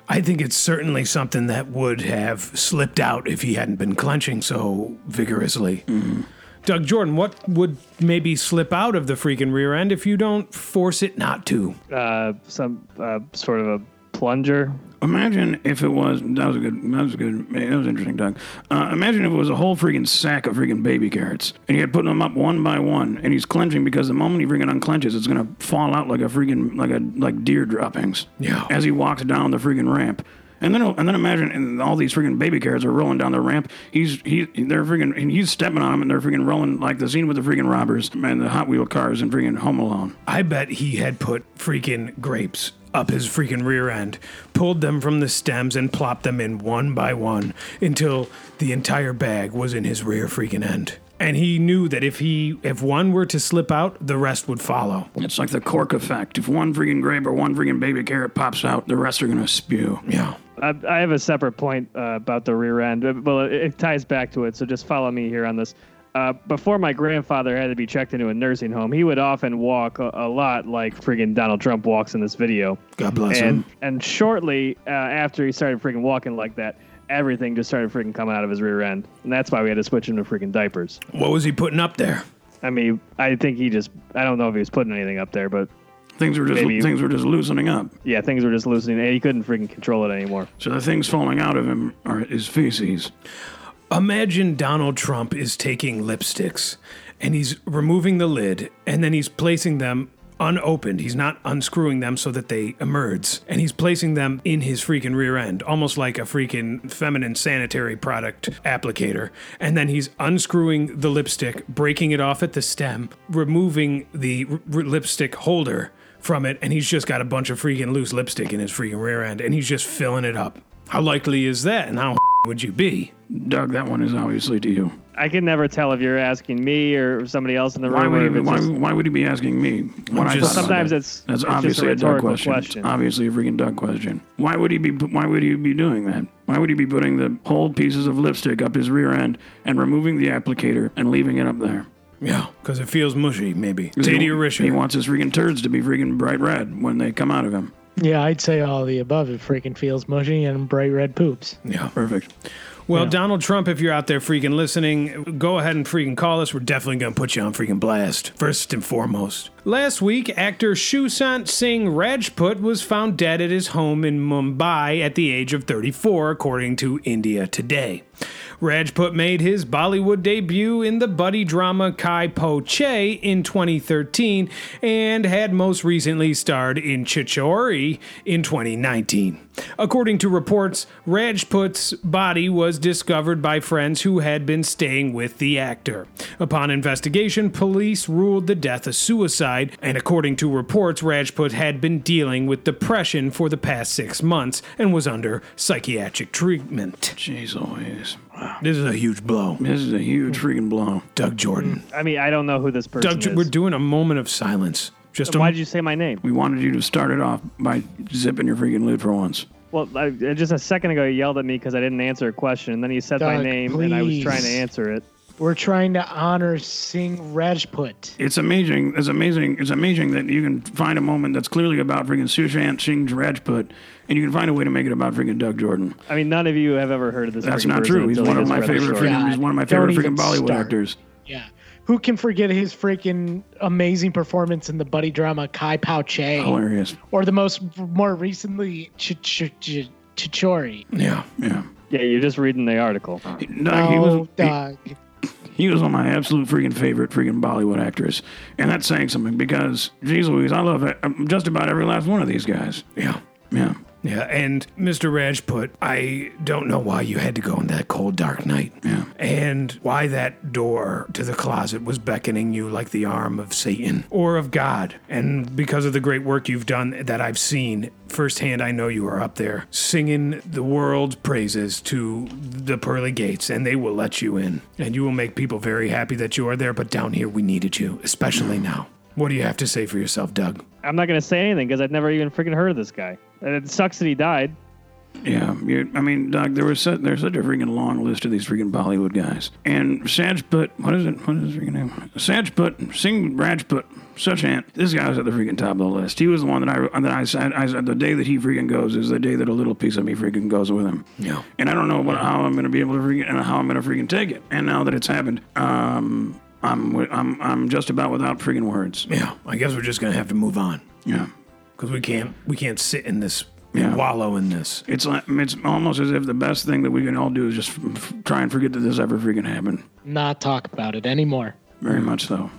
I 0.08 0.20
think 0.20 0.40
it's 0.40 0.56
certainly 0.56 1.04
something 1.04 1.46
that 1.48 1.68
would 1.68 2.02
have 2.02 2.42
slipped 2.56 3.00
out 3.00 3.26
if 3.26 3.42
he 3.42 3.54
hadn't 3.54 3.76
been 3.76 3.96
clenching 3.96 4.42
so 4.42 4.96
vigorously. 5.06 5.82
Doug 6.64 6.84
Jordan, 6.86 7.16
what 7.16 7.48
would 7.48 7.76
maybe 8.00 8.36
slip 8.36 8.72
out 8.72 8.94
of 8.94 9.06
the 9.06 9.14
freaking 9.14 9.52
rear 9.52 9.74
end 9.74 9.92
if 9.92 10.06
you 10.06 10.16
don't 10.16 10.52
force 10.52 11.02
it 11.02 11.18
not 11.18 11.44
to? 11.46 11.74
Uh, 11.92 12.32
some 12.48 12.88
uh, 12.98 13.20
sort 13.32 13.60
of 13.60 13.66
a 13.66 13.80
plunger. 14.12 14.72
Imagine 15.02 15.60
if 15.64 15.82
it 15.82 15.88
was 15.88 16.22
that 16.22 16.46
was 16.46 16.56
a 16.56 16.60
good 16.60 16.80
that 16.82 17.02
was 17.02 17.12
a 17.12 17.16
good 17.18 17.50
that 17.50 17.76
was 17.76 17.86
interesting, 17.86 18.16
Doug. 18.16 18.38
Uh, 18.70 18.88
imagine 18.90 19.26
if 19.26 19.32
it 19.32 19.36
was 19.36 19.50
a 19.50 19.56
whole 19.56 19.76
freaking 19.76 20.08
sack 20.08 20.46
of 20.46 20.56
freaking 20.56 20.82
baby 20.82 21.10
carrots, 21.10 21.52
and 21.68 21.76
you 21.76 21.82
had 21.82 21.92
put 21.92 22.06
them 22.06 22.22
up 22.22 22.32
one 22.32 22.62
by 22.64 22.78
one, 22.78 23.18
and 23.22 23.34
he's 23.34 23.44
clenching 23.44 23.84
because 23.84 24.08
the 24.08 24.14
moment 24.14 24.40
he 24.40 24.46
freaking 24.46 24.70
unclenches, 24.70 25.14
it's 25.14 25.26
gonna 25.26 25.46
fall 25.58 25.94
out 25.94 26.08
like 26.08 26.20
a 26.20 26.24
freaking 26.24 26.76
like 26.76 26.90
a 26.90 27.00
like 27.20 27.44
deer 27.44 27.66
droppings. 27.66 28.26
Yeah. 28.38 28.66
As 28.70 28.84
he 28.84 28.90
walks 28.90 29.22
down 29.24 29.50
the 29.50 29.58
freaking 29.58 29.94
ramp. 29.94 30.24
And 30.60 30.74
then, 30.74 30.82
and 30.82 31.06
then 31.06 31.14
imagine, 31.14 31.50
and 31.50 31.82
all 31.82 31.96
these 31.96 32.14
freaking 32.14 32.38
baby 32.38 32.60
carrots 32.60 32.84
are 32.84 32.92
rolling 32.92 33.18
down 33.18 33.32
the 33.32 33.40
ramp. 33.40 33.70
He's 33.90 34.20
he, 34.22 34.44
they're 34.44 34.84
freaking, 34.84 35.20
and 35.20 35.30
he's 35.30 35.50
stepping 35.50 35.82
on 35.82 35.92
them, 35.92 36.02
and 36.02 36.10
they're 36.10 36.20
freaking 36.20 36.46
rolling 36.46 36.80
like 36.80 36.98
the 36.98 37.08
scene 37.08 37.26
with 37.26 37.36
the 37.36 37.42
freaking 37.42 37.70
robbers 37.70 38.10
and 38.14 38.40
the 38.40 38.48
Hot 38.48 38.68
Wheel 38.68 38.86
cars 38.86 39.20
and 39.20 39.32
freaking 39.32 39.58
Home 39.58 39.78
Alone. 39.78 40.16
I 40.26 40.42
bet 40.42 40.70
he 40.70 40.96
had 40.96 41.18
put 41.18 41.42
freaking 41.56 42.18
grapes 42.20 42.72
up 42.94 43.10
his 43.10 43.26
freaking 43.26 43.64
rear 43.64 43.90
end, 43.90 44.18
pulled 44.52 44.80
them 44.80 45.00
from 45.00 45.20
the 45.20 45.28
stems, 45.28 45.76
and 45.76 45.92
plopped 45.92 46.22
them 46.22 46.40
in 46.40 46.58
one 46.58 46.94
by 46.94 47.12
one 47.12 47.52
until 47.80 48.28
the 48.58 48.72
entire 48.72 49.12
bag 49.12 49.52
was 49.52 49.74
in 49.74 49.84
his 49.84 50.02
rear 50.02 50.26
freaking 50.26 50.64
end. 50.64 50.96
And 51.20 51.36
he 51.36 51.58
knew 51.58 51.88
that 51.88 52.02
if 52.02 52.18
he 52.18 52.58
if 52.62 52.82
one 52.82 53.12
were 53.12 53.26
to 53.26 53.38
slip 53.38 53.70
out, 53.70 53.96
the 54.04 54.16
rest 54.16 54.48
would 54.48 54.60
follow. 54.60 55.08
It's 55.16 55.38
like 55.38 55.50
the 55.50 55.60
cork 55.60 55.92
effect. 55.92 56.38
If 56.38 56.48
one 56.48 56.74
freaking 56.74 57.02
grape 57.02 57.26
or 57.26 57.32
one 57.32 57.54
freaking 57.54 57.80
baby 57.80 58.02
carrot 58.02 58.34
pops 58.34 58.64
out, 58.64 58.88
the 58.88 58.96
rest 58.96 59.22
are 59.22 59.28
gonna 59.28 59.48
spew. 59.48 60.00
Yeah. 60.08 60.34
I, 60.72 60.96
I 60.96 60.98
have 61.00 61.10
a 61.10 61.18
separate 61.18 61.52
point 61.52 61.88
uh, 61.94 62.00
about 62.16 62.44
the 62.44 62.54
rear 62.54 62.80
end. 62.80 63.24
Well, 63.24 63.40
it, 63.40 63.52
it 63.52 63.78
ties 63.78 64.04
back 64.04 64.32
to 64.32 64.44
it, 64.44 64.56
so 64.56 64.64
just 64.66 64.86
follow 64.86 65.10
me 65.10 65.28
here 65.28 65.46
on 65.46 65.56
this. 65.56 65.74
Uh, 66.14 66.32
before 66.46 66.78
my 66.78 66.92
grandfather 66.92 67.56
had 67.56 67.66
to 67.66 67.74
be 67.74 67.86
checked 67.86 68.14
into 68.14 68.28
a 68.28 68.34
nursing 68.34 68.70
home, 68.70 68.92
he 68.92 69.02
would 69.02 69.18
often 69.18 69.58
walk 69.58 69.98
a, 69.98 70.10
a 70.14 70.28
lot 70.28 70.64
like 70.66 70.94
friggin' 71.00 71.34
Donald 71.34 71.60
Trump 71.60 71.84
walks 71.86 72.14
in 72.14 72.20
this 72.20 72.36
video. 72.36 72.78
God 72.96 73.16
bless 73.16 73.38
And 73.38 73.64
him. 73.64 73.72
and 73.82 74.02
shortly 74.02 74.76
uh, 74.86 74.90
after 74.90 75.44
he 75.44 75.50
started 75.50 75.82
friggin' 75.82 76.02
walking 76.02 76.36
like 76.36 76.54
that, 76.54 76.78
everything 77.10 77.56
just 77.56 77.68
started 77.68 77.90
friggin' 77.90 78.14
coming 78.14 78.34
out 78.34 78.44
of 78.44 78.50
his 78.50 78.60
rear 78.62 78.80
end, 78.80 79.08
and 79.24 79.32
that's 79.32 79.50
why 79.50 79.60
we 79.60 79.68
had 79.68 79.74
to 79.74 79.82
switch 79.82 80.08
him 80.08 80.16
to 80.16 80.22
friggin' 80.22 80.52
diapers. 80.52 81.00
What 81.10 81.32
was 81.32 81.42
he 81.42 81.50
putting 81.50 81.80
up 81.80 81.96
there? 81.96 82.22
I 82.62 82.70
mean, 82.70 83.00
I 83.18 83.34
think 83.34 83.58
he 83.58 83.68
just 83.68 83.90
I 84.14 84.22
don't 84.22 84.38
know 84.38 84.48
if 84.48 84.54
he 84.54 84.60
was 84.60 84.70
putting 84.70 84.92
anything 84.92 85.18
up 85.18 85.32
there, 85.32 85.48
but 85.48 85.68
Things 86.18 86.38
were 86.38 86.46
just 86.46 86.62
Maybe- 86.62 86.80
things 86.80 87.02
were 87.02 87.08
just 87.08 87.24
loosening 87.24 87.68
up. 87.68 87.88
yeah, 88.04 88.20
things 88.20 88.44
were 88.44 88.50
just 88.52 88.66
loosening, 88.66 89.00
and 89.00 89.08
he 89.08 89.18
couldn't 89.20 89.44
freaking 89.44 89.68
control 89.68 90.08
it 90.08 90.14
anymore. 90.14 90.48
So 90.58 90.70
the 90.70 90.80
things 90.80 91.08
falling 91.08 91.40
out 91.40 91.56
of 91.56 91.66
him 91.66 91.92
are 92.06 92.20
his 92.20 92.46
feces. 92.46 93.10
Imagine 93.90 94.56
Donald 94.56 94.96
Trump 94.96 95.34
is 95.34 95.56
taking 95.56 96.02
lipsticks 96.02 96.76
and 97.20 97.34
he's 97.34 97.56
removing 97.66 98.18
the 98.18 98.26
lid 98.26 98.70
and 98.86 99.04
then 99.04 99.12
he's 99.12 99.28
placing 99.28 99.78
them 99.78 100.10
unopened. 100.40 100.98
He's 101.00 101.14
not 101.14 101.38
unscrewing 101.44 102.00
them 102.00 102.16
so 102.16 102.32
that 102.32 102.48
they 102.48 102.74
emerge. 102.80 103.40
And 103.46 103.60
he's 103.60 103.70
placing 103.72 104.14
them 104.14 104.40
in 104.44 104.62
his 104.62 104.80
freaking 104.82 105.14
rear 105.14 105.36
end, 105.36 105.62
almost 105.62 105.96
like 105.96 106.18
a 106.18 106.22
freaking 106.22 106.90
feminine 106.90 107.36
sanitary 107.36 107.94
product 107.96 108.50
applicator. 108.64 109.30
And 109.60 109.76
then 109.76 109.88
he's 109.88 110.10
unscrewing 110.18 110.98
the 110.98 111.10
lipstick, 111.10 111.66
breaking 111.68 112.10
it 112.10 112.20
off 112.20 112.42
at 112.42 112.54
the 112.54 112.62
stem, 112.62 113.10
removing 113.28 114.06
the 114.12 114.46
r- 114.50 114.60
r- 114.72 114.82
lipstick 114.82 115.36
holder 115.36 115.92
from 116.24 116.46
it, 116.46 116.58
and 116.62 116.72
he's 116.72 116.88
just 116.88 117.06
got 117.06 117.20
a 117.20 117.24
bunch 117.24 117.50
of 117.50 117.60
freaking 117.60 117.92
loose 117.92 118.12
lipstick 118.12 118.52
in 118.52 118.60
his 118.60 118.72
freaking 118.72 119.00
rear 119.00 119.22
end 119.22 119.40
and 119.40 119.52
he's 119.54 119.68
just 119.68 119.84
filling 119.86 120.24
it 120.24 120.36
up. 120.36 120.58
How 120.88 121.00
likely 121.00 121.44
is 121.46 121.62
that? 121.64 121.88
And 121.88 121.98
how 121.98 122.16
would 122.46 122.62
you 122.62 122.72
be? 122.72 123.12
Doug, 123.48 123.72
that 123.72 123.86
one 123.86 124.02
is 124.02 124.14
obviously 124.14 124.58
to 124.60 124.70
you. 124.70 124.92
I 125.16 125.28
can 125.28 125.44
never 125.44 125.68
tell 125.68 125.92
if 125.92 126.00
you're 126.00 126.18
asking 126.18 126.64
me 126.64 126.96
or 126.96 127.24
somebody 127.26 127.54
else 127.54 127.76
in 127.76 127.82
the 127.82 127.88
Why 127.90 128.02
room. 128.04 128.12
would, 128.14 128.22
or 128.22 128.24
he, 128.24 128.28
if 128.30 128.36
it's 128.36 128.46
why, 128.46 128.56
just- 128.56 128.70
why 128.72 128.92
would 128.92 129.06
he 129.06 129.10
be 129.10 129.24
asking 129.24 129.60
me? 129.62 129.82
When 130.10 130.26
I 130.26 130.34
just- 130.34 130.54
thought 130.54 130.64
about 130.64 130.68
sometimes 130.68 130.90
that? 130.90 130.96
it's 130.96 131.20
that's 131.20 131.32
it's 131.34 131.42
just 131.44 131.56
obviously 131.56 131.88
a 131.88 131.92
a, 131.92 131.94
Doug 131.94 132.02
rhetorical 132.14 132.28
question. 132.30 132.52
question. 132.52 132.78
It's 132.80 132.88
obviously 132.88 133.26
a 133.28 133.30
freaking 133.30 133.56
Doug 133.56 133.76
question. 133.76 134.20
Why 134.38 134.56
would 134.56 134.70
he 134.72 134.78
be? 134.78 134.90
Why 134.90 135.24
would 135.26 135.42
he 135.42 135.54
be 135.54 135.72
doing 135.74 136.06
that? 136.06 136.26
Why 136.46 136.58
would 136.58 136.68
he 136.68 136.74
be 136.74 136.86
putting 136.86 137.16
the 137.18 137.36
whole 137.48 137.72
pieces 137.72 138.06
of 138.06 138.18
lipstick 138.18 138.60
up 138.60 138.74
his 138.74 138.90
rear 138.90 139.12
end 139.12 139.38
and 139.64 139.78
removing 139.78 140.18
the 140.18 140.28
applicator 140.28 140.90
and 140.96 141.10
leaving 141.10 141.36
it 141.38 141.46
up 141.46 141.58
there? 141.60 141.86
Yeah, 142.24 142.46
because 142.62 142.78
it 142.78 142.88
feels 142.88 143.14
mushy, 143.14 143.54
maybe. 143.54 143.84
He- 143.94 144.00
Tadia 144.02 144.20
He 144.20 144.28
Risher. 144.28 144.72
wants 144.72 144.94
his 144.94 145.06
freaking 145.06 145.32
turds 145.32 145.62
to 145.62 145.68
be 145.68 145.80
freaking 145.82 146.16
bright 146.18 146.40
red 146.40 146.82
when 146.82 146.98
they 146.98 147.12
come 147.12 147.30
out 147.30 147.44
of 147.44 147.52
him. 147.52 147.72
Yeah, 147.96 148.22
I'd 148.22 148.40
say 148.40 148.60
all 148.60 148.80
of 148.82 148.88
the 148.88 148.98
above. 148.98 149.30
It 149.30 149.40
freaking 149.40 149.78
feels 149.78 150.08
mushy 150.08 150.44
and 150.44 150.68
bright 150.68 150.90
red 150.90 151.14
poops. 151.14 151.56
Yeah. 151.64 151.88
Perfect. 151.88 152.32
Well, 152.86 153.06
Donald 153.06 153.40
Trump, 153.40 153.66
if 153.66 153.80
you're 153.80 153.94
out 153.94 154.08
there 154.08 154.20
freaking 154.20 154.54
listening, 154.56 155.38
go 155.38 155.58
ahead 155.58 155.74
and 155.74 155.86
freaking 155.86 156.18
call 156.18 156.42
us. 156.42 156.52
We're 156.52 156.60
definitely 156.60 156.96
going 156.96 157.14
to 157.14 157.18
put 157.18 157.34
you 157.34 157.40
on 157.40 157.54
freaking 157.54 157.80
blast, 157.80 158.32
first 158.36 158.74
and 158.74 158.84
foremost. 158.84 159.48
Last 159.64 160.02
week, 160.02 160.36
actor 160.36 160.72
Sushant 160.72 161.48
Singh 161.48 161.88
Rajput 161.88 162.60
was 162.60 162.82
found 162.82 163.16
dead 163.16 163.40
at 163.40 163.50
his 163.50 163.68
home 163.68 164.04
in 164.04 164.20
Mumbai 164.20 165.00
at 165.00 165.14
the 165.14 165.30
age 165.30 165.54
of 165.54 165.64
34, 165.64 166.32
according 166.32 166.76
to 166.76 167.00
India 167.04 167.46
Today. 167.46 168.02
Rajput 168.64 169.12
made 169.14 169.42
his 169.42 169.66
Bollywood 169.66 170.22
debut 170.22 170.80
in 170.80 170.98
the 170.98 171.06
buddy 171.06 171.44
drama 171.44 171.92
Kai 171.92 172.28
Po 172.28 172.62
Che 172.62 173.12
in 173.12 173.42
2013 173.42 174.48
and 174.80 175.26
had 175.26 175.52
most 175.52 175.84
recently 175.84 176.32
starred 176.32 176.78
in 176.78 177.04
Chhichhore 177.04 177.98
in 178.24 178.42
2019. 178.42 179.38
According 179.78 180.16
to 180.18 180.30
reports, 180.30 180.86
Rajput's 181.06 181.92
body 181.92 182.48
was 182.48 182.78
discovered 182.78 183.42
by 183.42 183.60
friends 183.60 184.00
who 184.00 184.20
had 184.20 184.46
been 184.46 184.64
staying 184.64 185.12
with 185.12 185.36
the 185.38 185.58
actor. 185.58 186.08
Upon 186.40 186.70
investigation, 186.70 187.50
police 187.50 188.08
ruled 188.08 188.46
the 188.46 188.54
death 188.54 188.86
a 188.86 188.94
suicide, 188.94 189.76
and 189.82 189.98
according 189.98 190.36
to 190.36 190.50
reports, 190.50 191.02
Rajput 191.02 191.52
had 191.52 191.82
been 191.82 192.00
dealing 192.00 192.46
with 192.46 192.64
depression 192.64 193.30
for 193.30 193.48
the 193.50 193.58
past 193.58 193.92
six 193.92 194.22
months 194.22 194.62
and 194.78 194.94
was 194.94 195.06
under 195.06 195.42
psychiatric 195.54 196.32
treatment. 196.32 197.14
Jeez 197.16 197.54
Louise. 197.54 198.16
This 198.62 198.76
is 198.76 198.84
a 198.84 198.92
huge 198.92 199.24
blow. 199.24 199.56
This 199.60 199.80
is 199.80 199.92
a 199.92 199.98
huge 199.98 200.38
freaking 200.38 200.68
blow. 200.68 201.02
Doug 201.14 201.36
Jordan. 201.36 201.82
I 201.94 202.02
mean, 202.02 202.18
I 202.18 202.30
don't 202.30 202.46
know 202.46 202.60
who 202.60 202.70
this 202.70 202.86
person 202.86 203.10
Doug, 203.10 203.26
is. 203.26 203.34
we're 203.34 203.44
doing 203.44 203.72
a 203.74 203.78
moment 203.78 204.20
of 204.20 204.28
silence. 204.28 204.90
Just 205.12 205.34
a 205.34 205.38
Why 205.38 205.50
did 205.50 205.58
you 205.58 205.64
say 205.64 205.80
my 205.80 205.94
name? 205.94 206.18
We 206.22 206.32
wanted 206.32 206.60
you 206.60 206.72
to 206.72 206.82
start 206.82 207.10
it 207.10 207.20
off 207.20 207.40
by 207.58 207.82
zipping 208.12 208.46
your 208.46 208.56
freaking 208.56 208.84
lid 208.84 209.00
for 209.00 209.12
once. 209.12 209.46
Well, 209.70 209.88
I, 209.96 210.10
just 210.10 210.52
a 210.52 210.58
second 210.58 210.92
ago, 210.92 211.04
you 211.04 211.12
yelled 211.14 211.38
at 211.38 211.44
me 211.44 211.56
because 211.58 211.74
I 211.74 211.80
didn't 211.80 212.00
answer 212.00 212.28
a 212.28 212.32
question, 212.32 212.74
and 212.74 212.82
then 212.82 212.90
you 212.90 213.00
said 213.00 213.20
my 213.20 213.36
Doug, 213.36 213.44
name, 213.44 213.80
and 213.80 213.94
I 213.94 214.02
was 214.02 214.22
trying 214.22 214.42
to 214.42 214.48
answer 214.48 214.92
it. 214.92 215.02
We're 215.38 215.54
trying 215.56 215.94
to 215.94 216.08
honor 216.08 216.58
Singh 216.58 217.34
Rajput. 217.34 218.14
It's 218.18 218.36
amazing. 218.38 218.94
It's 218.96 219.08
amazing. 219.08 219.56
It's 219.58 219.70
amazing 219.70 220.12
that 220.12 220.26
you 220.26 220.42
can 220.42 220.60
find 220.60 220.96
a 220.96 221.00
moment 221.00 221.34
that's 221.34 221.48
clearly 221.48 221.80
about 221.80 222.06
freaking 222.06 222.28
Sushant 222.28 222.80
Singh 222.80 223.06
Rajput, 223.06 223.72
and 224.08 224.16
you 224.16 224.22
can 224.24 224.32
find 224.32 224.48
a 224.48 224.52
way 224.54 224.62
to 224.62 224.70
make 224.70 224.86
it 224.86 224.92
about 224.92 225.14
freaking 225.14 225.38
Doug 225.38 225.58
Jordan. 225.58 225.94
I 226.08 226.14
mean, 226.14 226.28
none 226.28 226.46
of 226.46 226.54
you 226.56 226.72
have 226.72 226.92
ever 226.92 227.10
heard 227.10 227.28
of 227.28 227.34
this. 227.34 227.44
That's 227.44 227.64
not 227.66 227.84
true. 227.84 228.06
He's 228.06 228.18
until 228.18 228.32
one 228.34 228.36
you 228.36 228.42
of 228.42 228.48
just 228.48 228.50
my 228.50 228.60
read 228.60 228.68
the 228.68 228.72
favorite. 228.80 228.96
story. 228.96 229.10
Freaking, 229.10 229.28
he's 229.28 229.38
one 229.38 229.50
of 229.50 229.56
my 229.56 229.64
favorite 229.64 229.96
freaking 229.96 230.16
Bollywood 230.16 230.46
start. 230.46 230.60
actors. 230.66 230.96
Yeah. 231.26 231.46
Who 231.86 231.98
can 231.98 232.16
forget 232.16 232.48
his 232.50 232.72
freaking 232.72 233.42
amazing 233.60 234.12
performance 234.12 234.70
in 234.70 234.78
the 234.78 234.84
buddy 234.86 235.10
drama 235.10 235.48
Kai 235.48 235.76
Po 235.78 236.02
Che? 236.02 236.42
Hilarious. 236.42 236.94
Or 237.10 237.24
the 237.24 237.32
most 237.32 237.60
more 237.76 238.14
recently 238.14 238.90
Ch- 238.96 239.20
Ch- 239.20 239.52
Ch- 239.60 239.90
Chhichhore. 240.16 240.86
Yeah. 240.92 241.24
Yeah. 241.38 241.64
Yeah, 241.90 242.00
you're 242.00 242.20
just 242.20 242.38
reading 242.38 242.64
the 242.64 242.78
article. 242.78 243.18
Doug, 243.18 243.40
he 243.40 243.98
was 243.98 244.26
Doug. 244.36 244.78
he 244.84 244.96
was 245.58 245.80
one 245.80 245.86
of 245.86 245.92
my 245.92 246.08
absolute 246.08 246.48
freaking 246.48 246.72
favorite 246.74 247.10
freaking 247.10 247.40
Bollywood 247.40 247.80
actors, 247.80 248.22
and 248.58 248.70
that's 248.70 248.86
saying 248.86 249.08
something 249.08 249.36
because, 249.36 249.90
geez 250.02 250.28
Louise, 250.28 250.52
I 250.52 250.60
love 250.60 250.82
it, 250.82 250.98
just 251.26 251.46
about 251.46 251.68
every 251.68 251.84
last 251.84 252.06
one 252.06 252.20
of 252.20 252.28
these 252.28 252.44
guys. 252.44 252.84
Yeah. 252.96 253.20
Yeah. 253.50 253.74
Yeah, 254.04 254.20
and 254.24 254.66
Mr. 254.78 255.10
Rajput, 255.10 255.70
I 255.80 256.30
don't 256.44 256.68
know 256.68 256.78
why 256.78 257.00
you 257.00 257.18
had 257.18 257.34
to 257.36 257.40
go 257.40 257.56
in 257.56 257.68
that 257.68 257.88
cold, 257.88 258.16
dark 258.16 258.44
night. 258.44 258.72
Yeah. 258.84 259.06
And 259.18 259.72
why 259.82 260.08
that 260.08 260.52
door 260.52 261.08
to 261.14 261.24
the 261.24 261.32
closet 261.32 261.84
was 261.84 261.98
beckoning 261.98 262.52
you 262.52 262.68
like 262.68 262.90
the 262.90 263.06
arm 263.06 263.40
of 263.40 263.54
Satan 263.54 264.04
or 264.10 264.36
of 264.36 264.50
God. 264.50 264.96
And 265.08 265.56
because 265.56 265.86
of 265.86 265.94
the 265.94 266.00
great 266.00 266.22
work 266.22 266.50
you've 266.50 266.66
done 266.66 266.90
that 266.90 267.22
I've 267.22 267.38
seen 267.38 267.90
firsthand, 268.08 268.62
I 268.62 268.72
know 268.72 268.88
you 268.88 269.06
are 269.06 269.22
up 269.22 269.36
there 269.36 269.66
singing 269.70 270.42
the 270.44 270.62
world's 270.62 271.16
praises 271.16 271.80
to 271.82 272.28
the 272.30 272.76
pearly 272.76 273.10
gates, 273.10 273.48
and 273.48 273.66
they 273.66 273.74
will 273.74 273.94
let 273.94 274.20
you 274.20 274.36
in. 274.36 274.60
And 274.78 274.94
you 274.94 275.02
will 275.02 275.12
make 275.12 275.34
people 275.34 275.58
very 275.58 275.88
happy 275.88 276.14
that 276.16 276.36
you 276.36 276.46
are 276.48 276.56
there. 276.56 276.74
But 276.74 276.90
down 276.90 277.14
here, 277.14 277.28
we 277.28 277.40
needed 277.40 277.78
you, 277.78 278.00
especially 278.04 278.58
now. 278.58 278.88
What 279.14 279.28
do 279.28 279.34
you 279.34 279.42
have 279.42 279.56
to 279.58 279.66
say 279.66 279.86
for 279.86 279.98
yourself, 279.98 280.34
Doug? 280.34 280.64
I'm 280.82 280.96
not 280.96 281.06
gonna 281.06 281.20
say 281.20 281.40
anything 281.40 281.68
because 281.68 281.80
I've 281.80 281.90
never 281.90 282.10
even 282.10 282.30
freaking 282.30 282.54
heard 282.54 282.70
of 282.70 282.76
this 282.76 282.90
guy. 282.90 283.16
And 283.40 283.54
It 283.54 283.70
sucks 283.70 283.98
that 283.98 284.06
he 284.06 284.14
died. 284.14 284.54
Yeah, 285.22 285.54
you, 285.64 285.88
I 285.94 286.00
mean, 286.00 286.32
Doug, 286.32 286.54
there 286.54 286.64
was 286.64 286.80
such, 286.80 287.00
there's 287.00 287.20
such 287.20 287.36
a 287.36 287.42
freaking 287.42 287.70
long 287.74 288.04
list 288.04 288.24
of 288.24 288.30
these 288.30 288.46
freaking 288.46 288.72
Bollywood 288.72 289.14
guys. 289.14 289.50
And 289.64 290.02
Sajput, 290.02 290.70
what 290.78 290.92
is 290.94 291.06
it? 291.06 291.26
What 291.26 291.36
is 291.36 291.54
his 291.54 291.62
freaking 291.62 291.72
name? 291.72 291.90
Sajput, 292.16 292.94
Singh 292.96 293.36
Rajput, 293.36 293.86
Sushant. 294.16 294.64
This 294.74 294.92
guy 294.92 295.08
was 295.08 295.16
at 295.16 295.24
the 295.24 295.30
freaking 295.30 295.56
top 295.56 295.72
of 295.72 295.78
the 295.78 295.84
list. 295.84 296.18
He 296.18 296.26
was 296.26 296.40
the 296.40 296.46
one 296.48 296.66
that 296.66 296.68
I 296.68 297.00
that 297.00 297.12
I 297.12 297.24
said, 297.24 297.52
I 297.52 297.66
said 297.66 297.86
the 297.86 297.94
day 297.94 298.14
that 298.14 298.26
he 298.26 298.38
freaking 298.38 298.68
goes 298.68 298.96
is 298.96 299.08
the 299.08 299.18
day 299.18 299.36
that 299.36 299.48
a 299.48 299.52
little 299.52 299.74
piece 299.74 299.96
of 299.96 300.04
me 300.04 300.14
freaking 300.14 300.48
goes 300.48 300.70
with 300.70 300.84
him. 300.84 301.04
Yeah. 301.18 301.42
And 301.58 301.70
I 301.70 301.74
don't 301.74 301.88
know 301.88 302.00
what, 302.00 302.18
how 302.18 302.42
I'm 302.42 302.52
going 302.52 302.64
to 302.64 302.70
be 302.70 302.80
able 302.80 302.94
to 302.94 303.00
freaking 303.00 303.28
and 303.28 303.40
how 303.40 303.58
I'm 303.58 303.68
going 303.68 303.80
to 303.80 303.88
freaking 303.88 304.08
take 304.08 304.30
it. 304.30 304.42
And 304.50 304.66
now 304.66 304.84
that 304.84 304.94
it's 304.94 305.06
happened, 305.06 305.40
um, 305.56 306.38
I'm 306.64 306.96
I'm 307.10 307.40
I'm 307.42 307.68
just 307.68 307.90
about 307.90 308.10
without 308.10 308.38
freaking 308.38 308.64
words. 308.70 309.06
Yeah, 309.10 309.34
I 309.46 309.56
guess 309.56 309.74
we're 309.74 309.82
just 309.82 310.00
gonna 310.00 310.14
have 310.14 310.28
to 310.28 310.34
move 310.34 310.56
on 310.58 310.80
Yeah. 311.04 311.26
because 311.76 311.90
we 311.90 312.00
can't 312.00 312.34
we 312.46 312.56
can't 312.56 312.78
sit 312.78 313.04
in 313.06 313.20
this 313.20 313.44
Yeah. 313.74 313.94
wallow 313.94 314.36
in 314.36 314.48
this. 314.50 314.82
It's 314.86 315.04
like 315.06 315.24
it's 315.28 315.56
almost 315.64 316.00
as 316.00 316.10
if 316.10 316.24
the 316.26 316.34
best 316.34 316.64
thing 316.66 316.82
that 316.84 316.90
we 316.90 317.04
can 317.04 317.16
all 317.16 317.30
do 317.30 317.48
is 317.48 317.54
just 317.54 317.70
f- 317.70 317.96
f- 317.96 318.14
try 318.24 318.42
and 318.42 318.50
forget 318.52 318.72
that 318.72 318.80
this 318.80 318.98
ever 318.98 319.18
freaking 319.18 319.46
happened. 319.46 319.82
Not 320.04 320.40
talk 320.40 320.72
about 320.72 320.94
it 320.94 321.06
anymore. 321.06 321.54
Very 321.80 322.00
much 322.00 322.26
so. 322.26 322.50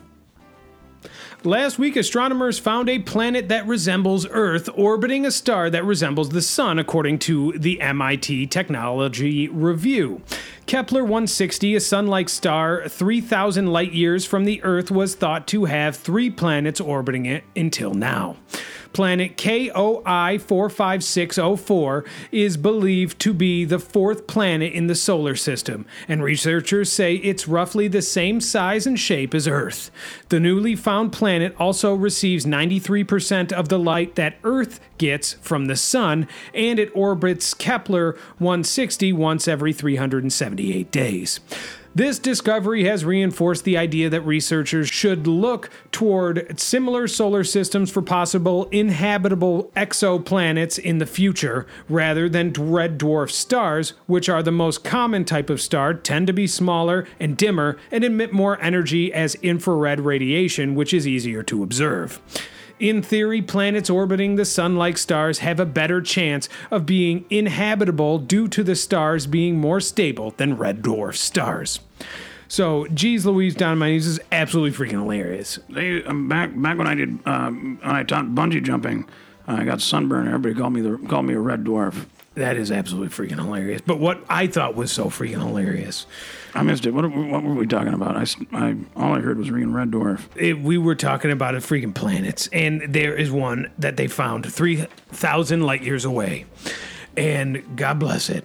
Last 1.45 1.77
week, 1.77 1.95
astronomers 1.95 2.57
found 2.57 2.89
a 2.89 2.97
planet 2.97 3.49
that 3.49 3.67
resembles 3.67 4.25
Earth 4.31 4.67
orbiting 4.73 5.27
a 5.27 5.31
star 5.31 5.69
that 5.69 5.85
resembles 5.85 6.29
the 6.29 6.41
Sun, 6.41 6.79
according 6.79 7.19
to 7.19 7.51
the 7.51 7.79
MIT 7.81 8.47
Technology 8.47 9.47
Review. 9.49 10.23
Kepler 10.65 11.03
160, 11.03 11.75
a 11.75 11.79
sun 11.79 12.07
like 12.07 12.29
star 12.29 12.89
3,000 12.89 13.67
light 13.67 13.93
years 13.93 14.25
from 14.25 14.45
the 14.45 14.63
Earth, 14.63 14.89
was 14.89 15.13
thought 15.13 15.45
to 15.49 15.65
have 15.65 15.95
three 15.95 16.31
planets 16.31 16.81
orbiting 16.81 17.27
it 17.27 17.43
until 17.55 17.93
now. 17.93 18.37
Planet 18.95 19.35
KOI 19.35 20.39
45604 20.39 22.05
is 22.31 22.55
believed 22.55 23.19
to 23.19 23.33
be 23.33 23.65
the 23.65 23.77
fourth 23.77 24.25
planet 24.25 24.71
in 24.71 24.87
the 24.87 24.95
solar 24.95 25.35
system, 25.35 25.85
and 26.07 26.23
researchers 26.23 26.89
say 26.93 27.15
it's 27.15 27.45
roughly 27.45 27.89
the 27.89 28.01
same 28.01 28.39
size 28.39 28.87
and 28.87 28.97
shape 28.97 29.33
as 29.33 29.49
Earth. 29.49 29.91
The 30.29 30.39
newly 30.39 30.77
found 30.77 31.11
planet 31.11 31.53
also 31.59 31.93
receives 31.93 32.45
93% 32.45 33.51
of 33.51 33.67
the 33.67 33.79
light 33.79 34.15
that 34.15 34.37
Earth 34.45 34.79
gets 34.97 35.33
from 35.33 35.65
the 35.65 35.75
Sun, 35.75 36.29
and 36.53 36.79
it 36.79 36.89
orbits 36.95 37.53
Kepler 37.53 38.13
160 38.37 39.11
once 39.11 39.45
every 39.45 39.73
378 39.73 40.89
days. 40.89 41.41
This 41.95 42.19
discovery 42.19 42.83
has 42.83 43.05
reinforced 43.05 43.63
the 43.63 43.77
idea 43.77 44.09
that 44.09 44.19
researchers 44.19 44.89
should 44.89 45.27
look 45.27 45.69
toward 45.93 46.59
similar 46.59 47.07
solar 47.07 47.45
systems 47.45 47.89
for 47.89 48.01
possible 48.01 48.65
inhabitable 48.65 49.71
exoplanets 49.77 50.77
in 50.77 50.97
the 50.97 51.05
future, 51.05 51.65
rather 51.87 52.27
than 52.27 52.51
red 52.51 52.99
dwarf 52.99 53.31
stars, 53.31 53.93
which 54.07 54.27
are 54.27 54.43
the 54.43 54.51
most 54.51 54.83
common 54.83 55.23
type 55.23 55.49
of 55.49 55.61
star, 55.61 55.93
tend 55.93 56.27
to 56.27 56.33
be 56.33 56.47
smaller 56.47 57.07
and 57.17 57.37
dimmer 57.37 57.77
and 57.91 58.03
emit 58.03 58.33
more 58.33 58.61
energy 58.61 59.13
as 59.13 59.35
infrared 59.35 60.01
radiation, 60.01 60.75
which 60.75 60.93
is 60.93 61.07
easier 61.07 61.43
to 61.43 61.63
observe. 61.63 62.19
In 62.77 63.01
theory, 63.01 63.41
planets 63.41 63.89
orbiting 63.89 64.35
the 64.35 64.43
sun 64.43 64.75
like 64.75 64.97
stars 64.97 65.39
have 65.39 65.61
a 65.61 65.65
better 65.65 66.01
chance 66.01 66.49
of 66.69 66.85
being 66.85 67.23
inhabitable 67.29 68.19
due 68.19 68.49
to 68.49 68.65
the 68.65 68.75
stars 68.75 69.27
being 69.27 69.57
more 69.57 69.79
stable 69.79 70.31
than 70.31 70.57
red 70.57 70.81
dwarf 70.81 71.15
stars. 71.15 71.79
So, 72.47 72.85
geez 72.93 73.25
Louise 73.25 73.55
down 73.55 73.79
my 73.79 73.89
knees 73.89 74.05
is 74.05 74.19
absolutely 74.31 74.71
freaking 74.77 74.91
hilarious. 75.01 75.57
They 75.69 76.03
um, 76.03 76.27
back 76.29 76.51
back 76.55 76.77
when 76.77 76.87
I 76.87 76.93
did 76.95 77.19
um, 77.27 77.79
when 77.81 77.95
I 77.95 78.03
taught 78.03 78.25
bungee 78.27 78.61
jumping, 78.63 79.07
I 79.47 79.63
got 79.65 79.81
sunburned. 79.81 80.27
Everybody 80.27 80.53
called 80.53 80.73
me 80.73 80.81
the 80.81 80.97
called 81.07 81.25
me 81.25 81.33
a 81.33 81.39
red 81.39 81.63
dwarf. 81.63 82.05
That 82.35 82.57
is 82.57 82.69
absolutely 82.69 83.07
freaking 83.09 83.37
hilarious. 83.41 83.81
But 83.81 83.97
what 83.99 84.23
I 84.27 84.47
thought 84.47 84.75
was 84.75 84.91
so 84.91 85.05
freaking 85.05 85.39
hilarious, 85.39 86.05
I 86.53 86.63
missed 86.63 86.85
it. 86.85 86.91
What, 86.91 87.09
what 87.09 87.41
were 87.43 87.53
we 87.55 87.65
talking 87.65 87.93
about? 87.93 88.17
I, 88.17 88.25
I- 88.51 88.75
all 88.95 89.13
I 89.15 89.21
heard 89.21 89.37
was 89.39 89.47
freaking 89.47 89.73
red 89.73 89.89
dwarf. 89.91 90.25
it, 90.35 90.59
we 90.59 90.77
were 90.77 90.95
talking 90.95 91.31
about 91.31 91.55
a 91.55 91.59
freaking 91.59 91.95
planets, 91.95 92.49
and 92.51 92.81
there 92.93 93.15
is 93.15 93.31
one 93.31 93.71
that 93.79 93.95
they 93.95 94.07
found 94.07 94.51
3,000 94.51 95.61
light 95.63 95.81
years 95.81 96.03
away. 96.03 96.45
And 97.15 97.77
God 97.77 97.99
bless 97.99 98.29
it. 98.29 98.43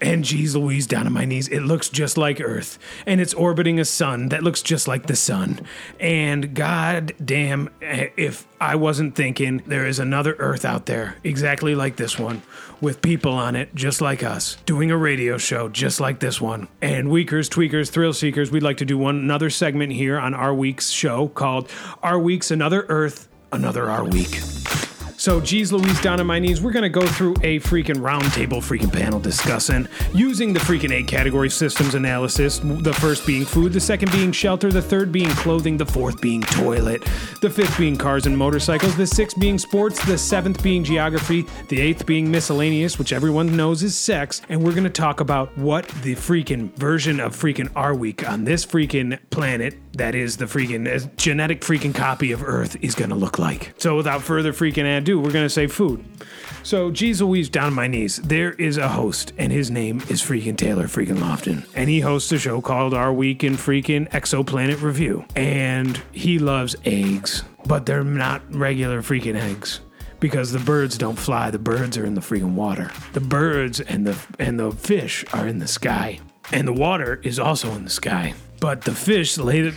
And 0.00 0.24
geez 0.24 0.54
Louise, 0.54 0.86
down 0.86 1.06
on 1.06 1.12
my 1.12 1.24
knees, 1.24 1.48
it 1.48 1.60
looks 1.60 1.88
just 1.88 2.16
like 2.16 2.40
Earth. 2.40 2.78
And 3.06 3.20
it's 3.20 3.34
orbiting 3.34 3.80
a 3.80 3.84
sun 3.84 4.28
that 4.28 4.42
looks 4.42 4.62
just 4.62 4.86
like 4.86 5.06
the 5.06 5.16
sun. 5.16 5.60
And 5.98 6.54
god 6.54 7.14
damn, 7.24 7.70
eh, 7.82 8.08
if 8.16 8.46
I 8.60 8.76
wasn't 8.76 9.14
thinking 9.14 9.62
there 9.66 9.86
is 9.86 9.98
another 9.98 10.34
Earth 10.38 10.64
out 10.64 10.86
there, 10.86 11.16
exactly 11.24 11.74
like 11.74 11.96
this 11.96 12.18
one, 12.18 12.42
with 12.80 13.02
people 13.02 13.32
on 13.32 13.56
it 13.56 13.74
just 13.74 14.00
like 14.00 14.22
us, 14.22 14.56
doing 14.66 14.90
a 14.90 14.96
radio 14.96 15.36
show 15.36 15.68
just 15.68 16.00
like 16.00 16.20
this 16.20 16.40
one. 16.40 16.68
And 16.80 17.10
Weakers, 17.10 17.48
Tweakers, 17.50 17.90
Thrill 17.90 18.12
Seekers, 18.12 18.50
we'd 18.50 18.62
like 18.62 18.76
to 18.78 18.84
do 18.84 18.96
one 18.96 19.16
another 19.16 19.50
segment 19.50 19.92
here 19.92 20.18
on 20.18 20.34
our 20.34 20.54
week's 20.54 20.90
show 20.90 21.28
called 21.28 21.70
Our 22.02 22.18
Week's 22.18 22.50
Another 22.50 22.86
Earth, 22.88 23.28
Another 23.52 23.90
Our 23.90 24.04
Week. 24.04 24.57
So, 25.18 25.40
geez 25.40 25.72
Louise, 25.72 26.00
down 26.00 26.20
on 26.20 26.28
my 26.28 26.38
knees, 26.38 26.62
we're 26.62 26.70
gonna 26.70 26.88
go 26.88 27.04
through 27.04 27.34
a 27.42 27.58
freaking 27.58 27.96
roundtable 27.96 28.62
freaking 28.62 28.92
panel 28.92 29.18
discussing 29.18 29.88
using 30.14 30.52
the 30.52 30.60
freaking 30.60 30.92
eight 30.92 31.08
category 31.08 31.50
systems 31.50 31.96
analysis. 31.96 32.60
The 32.62 32.94
first 32.94 33.26
being 33.26 33.44
food, 33.44 33.72
the 33.72 33.80
second 33.80 34.12
being 34.12 34.30
shelter, 34.30 34.70
the 34.70 34.80
third 34.80 35.10
being 35.10 35.30
clothing, 35.30 35.76
the 35.76 35.84
fourth 35.84 36.20
being 36.20 36.42
toilet, 36.42 37.02
the 37.42 37.50
fifth 37.50 37.76
being 37.76 37.96
cars 37.96 38.26
and 38.26 38.38
motorcycles, 38.38 38.96
the 38.96 39.08
sixth 39.08 39.36
being 39.40 39.58
sports, 39.58 40.04
the 40.06 40.16
seventh 40.16 40.62
being 40.62 40.84
geography, 40.84 41.44
the 41.68 41.80
eighth 41.80 42.06
being 42.06 42.30
miscellaneous, 42.30 42.96
which 42.96 43.12
everyone 43.12 43.56
knows 43.56 43.82
is 43.82 43.96
sex. 43.96 44.40
And 44.48 44.62
we're 44.62 44.72
gonna 44.72 44.88
talk 44.88 45.18
about 45.18 45.56
what 45.58 45.88
the 46.02 46.14
freaking 46.14 46.72
version 46.76 47.18
of 47.18 47.34
freaking 47.34 47.72
our 47.74 47.92
week 47.92 48.28
on 48.28 48.44
this 48.44 48.64
freaking 48.64 49.18
planet 49.30 49.74
that 49.98 50.14
is 50.14 50.36
the 50.36 50.46
freaking 50.46 50.86
uh, 50.88 51.06
genetic 51.16 51.60
freaking 51.60 51.94
copy 51.94 52.32
of 52.32 52.42
Earth 52.42 52.76
is 52.82 52.94
gonna 52.94 53.14
look 53.14 53.38
like. 53.38 53.74
So 53.78 53.96
without 53.96 54.22
further 54.22 54.52
freaking 54.52 54.98
ado, 54.98 55.20
we're 55.20 55.32
gonna 55.32 55.48
say 55.48 55.66
food. 55.66 56.04
So 56.62 56.90
geez 56.90 57.20
Louise, 57.22 57.48
down 57.48 57.74
my 57.74 57.86
knees, 57.86 58.16
there 58.16 58.52
is 58.52 58.76
a 58.76 58.88
host, 58.88 59.32
and 59.38 59.52
his 59.52 59.70
name 59.70 59.98
is 60.08 60.22
freaking 60.22 60.56
Taylor 60.56 60.86
freaking 60.86 61.18
Lofton, 61.18 61.66
and 61.74 61.88
he 61.88 62.00
hosts 62.00 62.32
a 62.32 62.38
show 62.38 62.60
called 62.60 62.94
Our 62.94 63.12
Week 63.12 63.44
in 63.44 63.54
Freaking 63.54 64.08
Exoplanet 64.10 64.82
Review, 64.82 65.24
and 65.36 66.00
he 66.12 66.38
loves 66.38 66.76
eggs, 66.84 67.44
but 67.66 67.86
they're 67.86 68.04
not 68.04 68.42
regular 68.54 69.02
freaking 69.02 69.36
eggs. 69.36 69.80
Because 70.20 70.50
the 70.50 70.58
birds 70.58 70.98
don't 70.98 71.18
fly, 71.18 71.50
the 71.52 71.60
birds 71.60 71.96
are 71.96 72.04
in 72.04 72.14
the 72.14 72.20
freaking 72.20 72.54
water. 72.54 72.90
The 73.12 73.20
birds 73.20 73.78
and 73.80 74.04
the 74.04 74.18
and 74.40 74.58
the 74.58 74.72
fish 74.72 75.24
are 75.32 75.46
in 75.46 75.60
the 75.60 75.68
sky. 75.68 76.18
And 76.50 76.66
the 76.66 76.72
water 76.72 77.20
is 77.22 77.38
also 77.38 77.70
in 77.72 77.84
the 77.84 77.90
sky. 77.90 78.34
But 78.60 78.82
the 78.82 78.94
fish 78.94 79.38
lay 79.38 79.72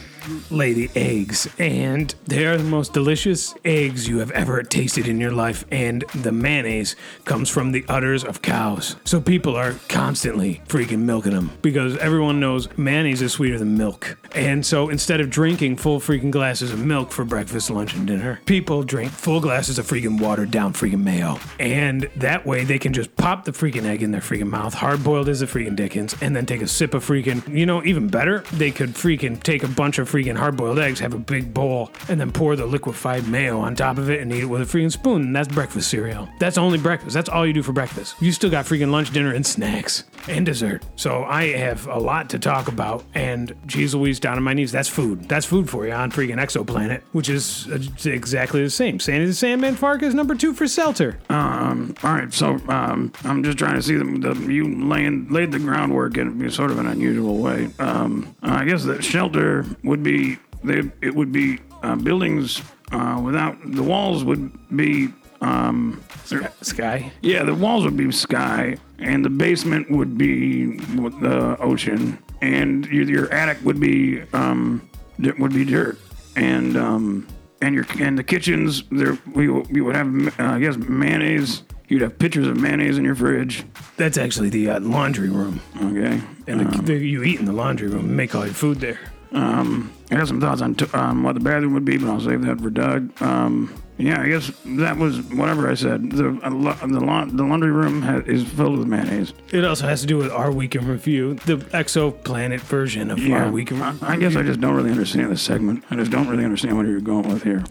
the 0.71 0.89
eggs, 0.95 1.47
and 1.57 2.13
they 2.25 2.45
are 2.45 2.57
the 2.57 2.63
most 2.63 2.93
delicious 2.93 3.53
eggs 3.65 4.07
you 4.07 4.19
have 4.19 4.31
ever 4.31 4.63
tasted 4.63 5.07
in 5.07 5.19
your 5.19 5.31
life. 5.31 5.65
And 5.71 6.03
the 6.15 6.31
mayonnaise 6.31 6.95
comes 7.25 7.49
from 7.49 7.71
the 7.71 7.85
udders 7.87 8.23
of 8.23 8.41
cows. 8.41 8.95
So 9.03 9.19
people 9.21 9.55
are 9.55 9.75
constantly 9.89 10.61
freaking 10.67 10.99
milking 10.99 11.33
them 11.33 11.51
because 11.61 11.97
everyone 11.97 12.39
knows 12.39 12.67
mayonnaise 12.77 13.21
is 13.21 13.33
sweeter 13.33 13.59
than 13.59 13.77
milk. 13.77 14.17
And 14.33 14.65
so 14.65 14.89
instead 14.89 15.19
of 15.19 15.29
drinking 15.29 15.77
full 15.77 15.99
freaking 15.99 16.31
glasses 16.31 16.71
of 16.71 16.79
milk 16.79 17.11
for 17.11 17.25
breakfast, 17.25 17.69
lunch, 17.69 17.95
and 17.95 18.07
dinner, 18.07 18.39
people 18.45 18.83
drink 18.83 19.11
full 19.11 19.41
glasses 19.41 19.77
of 19.77 19.87
freaking 19.87 20.19
watered 20.19 20.51
down 20.51 20.73
freaking 20.73 21.03
mayo. 21.03 21.37
And 21.59 22.09
that 22.15 22.45
way 22.45 22.63
they 22.63 22.79
can 22.79 22.93
just 22.93 23.15
pop 23.15 23.45
the 23.45 23.51
freaking 23.51 23.85
egg 23.85 24.03
in 24.03 24.11
their 24.11 24.21
freaking 24.21 24.49
mouth, 24.49 24.73
hard 24.73 25.03
boiled 25.03 25.29
as 25.29 25.41
a 25.41 25.47
freaking 25.47 25.75
Dickens, 25.75 26.15
and 26.21 26.35
then 26.35 26.45
take 26.45 26.61
a 26.61 26.67
sip 26.67 26.93
of 26.93 27.05
freaking, 27.05 27.47
you 27.55 27.65
know, 27.65 27.83
even 27.83 28.07
better, 28.07 28.39
they 28.53 28.71
could 28.71 28.91
freaking 28.91 29.41
take 29.41 29.63
a 29.63 29.67
bunch 29.67 29.97
of 29.97 30.10
freaking 30.11 30.37
hard 30.37 30.57
boiled 30.57 30.79
eggs, 30.79 30.99
have 30.99 31.13
a 31.13 31.19
big 31.19 31.53
bowl, 31.53 31.91
and 32.09 32.19
then 32.19 32.31
pour 32.31 32.55
the 32.55 32.65
liquefied 32.65 33.27
mayo 33.27 33.59
on 33.59 33.75
top 33.75 33.97
of 33.97 34.09
it 34.09 34.21
and 34.21 34.31
eat 34.33 34.43
it 34.43 34.45
with 34.45 34.61
a 34.61 34.65
freaking 34.65 34.91
spoon. 34.91 35.21
And 35.21 35.35
that's 35.35 35.47
breakfast 35.47 35.89
cereal. 35.89 36.27
That's 36.39 36.57
only 36.57 36.77
breakfast. 36.77 37.13
That's 37.13 37.29
all 37.29 37.45
you 37.45 37.53
do 37.53 37.63
for 37.63 37.73
breakfast. 37.73 38.15
You 38.19 38.31
still 38.31 38.49
got 38.49 38.65
freaking 38.65 38.91
lunch, 38.91 39.11
dinner, 39.11 39.33
and 39.33 39.45
snacks 39.45 40.03
and 40.27 40.45
dessert. 40.45 40.83
So 40.95 41.23
I 41.23 41.47
have 41.57 41.87
a 41.87 41.97
lot 41.97 42.29
to 42.31 42.39
talk 42.39 42.67
about. 42.67 43.03
And 43.13 43.55
geez 43.65 43.95
Louise, 43.95 44.19
down 44.19 44.37
on 44.37 44.43
my 44.43 44.53
knees, 44.53 44.71
that's 44.71 44.89
food. 44.89 45.27
That's 45.27 45.45
food 45.45 45.69
for 45.69 45.85
you 45.85 45.93
on 45.93 46.11
freaking 46.11 46.37
Exoplanet, 46.37 47.01
which 47.11 47.29
is 47.29 47.67
uh, 47.67 48.09
exactly 48.09 48.63
the 48.63 48.69
same. 48.69 48.99
Sandy 48.99 49.25
the 49.25 49.33
Sandman 49.33 49.75
Farkas 49.75 50.13
number 50.13 50.35
two 50.35 50.53
for 50.53 50.67
Seltzer. 50.67 51.19
Um, 51.29 51.95
all 52.03 52.13
right, 52.13 52.33
so 52.33 52.59
um, 52.67 53.11
I'm 53.23 53.43
just 53.43 53.57
trying 53.57 53.75
to 53.75 53.81
see 53.81 53.95
the, 53.95 54.03
the 54.03 54.51
you 54.51 54.67
laying 54.85 55.29
laid 55.29 55.51
the 55.51 55.59
groundwork 55.59 56.17
in 56.17 56.49
sort 56.51 56.71
of 56.71 56.79
an 56.79 56.87
unusual 56.87 57.37
way. 57.37 57.69
Um, 57.79 58.35
I 58.41 58.65
guess 58.65 58.83
that 58.85 59.03
shelter 59.03 59.65
would 59.83 60.03
be 60.03 60.37
they 60.63 60.83
it 61.01 61.15
would 61.15 61.31
be 61.31 61.59
uh, 61.83 61.95
buildings 61.95 62.61
uh, 62.91 63.21
without 63.23 63.57
the 63.63 63.83
walls 63.83 64.23
would 64.23 64.51
be 64.75 65.09
um, 65.41 66.01
Sky. 66.61 67.11
yeah 67.21 67.43
the 67.43 67.53
walls 67.53 67.83
would 67.83 67.97
be 67.97 68.11
sky 68.11 68.77
and 68.99 69.25
the 69.25 69.29
basement 69.29 69.89
would 69.91 70.17
be 70.17 70.77
the 70.77 71.57
ocean 71.59 72.17
and 72.41 72.85
your, 72.85 73.03
your 73.05 73.33
attic 73.33 73.57
would 73.63 73.79
be 73.79 74.21
um, 74.33 74.87
would 75.39 75.53
be 75.53 75.65
dirt 75.65 75.97
and 76.35 76.77
um, 76.77 77.27
and 77.61 77.75
your 77.75 77.85
and 77.99 78.17
the 78.17 78.23
kitchens 78.23 78.83
there 78.91 79.17
we 79.33 79.49
we 79.49 79.81
would 79.81 79.95
have 79.95 80.39
uh, 80.39 80.43
I 80.43 80.59
guess 80.59 80.77
mayonnaise 80.77 81.63
you'd 81.87 82.01
have 82.01 82.17
pitchers 82.17 82.47
of 82.47 82.57
mayonnaise 82.57 82.97
in 82.97 83.03
your 83.03 83.15
fridge 83.15 83.63
That's 83.97 84.17
actually 84.17 84.49
the 84.49 84.69
uh, 84.69 84.79
laundry 84.79 85.29
room. 85.29 85.59
okay 85.77 86.21
And 86.47 86.59
the, 86.61 86.81
the, 86.83 86.95
you 86.95 87.23
eat 87.23 87.39
in 87.39 87.45
the 87.45 87.51
laundry 87.51 87.87
room 87.89 88.05
and 88.05 88.15
make 88.15 88.33
all 88.33 88.45
your 88.45 88.53
food 88.53 88.79
there. 88.79 88.99
Um, 89.33 89.91
I 90.09 90.15
got 90.15 90.27
some 90.27 90.39
thoughts 90.41 90.61
on 90.61 90.75
t- 90.75 90.85
um, 90.93 91.23
what 91.23 91.33
the 91.33 91.39
bathroom 91.41 91.73
would 91.73 91.85
be, 91.85 91.97
but 91.97 92.09
I'll 92.09 92.19
save 92.21 92.41
that 92.45 92.59
for 92.61 92.69
Doug. 92.69 93.21
Um, 93.21 93.73
yeah, 93.97 94.21
I 94.21 94.27
guess 94.29 94.51
that 94.65 94.97
was 94.97 95.21
whatever 95.23 95.69
I 95.69 95.75
said. 95.75 96.11
The 96.11 96.29
uh, 96.43 96.49
lo- 96.49 96.73
the, 96.81 96.99
la- 96.99 97.25
the 97.25 97.43
laundry 97.43 97.71
room 97.71 98.01
ha- 98.01 98.21
is 98.25 98.43
filled 98.43 98.79
with 98.79 98.87
mayonnaise. 98.87 99.33
It 99.51 99.63
also 99.63 99.87
has 99.87 100.01
to 100.01 100.07
do 100.07 100.17
with 100.17 100.31
our 100.31 100.51
week 100.51 100.75
in 100.75 100.87
review, 100.87 101.35
the 101.45 101.57
exoplanet 101.57 102.61
version 102.61 103.11
of 103.11 103.19
Yeah, 103.19 103.43
our 103.45 103.51
week 103.51 103.71
in 103.71 103.81
I, 103.81 103.91
review. 103.91 104.07
I 104.07 104.15
guess 104.17 104.35
I 104.35 104.41
just 104.43 104.59
don't 104.61 104.75
really 104.75 104.91
understand 104.91 105.31
this 105.31 105.41
segment. 105.41 105.83
I 105.91 105.95
just 105.95 106.09
don't 106.11 106.27
really 106.27 106.45
understand 106.45 106.77
what 106.77 106.87
you're 106.87 106.99
going 107.01 107.27
with 107.29 107.43
here. 107.43 107.63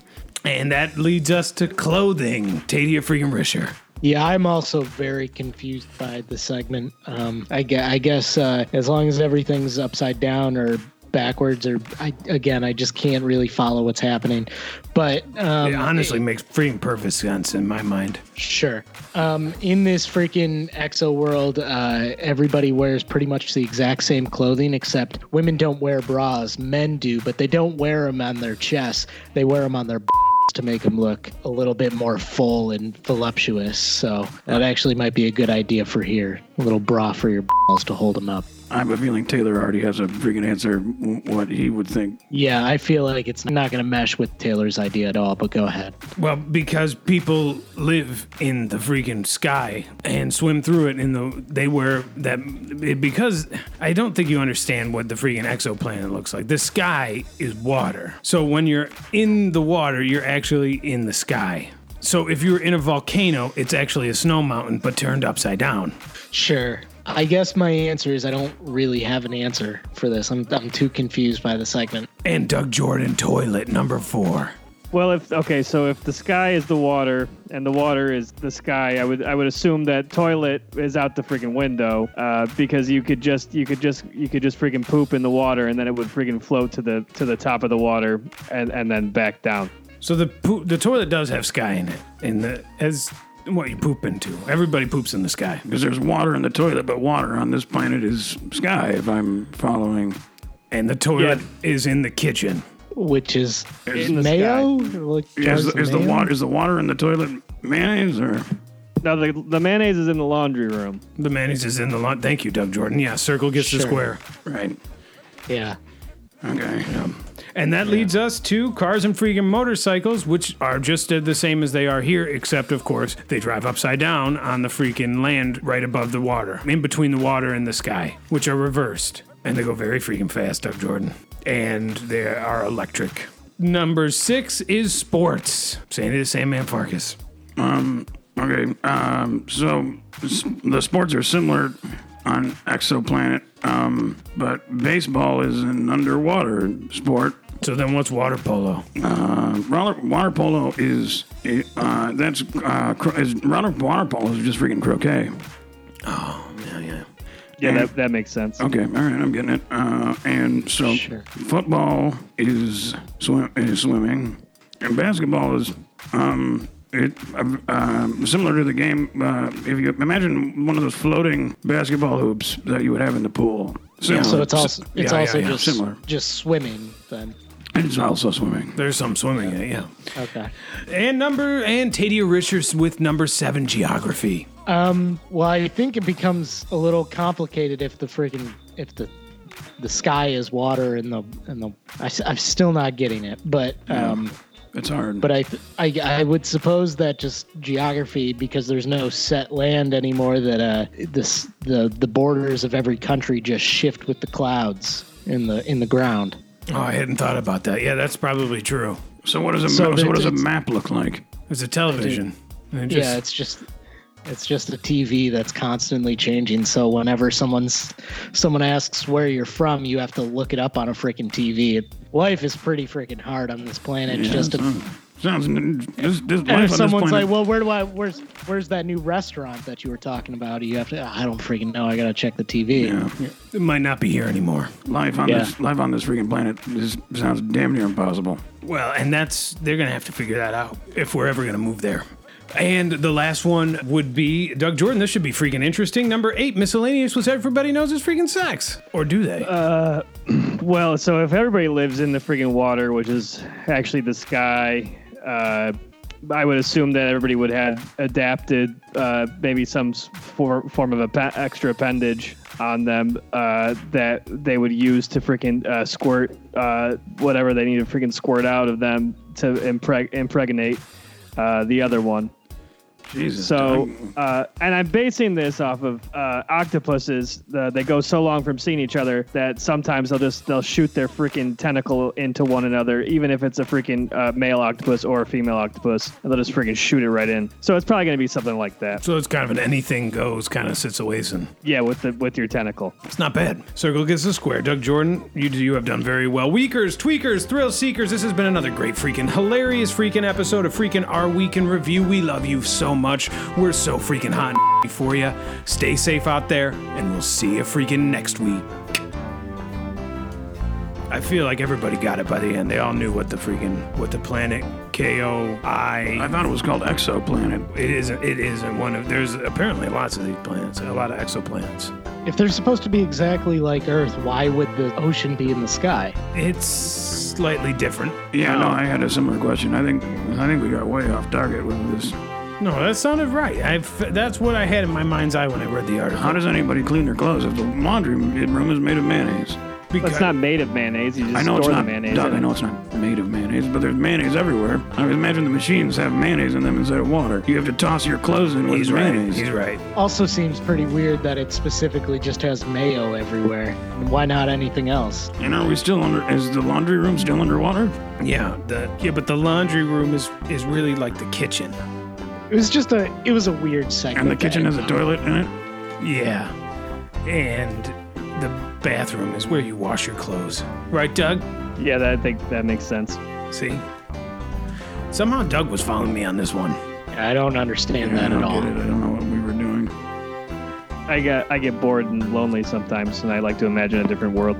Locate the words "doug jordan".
72.48-73.16, 112.50-112.98, 130.62-131.14, 244.54-244.98, 294.62-295.30